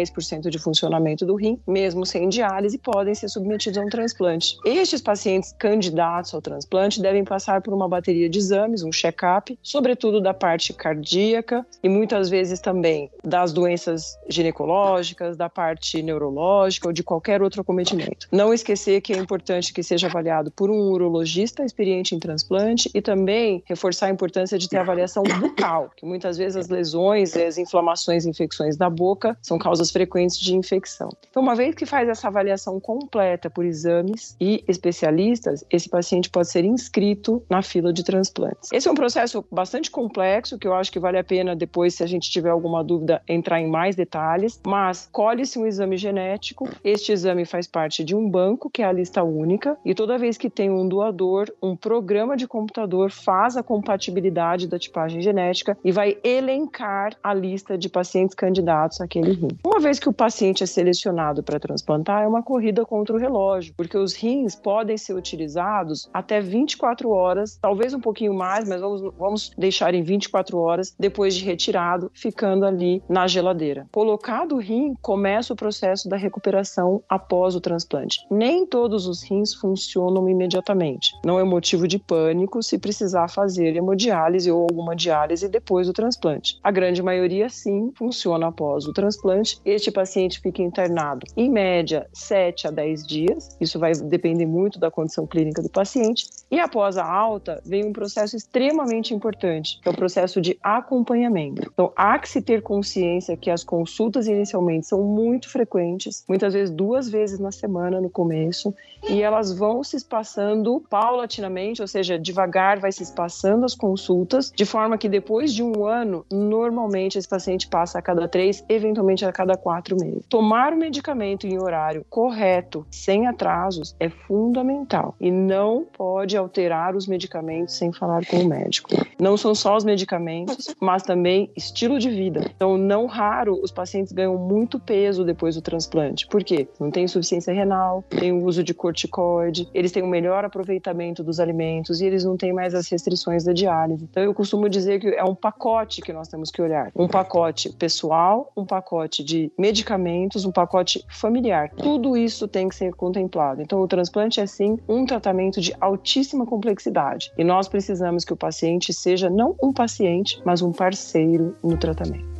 de 0.50 0.58
funcionamento 0.58 1.24
do 1.24 1.34
rim, 1.34 1.60
mesmo 1.66 2.04
sem 2.04 2.28
diálise, 2.28 2.78
podem 2.78 3.14
ser 3.14 3.28
submetidos 3.28 3.78
a 3.78 3.82
um 3.82 3.88
transplante. 3.88 4.56
Estes 4.64 5.00
pacientes 5.00 5.54
candidatos 5.58 6.34
ao 6.34 6.42
transplante 6.42 7.00
devem 7.00 7.24
passar 7.24 7.60
por 7.60 7.72
uma 7.72 7.88
bateria 7.88 8.28
de 8.28 8.38
exames, 8.38 8.82
um 8.82 8.92
check-up, 8.92 9.58
sobretudo 9.62 10.20
da 10.20 10.34
parte 10.34 10.72
cardíaca 10.72 11.66
e 11.82 11.88
muitas 11.88 12.28
vezes 12.28 12.60
também 12.60 13.10
das 13.22 13.52
doenças 13.52 14.16
ginecológicas, 14.28 15.36
da 15.36 15.48
parte 15.48 16.02
neurológica 16.02 16.88
ou 16.88 16.92
de 16.92 17.02
qualquer 17.02 17.42
outro 17.42 17.60
acometimento. 17.60 18.28
Não 18.32 18.52
esquecer 18.52 19.00
que 19.00 19.12
é 19.12 19.16
importante 19.16 19.72
que 19.72 19.82
seja 19.82 20.06
avaliado 20.06 20.50
por 20.50 20.70
um 20.70 20.90
urologista 20.90 21.64
experiente 21.64 22.14
em 22.14 22.18
transplante 22.18 22.90
e 22.94 23.00
também 23.00 23.62
reforçar 23.66 24.06
a 24.06 24.10
importância 24.10 24.58
de 24.58 24.68
ter 24.68 24.78
avaliação 24.78 25.22
bucal, 25.22 25.90
que 25.96 26.06
muitas 26.06 26.36
vezes 26.36 26.56
as 26.56 26.68
lesões, 26.68 27.36
as 27.36 27.58
inflamações 27.58 28.24
e 28.24 28.30
infecções 28.30 28.76
da 28.76 28.88
boca 28.88 29.36
são 29.42 29.58
causas 29.58 29.83
frequentes 29.90 30.38
de 30.38 30.54
infecção. 30.54 31.08
Então, 31.30 31.42
uma 31.42 31.54
vez 31.54 31.74
que 31.74 31.86
faz 31.86 32.08
essa 32.08 32.28
avaliação 32.28 32.78
completa 32.80 33.50
por 33.50 33.64
exames 33.64 34.36
e 34.40 34.64
especialistas, 34.68 35.64
esse 35.70 35.88
paciente 35.88 36.30
pode 36.30 36.48
ser 36.48 36.64
inscrito 36.64 37.42
na 37.48 37.62
fila 37.62 37.92
de 37.92 38.04
transplantes. 38.04 38.70
Esse 38.72 38.88
é 38.88 38.90
um 38.90 38.94
processo 38.94 39.44
bastante 39.50 39.90
complexo 39.90 40.58
que 40.58 40.66
eu 40.66 40.74
acho 40.74 40.92
que 40.92 40.98
vale 40.98 41.18
a 41.18 41.24
pena 41.24 41.54
depois, 41.56 41.94
se 41.94 42.02
a 42.02 42.06
gente 42.06 42.30
tiver 42.30 42.50
alguma 42.50 42.82
dúvida, 42.82 43.22
entrar 43.28 43.60
em 43.60 43.68
mais 43.68 43.96
detalhes, 43.96 44.60
mas 44.66 45.08
colhe-se 45.12 45.58
um 45.58 45.66
exame 45.66 45.96
genético, 45.96 46.68
este 46.82 47.12
exame 47.12 47.44
faz 47.44 47.66
parte 47.66 48.04
de 48.04 48.14
um 48.14 48.28
banco, 48.28 48.70
que 48.70 48.82
é 48.82 48.84
a 48.84 48.92
lista 48.92 49.22
única, 49.22 49.76
e 49.84 49.94
toda 49.94 50.18
vez 50.18 50.36
que 50.36 50.50
tem 50.50 50.70
um 50.70 50.88
doador, 50.88 51.52
um 51.62 51.76
programa 51.76 52.36
de 52.36 52.46
computador 52.46 53.10
faz 53.10 53.56
a 53.56 53.62
compatibilidade 53.62 54.66
da 54.66 54.78
tipagem 54.78 55.20
genética 55.20 55.76
e 55.84 55.92
vai 55.92 56.16
elencar 56.22 57.16
a 57.22 57.32
lista 57.32 57.76
de 57.76 57.88
pacientes 57.88 58.34
candidatos 58.34 59.00
àquele 59.00 59.32
rim. 59.32 59.48
Uma 59.74 59.80
vez 59.80 59.98
que 59.98 60.08
o 60.08 60.12
paciente 60.12 60.62
é 60.62 60.66
selecionado 60.66 61.42
para 61.42 61.58
transplantar, 61.58 62.22
é 62.22 62.28
uma 62.28 62.44
corrida 62.44 62.86
contra 62.86 63.12
o 63.12 63.18
relógio, 63.18 63.74
porque 63.76 63.98
os 63.98 64.14
rins 64.14 64.54
podem 64.54 64.96
ser 64.96 65.14
utilizados 65.14 66.08
até 66.14 66.40
24 66.40 67.10
horas, 67.10 67.58
talvez 67.60 67.92
um 67.92 68.00
pouquinho 68.00 68.32
mais, 68.32 68.68
mas 68.68 68.80
vamos, 68.80 69.00
vamos 69.18 69.50
deixar 69.58 69.92
em 69.92 70.04
24 70.04 70.56
horas 70.58 70.94
depois 70.96 71.34
de 71.34 71.44
retirado, 71.44 72.08
ficando 72.14 72.64
ali 72.64 73.02
na 73.08 73.26
geladeira. 73.26 73.88
Colocado 73.90 74.54
o 74.54 74.60
rim, 74.60 74.94
começa 75.02 75.52
o 75.52 75.56
processo 75.56 76.08
da 76.08 76.16
recuperação 76.16 77.02
após 77.08 77.56
o 77.56 77.60
transplante. 77.60 78.20
Nem 78.30 78.64
todos 78.64 79.08
os 79.08 79.24
rins 79.28 79.54
funcionam 79.54 80.28
imediatamente. 80.28 81.10
Não 81.26 81.40
é 81.40 81.42
motivo 81.42 81.88
de 81.88 81.98
pânico 81.98 82.62
se 82.62 82.78
precisar 82.78 83.28
fazer 83.28 83.74
hemodiálise 83.74 84.52
ou 84.52 84.60
alguma 84.60 84.94
diálise 84.94 85.48
depois 85.48 85.88
do 85.88 85.92
transplante. 85.92 86.60
A 86.62 86.70
grande 86.70 87.02
maioria, 87.02 87.48
sim, 87.48 87.90
funciona 87.98 88.46
após 88.46 88.86
o 88.86 88.92
transplante. 88.92 89.53
Este 89.64 89.90
paciente 89.90 90.40
fica 90.40 90.62
internado, 90.62 91.26
em 91.36 91.50
média, 91.50 92.06
7 92.12 92.68
a 92.68 92.70
10 92.70 93.06
dias. 93.06 93.56
Isso 93.60 93.78
vai 93.78 93.92
depender 93.92 94.46
muito 94.46 94.78
da 94.78 94.90
condição 94.90 95.26
clínica 95.26 95.62
do 95.62 95.68
paciente. 95.68 96.26
E 96.50 96.60
após 96.60 96.96
a 96.96 97.04
alta, 97.04 97.60
vem 97.64 97.84
um 97.84 97.92
processo 97.92 98.36
extremamente 98.36 99.12
importante, 99.12 99.80
que 99.82 99.88
é 99.88 99.92
o 99.92 99.96
processo 99.96 100.40
de 100.40 100.58
acompanhamento. 100.62 101.70
Então, 101.72 101.92
há 101.96 102.18
que 102.18 102.28
se 102.28 102.40
ter 102.40 102.62
consciência 102.62 103.36
que 103.36 103.50
as 103.50 103.64
consultas 103.64 104.26
inicialmente 104.26 104.86
são 104.86 105.02
muito 105.02 105.48
frequentes, 105.48 106.24
muitas 106.28 106.54
vezes 106.54 106.74
duas 106.74 107.08
vezes 107.08 107.38
na 107.38 107.50
semana 107.50 108.00
no 108.00 108.08
começo, 108.08 108.74
e 109.08 109.20
elas 109.20 109.52
vão 109.52 109.82
se 109.82 109.96
espaçando 109.96 110.82
paulatinamente, 110.88 111.82
ou 111.82 111.88
seja, 111.88 112.18
devagar 112.18 112.78
vai 112.78 112.92
se 112.92 113.02
espaçando 113.02 113.64
as 113.64 113.74
consultas, 113.74 114.50
de 114.50 114.64
forma 114.64 114.96
que 114.96 115.08
depois 115.08 115.52
de 115.52 115.62
um 115.62 115.84
ano, 115.84 116.24
normalmente 116.32 117.18
esse 117.18 117.28
paciente 117.28 117.68
passa 117.68 117.98
a 117.98 118.02
cada 118.02 118.26
três, 118.26 118.64
eventualmente 118.68 119.24
a 119.24 119.32
cada 119.32 119.43
quatro 119.56 119.96
meses. 119.96 120.24
Tomar 120.28 120.72
o 120.72 120.76
medicamento 120.76 121.46
em 121.46 121.58
horário 121.58 122.04
correto, 122.08 122.86
sem 122.90 123.26
atrasos, 123.26 123.94
é 124.00 124.08
fundamental 124.08 125.14
e 125.20 125.30
não 125.30 125.84
pode 125.84 126.36
alterar 126.36 126.96
os 126.96 127.06
medicamentos 127.06 127.76
sem 127.76 127.92
falar 127.92 128.24
com 128.26 128.38
o 128.38 128.48
médico. 128.48 128.88
Não 129.20 129.36
são 129.36 129.54
só 129.54 129.76
os 129.76 129.84
medicamentos, 129.84 130.74
mas 130.80 131.02
também 131.02 131.50
estilo 131.56 131.98
de 131.98 132.10
vida. 132.10 132.50
Então, 132.54 132.78
não 132.78 133.06
raro, 133.06 133.60
os 133.62 133.70
pacientes 133.70 134.12
ganham 134.12 134.36
muito 134.36 134.78
peso 134.78 135.24
depois 135.24 135.54
do 135.54 135.62
transplante. 135.62 136.26
Por 136.26 136.42
quê? 136.42 136.66
Não 136.80 136.90
tem 136.90 137.04
insuficiência 137.04 137.52
renal, 137.52 138.02
tem 138.08 138.32
o 138.32 138.44
uso 138.44 138.62
de 138.62 138.72
corticoide, 138.72 139.68
eles 139.74 139.92
têm 139.92 140.02
um 140.02 140.08
melhor 140.08 140.44
aproveitamento 140.44 141.22
dos 141.22 141.40
alimentos 141.40 142.00
e 142.00 142.06
eles 142.06 142.24
não 142.24 142.36
têm 142.36 142.52
mais 142.52 142.74
as 142.74 142.88
restrições 142.88 143.44
da 143.44 143.52
diálise. 143.52 144.04
Então, 144.04 144.22
eu 144.22 144.34
costumo 144.34 144.68
dizer 144.68 145.00
que 145.00 145.08
é 145.08 145.24
um 145.24 145.34
pacote 145.34 146.00
que 146.00 146.12
nós 146.12 146.28
temos 146.28 146.50
que 146.50 146.62
olhar. 146.62 146.90
Um 146.94 147.08
pacote 147.08 147.70
pessoal, 147.72 148.52
um 148.56 148.64
pacote 148.64 149.24
de 149.24 149.33
medicamentos, 149.58 150.44
um 150.44 150.52
pacote 150.52 151.04
familiar. 151.08 151.70
Tudo 151.70 152.16
isso 152.16 152.46
tem 152.48 152.68
que 152.68 152.74
ser 152.74 152.94
contemplado. 152.94 153.62
Então, 153.62 153.80
o 153.80 153.88
transplante 153.88 154.40
é 154.40 154.46
sim 154.46 154.78
um 154.88 155.04
tratamento 155.04 155.60
de 155.60 155.74
altíssima 155.80 156.46
complexidade 156.46 157.32
e 157.38 157.44
nós 157.44 157.68
precisamos 157.68 158.24
que 158.24 158.32
o 158.32 158.36
paciente 158.36 158.92
seja 158.92 159.30
não 159.30 159.56
um 159.62 159.72
paciente, 159.72 160.40
mas 160.44 160.62
um 160.62 160.72
parceiro 160.72 161.56
no 161.62 161.76
tratamento. 161.76 162.33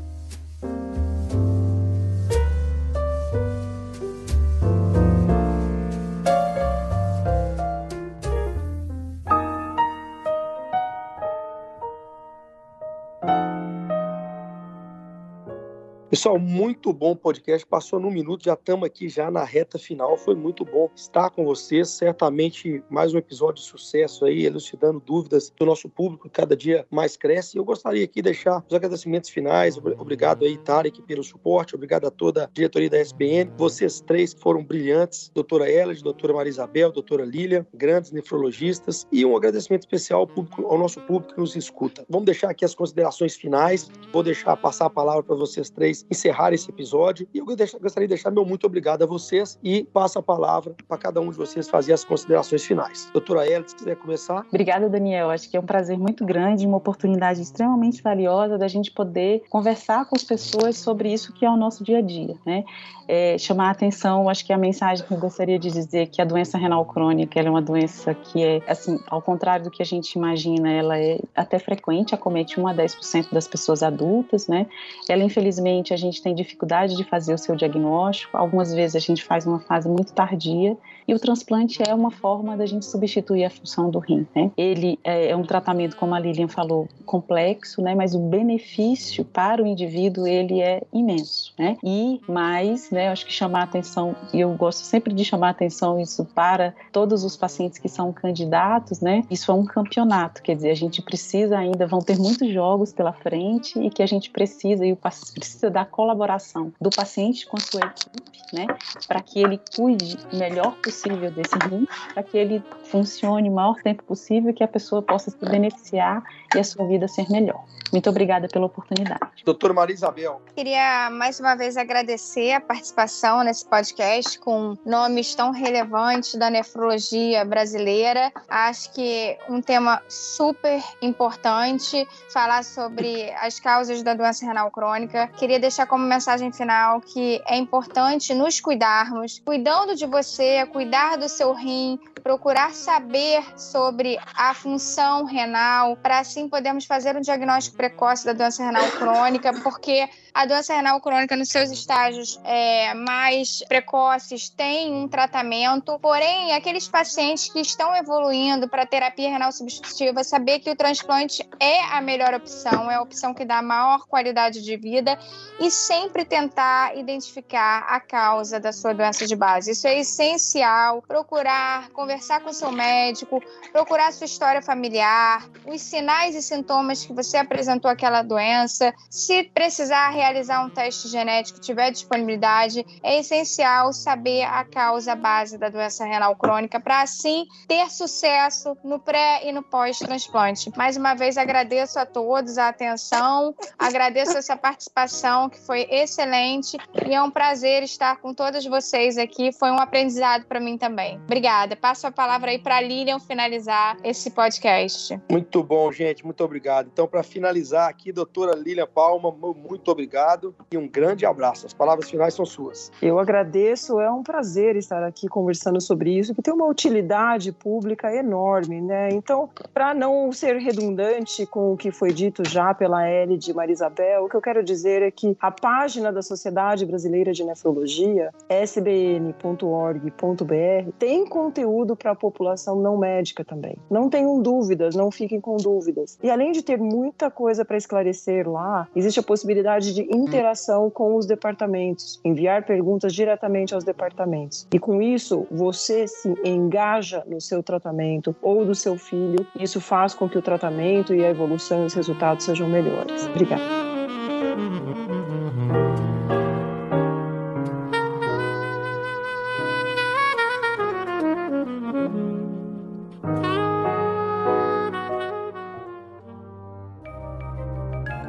Pessoal, 16.25 16.39
muito 16.39 16.91
bom 16.91 17.14
podcast. 17.14 17.66
Passou 17.66 18.01
num 18.01 18.11
minuto, 18.11 18.45
já 18.45 18.55
estamos 18.55 18.87
aqui 18.87 19.11
já 19.11 19.31
na 19.31 19.45
reta 19.45 19.79
final. 19.79 20.16
Foi 20.16 20.35
muito 20.35 20.64
bom 20.64 20.89
estar 20.97 21.29
com 21.29 21.45
vocês. 21.45 21.91
Certamente 21.91 22.83
mais 22.89 23.12
um 23.12 23.18
episódio 23.18 23.62
de 23.62 23.68
sucesso 23.68 24.25
aí, 24.25 24.47
elucidando 24.47 25.01
dúvidas 25.01 25.53
do 25.55 25.66
nosso 25.66 25.87
público, 25.87 26.25
que 26.25 26.31
cada 26.31 26.57
dia 26.57 26.87
mais 26.91 27.14
cresce. 27.14 27.59
Eu 27.59 27.64
gostaria 27.66 28.03
aqui 28.03 28.22
de 28.22 28.22
deixar 28.22 28.64
os 28.66 28.75
agradecimentos 28.75 29.29
finais. 29.29 29.77
Obrigado 29.77 30.47
aí, 30.47 30.57
Tarek, 30.57 31.03
pelo 31.03 31.22
suporte. 31.22 31.75
Obrigado 31.75 32.07
a 32.07 32.11
toda 32.11 32.45
a 32.45 32.49
diretoria 32.51 32.89
da 32.89 32.97
SBN. 32.97 33.53
Vocês 33.59 34.01
três 34.01 34.33
foram 34.33 34.64
brilhantes. 34.64 35.31
Doutora 35.35 35.70
Elad, 35.70 36.03
doutora 36.03 36.33
Marisabel, 36.33 36.91
doutora 36.91 37.27
Lília, 37.27 37.66
grandes 37.75 38.12
nefrologistas. 38.12 39.07
E 39.12 39.27
um 39.27 39.37
agradecimento 39.37 39.83
especial 39.83 40.20
ao, 40.20 40.27
público, 40.27 40.64
ao 40.68 40.79
nosso 40.79 41.03
público 41.03 41.35
que 41.35 41.41
nos 41.41 41.55
escuta. 41.55 42.03
Vamos 42.09 42.25
deixar 42.25 42.49
aqui 42.49 42.64
as 42.64 42.75
considerações 42.75 43.37
finais. 43.37 43.91
Vou 44.11 44.22
deixar 44.22 44.57
passar 44.57 44.87
a 44.87 44.91
palavra 44.91 45.22
para 45.22 45.37
vocês 45.37 45.68
três 45.68 46.07
encerrar 46.15 46.53
esse 46.53 46.71
episódio. 46.71 47.29
E 47.35 47.39
eu 47.39 47.45
gostaria 47.45 48.07
de 48.07 48.15
deixar 48.15 48.31
meu 48.31 48.45
muito 48.45 48.67
obrigado 48.67 49.03
a 49.03 49.07
vocês 49.07 49.59
e 49.62 49.85
passo 49.85 50.19
a 50.19 50.23
palavra 50.23 50.75
para 50.89 50.97
cada 50.97 51.21
um 51.21 51.31
de 51.31 51.37
vocês 51.37 51.69
fazer 51.69 51.93
as 51.93 52.05
considerações 52.05 52.65
finais. 52.65 53.11
Doutora 53.12 53.49
Ela, 53.51 53.67
se 53.67 53.75
quiser 53.75 53.97
começar. 53.97 54.47
Obrigada, 54.49 54.89
Daniel. 54.89 55.31
Acho 55.31 55.51
que 55.51 55.57
é 55.57 55.61
um 55.61 55.67
prazer 55.67 55.99
muito 55.99 56.25
grande, 56.25 56.67
uma 56.67 56.77
oportunidade 56.77 57.43
extremamente 57.43 58.03
valiosa 58.03 58.57
da 58.57 58.69
gente 58.69 58.91
poder 58.91 59.43
conversar 59.51 60.07
com 60.07 60.17
as 60.17 60.23
pessoas 60.23 60.77
sobre 60.79 61.12
isso 61.12 61.33
que 61.33 61.45
é 61.45 61.51
o 61.51 61.57
nosso 61.57 61.83
dia 61.83 61.99
a 61.99 62.03
dia, 62.03 62.37
né? 62.47 62.65
É, 63.07 63.37
chamar 63.37 63.69
a 63.69 63.71
atenção, 63.71 64.31
acho 64.31 64.47
que 64.47 64.53
a 64.53 64.57
mensagem 64.57 65.07
que 65.07 65.12
eu 65.12 65.19
gostaria 65.19 65.59
de 65.59 65.71
dizer 65.71 66.07
que 66.07 66.23
a 66.23 66.25
doença 66.25 66.57
renal 66.57 66.87
crônica 66.87 67.39
é 67.39 67.51
uma 67.51 67.61
doença 67.61 68.15
que 68.15 68.43
é, 68.43 68.62
assim, 68.67 68.99
ao 69.09 69.21
contrário 69.21 69.65
do 69.65 69.71
que 69.71 69.83
a 69.83 69.87
gente 69.87 70.12
imagina, 70.12 70.73
ela 70.73 70.99
é 70.99 71.19
até 71.37 71.59
frequente, 71.59 72.15
acomete 72.15 72.59
1 72.59 72.67
a 72.67 72.75
10% 72.75 73.31
das 73.31 73.47
pessoas 73.47 73.83
adultas, 73.83 74.49
né? 74.49 74.67
Ela, 75.09 75.23
infelizmente, 75.23 75.93
a 75.93 75.97
gente 76.05 76.23
tem 76.23 76.35
dificuldade 76.35 76.97
de 76.97 77.05
fazer 77.05 77.35
o 77.35 77.39
seu 77.39 77.57
diagnóstico, 77.57 78.37
algumas 78.37 78.73
vezes 78.73 78.97
a 78.97 79.01
gente 79.01 79.23
faz 79.23 79.47
uma 79.47 79.61
fase 79.61 79.89
muito 79.89 80.13
tardia, 80.13 80.77
e 81.07 81.15
o 81.15 81.19
transplante 81.19 81.83
é 81.87 81.95
uma 81.95 82.11
forma 82.11 82.57
da 82.57 82.67
gente 82.67 82.87
substituir 82.87 83.45
a 83.45 83.51
função 83.51 83.91
do 83.91 83.99
rim. 83.99 84.27
Né? 84.35 84.51
Ele 84.57 84.99
é, 85.05 85.31
é 85.31 85.37
um 85.37 85.43
tratamento, 85.43 85.97
como 85.97 86.15
a 86.15 86.19
Lilian 86.19 86.49
falou, 86.49 86.89
complexo, 87.05 87.83
né? 87.83 87.95
mas 87.95 88.15
o 88.15 88.19
benefício 88.19 89.25
para 89.25 89.63
o 89.63 89.67
indivíduo 89.67 90.27
ele 90.27 90.61
é 90.61 90.83
imenso. 90.93 91.53
Né? 91.59 91.77
E 91.85 92.21
mais, 92.27 92.91
né, 92.91 93.09
acho 93.09 93.27
que 93.27 93.33
chamar 93.33 93.61
a 93.61 93.65
atenção, 93.65 94.17
e 94.33 94.41
eu 94.41 94.51
gosto 94.55 94.83
sempre 94.85 95.13
de 95.13 95.25
chamar 95.25 95.49
a 95.49 95.51
atenção 95.51 96.01
isso 96.01 96.25
para 96.35 96.75
todos 96.91 97.23
os 97.25 97.37
pacientes 97.37 97.79
que 97.79 97.89
são 97.89 98.13
candidatos, 98.13 99.01
né? 99.01 99.23
isso 99.31 99.51
é 99.51 99.55
um 99.55 99.65
campeonato, 99.65 100.43
quer 100.43 100.57
dizer, 100.57 100.71
a 100.71 100.77
gente 100.77 101.03
precisa 101.03 101.59
ainda, 101.59 101.87
vão 101.87 102.01
ter 102.01 102.19
muitos 102.19 102.51
jogos 102.51 102.93
pela 102.93 103.13
frente 103.13 103.79
e 103.79 103.91
que 103.91 104.03
a 104.03 104.07
gente 104.07 104.31
precisa, 104.31 104.87
e 104.87 104.93
o 104.93 104.97
precisa 105.35 105.71
da 105.71 105.85
colaboração 105.95 106.73
do 106.81 106.91
paciente 106.91 107.47
com 107.47 107.57
a 107.57 107.61
sua 107.61 107.81
equipe, 107.81 108.21
né? 108.53 108.67
para 109.07 109.21
que 109.21 109.41
ele 109.41 109.61
cuide 109.75 110.19
melhor 110.33 110.73
possível 110.77 110.95
possível 110.95 111.31
desse 111.31 111.57
rim, 111.69 111.87
para 112.13 112.23
que 112.23 112.37
ele 112.37 112.63
funcione 112.85 113.49
o 113.49 113.53
maior 113.53 113.77
tempo 113.83 114.03
possível 114.05 114.51
e 114.51 114.55
que 114.55 114.63
a 114.63 114.69
pessoa 114.69 115.03
possa 115.03 115.31
se 115.31 115.39
beneficiar 115.45 116.23
e 116.55 116.59
a 116.59 116.65
sua 116.65 116.87
vida 116.87 117.09
ser 117.09 117.29
melhor. 117.31 117.65
Muito 117.93 118.11
obrigada 118.11 118.49
pela 118.49 118.67
oportunidade. 118.67 119.21
Doutora 119.45 119.73
Maria 119.73 119.95
Isabel. 119.95 120.43
Queria 120.57 121.11
mais 121.11 121.39
uma 121.39 121.55
vez 121.55 121.77
agradecer 121.77 122.53
a 122.53 122.61
participação 122.61 123.45
nesse 123.45 123.65
podcast 123.65 124.39
com 124.41 124.77
nomes 124.85 125.35
tão 125.35 125.53
relevantes 125.53 126.35
da 126.35 126.51
nefrologia 126.51 127.45
brasileira. 127.45 128.33
Acho 128.49 128.93
que 128.93 129.39
um 129.49 129.61
tema 129.61 130.03
super 130.09 130.83
importante 131.03 132.07
falar 132.33 132.65
sobre 132.65 133.31
as 133.35 133.61
causas 133.61 134.03
da 134.03 134.15
doença 134.15 134.45
renal 134.45 134.71
crônica. 134.71 135.29
Queria 135.37 135.61
deixar 135.61 135.74
como 135.87 136.07
mensagem 136.07 136.53
final 136.53 137.01
que 137.01 137.43
é 137.47 137.57
importante 137.57 138.33
nos 138.35 138.61
cuidarmos, 138.61 139.41
cuidando 139.45 139.97
de 139.97 140.07
você, 140.07 140.64
cuidar 140.66 141.16
do 141.16 141.29
seu 141.29 141.53
rim, 141.53 141.99
procurar 142.22 142.72
saber 142.72 143.45
sobre 143.59 144.18
a 144.35 144.55
função 144.55 145.27
renal, 145.27 145.95
para 145.97 146.20
assim 146.20 146.49
podermos 146.49 146.87
fazer 146.87 147.14
um 147.14 147.20
diagnóstico 147.20 147.77
precoce 147.77 148.25
da 148.25 148.33
doença 148.33 148.64
renal 148.64 148.91
crônica, 148.93 149.53
porque 149.62 150.09
a 150.33 150.47
doença 150.47 150.75
renal 150.75 151.01
crônica, 151.01 151.37
nos 151.37 151.51
seus 151.51 151.70
estágios 151.70 152.41
é, 152.43 152.95
mais 152.95 153.62
precoces, 153.68 154.49
tem 154.49 154.93
um 154.93 155.07
tratamento, 155.07 155.99
porém, 156.01 156.53
aqueles 156.55 156.89
pacientes 156.89 157.53
que 157.53 157.61
estão 157.61 157.95
evoluindo 157.95 158.68
para 158.68 158.87
terapia 158.87 159.29
renal 159.29 159.53
substitutiva, 159.53 160.25
saber 160.25 160.61
que 160.61 160.70
o 160.70 160.75
transplante 160.75 161.47
é 161.61 161.85
a 161.93 162.01
melhor 162.01 162.33
opção, 162.33 162.91
é 162.91 162.95
a 162.95 163.03
opção 163.03 163.35
que 163.35 163.45
dá 163.45 163.61
maior 163.61 164.07
qualidade 164.07 164.62
de 164.62 164.77
vida 164.77 165.18
e 165.65 165.71
sempre 165.71 166.27
tentar 166.27 166.95
identificar 166.95 167.87
a 167.89 167.99
causa 167.99 168.61
da 168.61 168.71
sua 168.71 168.93
doença 168.93 169.27
de 169.27 169.35
base. 169.35 169.71
Isso 169.71 169.87
é 169.87 169.99
essencial. 169.99 171.01
Procurar 171.01 171.89
conversar 171.89 172.43
com 172.43 172.53
seu 172.53 172.71
médico, 172.71 173.43
procurar 173.73 174.12
sua 174.12 174.27
história 174.27 174.61
familiar, 174.61 175.49
os 175.67 175.81
sinais 175.81 176.35
e 176.35 176.43
sintomas 176.43 177.07
que 177.07 177.15
você 177.15 177.39
apresentou 177.39 177.91
aquela 177.91 178.21
doença. 178.21 178.93
Se 179.09 179.45
precisar 179.55 180.11
realizar 180.11 180.62
um 180.67 180.69
teste 180.69 181.09
genético, 181.09 181.59
tiver 181.59 181.91
disponibilidade, 181.91 182.85
é 183.03 183.21
essencial 183.21 183.91
saber 183.95 184.43
a 184.43 184.65
causa 184.65 185.15
base 185.15 185.57
da 185.57 185.71
doença 185.71 186.05
renal 186.05 186.37
crônica 186.37 186.79
para 186.79 187.01
assim 187.01 187.47
ter 187.67 187.91
sucesso 187.91 188.77
no 188.85 188.99
pré 188.99 189.49
e 189.49 189.53
no 189.53 189.62
pós-transplante. 189.62 190.71
Mais 190.77 190.99
uma 190.99 191.15
vez 191.15 191.39
agradeço 191.39 191.99
a 191.99 192.05
todos 192.05 192.59
a 192.59 192.69
atenção, 192.69 193.55
agradeço 193.79 194.37
essa 194.37 194.59
participação 194.59 195.49
que 195.55 195.61
foi 195.61 195.87
excelente 195.91 196.77
e 197.07 197.15
é 197.15 197.23
um 197.23 197.31
prazer 197.31 197.83
estar 197.83 198.17
com 198.21 198.35
todas 198.35 198.65
vocês 198.67 199.17
aqui. 199.17 199.53
Foi 199.53 199.71
um 199.71 199.79
aprendizado 199.79 200.45
para 200.47 200.61
mim 200.61 200.77
também. 200.77 201.19
Obrigada. 201.25 201.75
Passo 201.75 201.95
passo 201.95 202.09
a 202.09 202.11
palavra 202.11 202.51
aí 202.51 202.59
para 202.59 202.81
Lilian 202.81 203.21
finalizar 203.21 203.97
esse 204.03 204.29
podcast. 204.31 205.17
Muito 205.31 205.63
bom, 205.63 205.93
gente. 205.93 206.25
Muito 206.25 206.43
obrigado. 206.43 206.91
Então, 206.93 207.07
para 207.07 207.23
finalizar 207.23 207.89
aqui, 207.89 208.11
doutora 208.11 208.57
Lilian 208.57 208.89
Palma, 208.93 209.31
muito 209.31 209.91
obrigado 209.91 210.55
e 210.73 210.77
um 210.77 210.89
grande 210.89 211.25
abraço. 211.25 211.67
As 211.67 211.73
palavras 211.73 212.11
finais 212.11 212.35
são 212.35 212.45
suas. 212.45 212.91
Eu 213.01 213.19
agradeço. 213.21 214.01
É 214.01 214.11
um 214.11 214.25
prazer 214.25 214.75
estar 214.75 215.05
aqui 215.05 215.29
conversando 215.29 215.81
sobre 215.81 216.19
isso, 216.19 216.35
que 216.35 216.43
tem 216.43 216.53
uma 216.53 216.67
utilidade 216.67 217.53
pública 217.53 218.13
enorme, 218.13 218.81
né? 218.81 219.11
Então, 219.13 219.49
para 219.73 219.95
não 219.95 220.33
ser 220.33 220.57
redundante 220.57 221.47
com 221.47 221.73
o 221.73 221.77
que 221.77 221.93
foi 221.93 222.13
dito 222.13 222.43
já 222.49 222.75
pela 222.75 223.07
L 223.07 223.37
de 223.39 223.55
Marisabel, 223.55 224.25
o 224.25 224.29
que 224.29 224.35
eu 224.35 224.43
quero 224.43 224.65
dizer 224.65 225.01
é 225.03 225.11
que 225.13 225.37
a 225.45 225.51
página 225.51 226.11
da 226.11 226.23
Sociedade 226.23 226.87
Brasileira 226.87 227.31
de 227.31 227.45
Nefrologia, 227.45 228.31
sbn.org.br, 228.49 229.31
tem 230.99 231.27
conteúdo 231.27 231.95
para 231.95 232.13
a 232.13 232.15
população 232.15 232.81
não 232.81 232.97
médica 232.97 233.45
também. 233.45 233.77
Não 233.91 234.09
tenham 234.09 234.41
dúvidas, 234.41 234.95
não 234.95 235.11
fiquem 235.11 235.43
com 235.43 235.59
dúvidas. 235.59 236.19
E 236.23 236.31
além 236.31 236.53
de 236.53 236.63
ter 236.63 236.79
muita 236.79 237.31
coisa 237.31 237.63
para 237.63 237.77
esclarecer 237.77 238.49
lá, 238.49 238.89
existe 238.97 239.21
a 239.21 239.23
possibilidade 239.23 239.93
de 239.93 240.03
interação 240.05 240.89
com 240.89 241.15
os 241.15 241.27
departamentos, 241.27 242.19
enviar 242.25 242.65
perguntas 242.65 243.13
diretamente 243.13 243.75
aos 243.75 243.85
departamentos. 243.85 244.67
E 244.73 244.79
com 244.79 245.03
isso, 245.03 245.47
você 245.51 246.09
se 246.09 246.35
engaja 246.43 247.23
no 247.27 247.39
seu 247.39 247.63
tratamento 247.63 248.35
ou 248.41 248.65
do 248.65 248.75
seu 248.75 248.97
filho. 248.97 249.47
Isso 249.61 249.79
faz 249.79 250.15
com 250.15 250.27
que 250.27 250.39
o 250.39 250.43
tratamento 250.43 251.15
e 251.15 251.23
a 251.23 251.29
evolução 251.29 251.83
e 251.83 251.87
os 251.87 251.93
resultados 251.93 252.47
sejam 252.47 252.67
melhores. 252.67 253.27
Obrigada. 253.27 253.94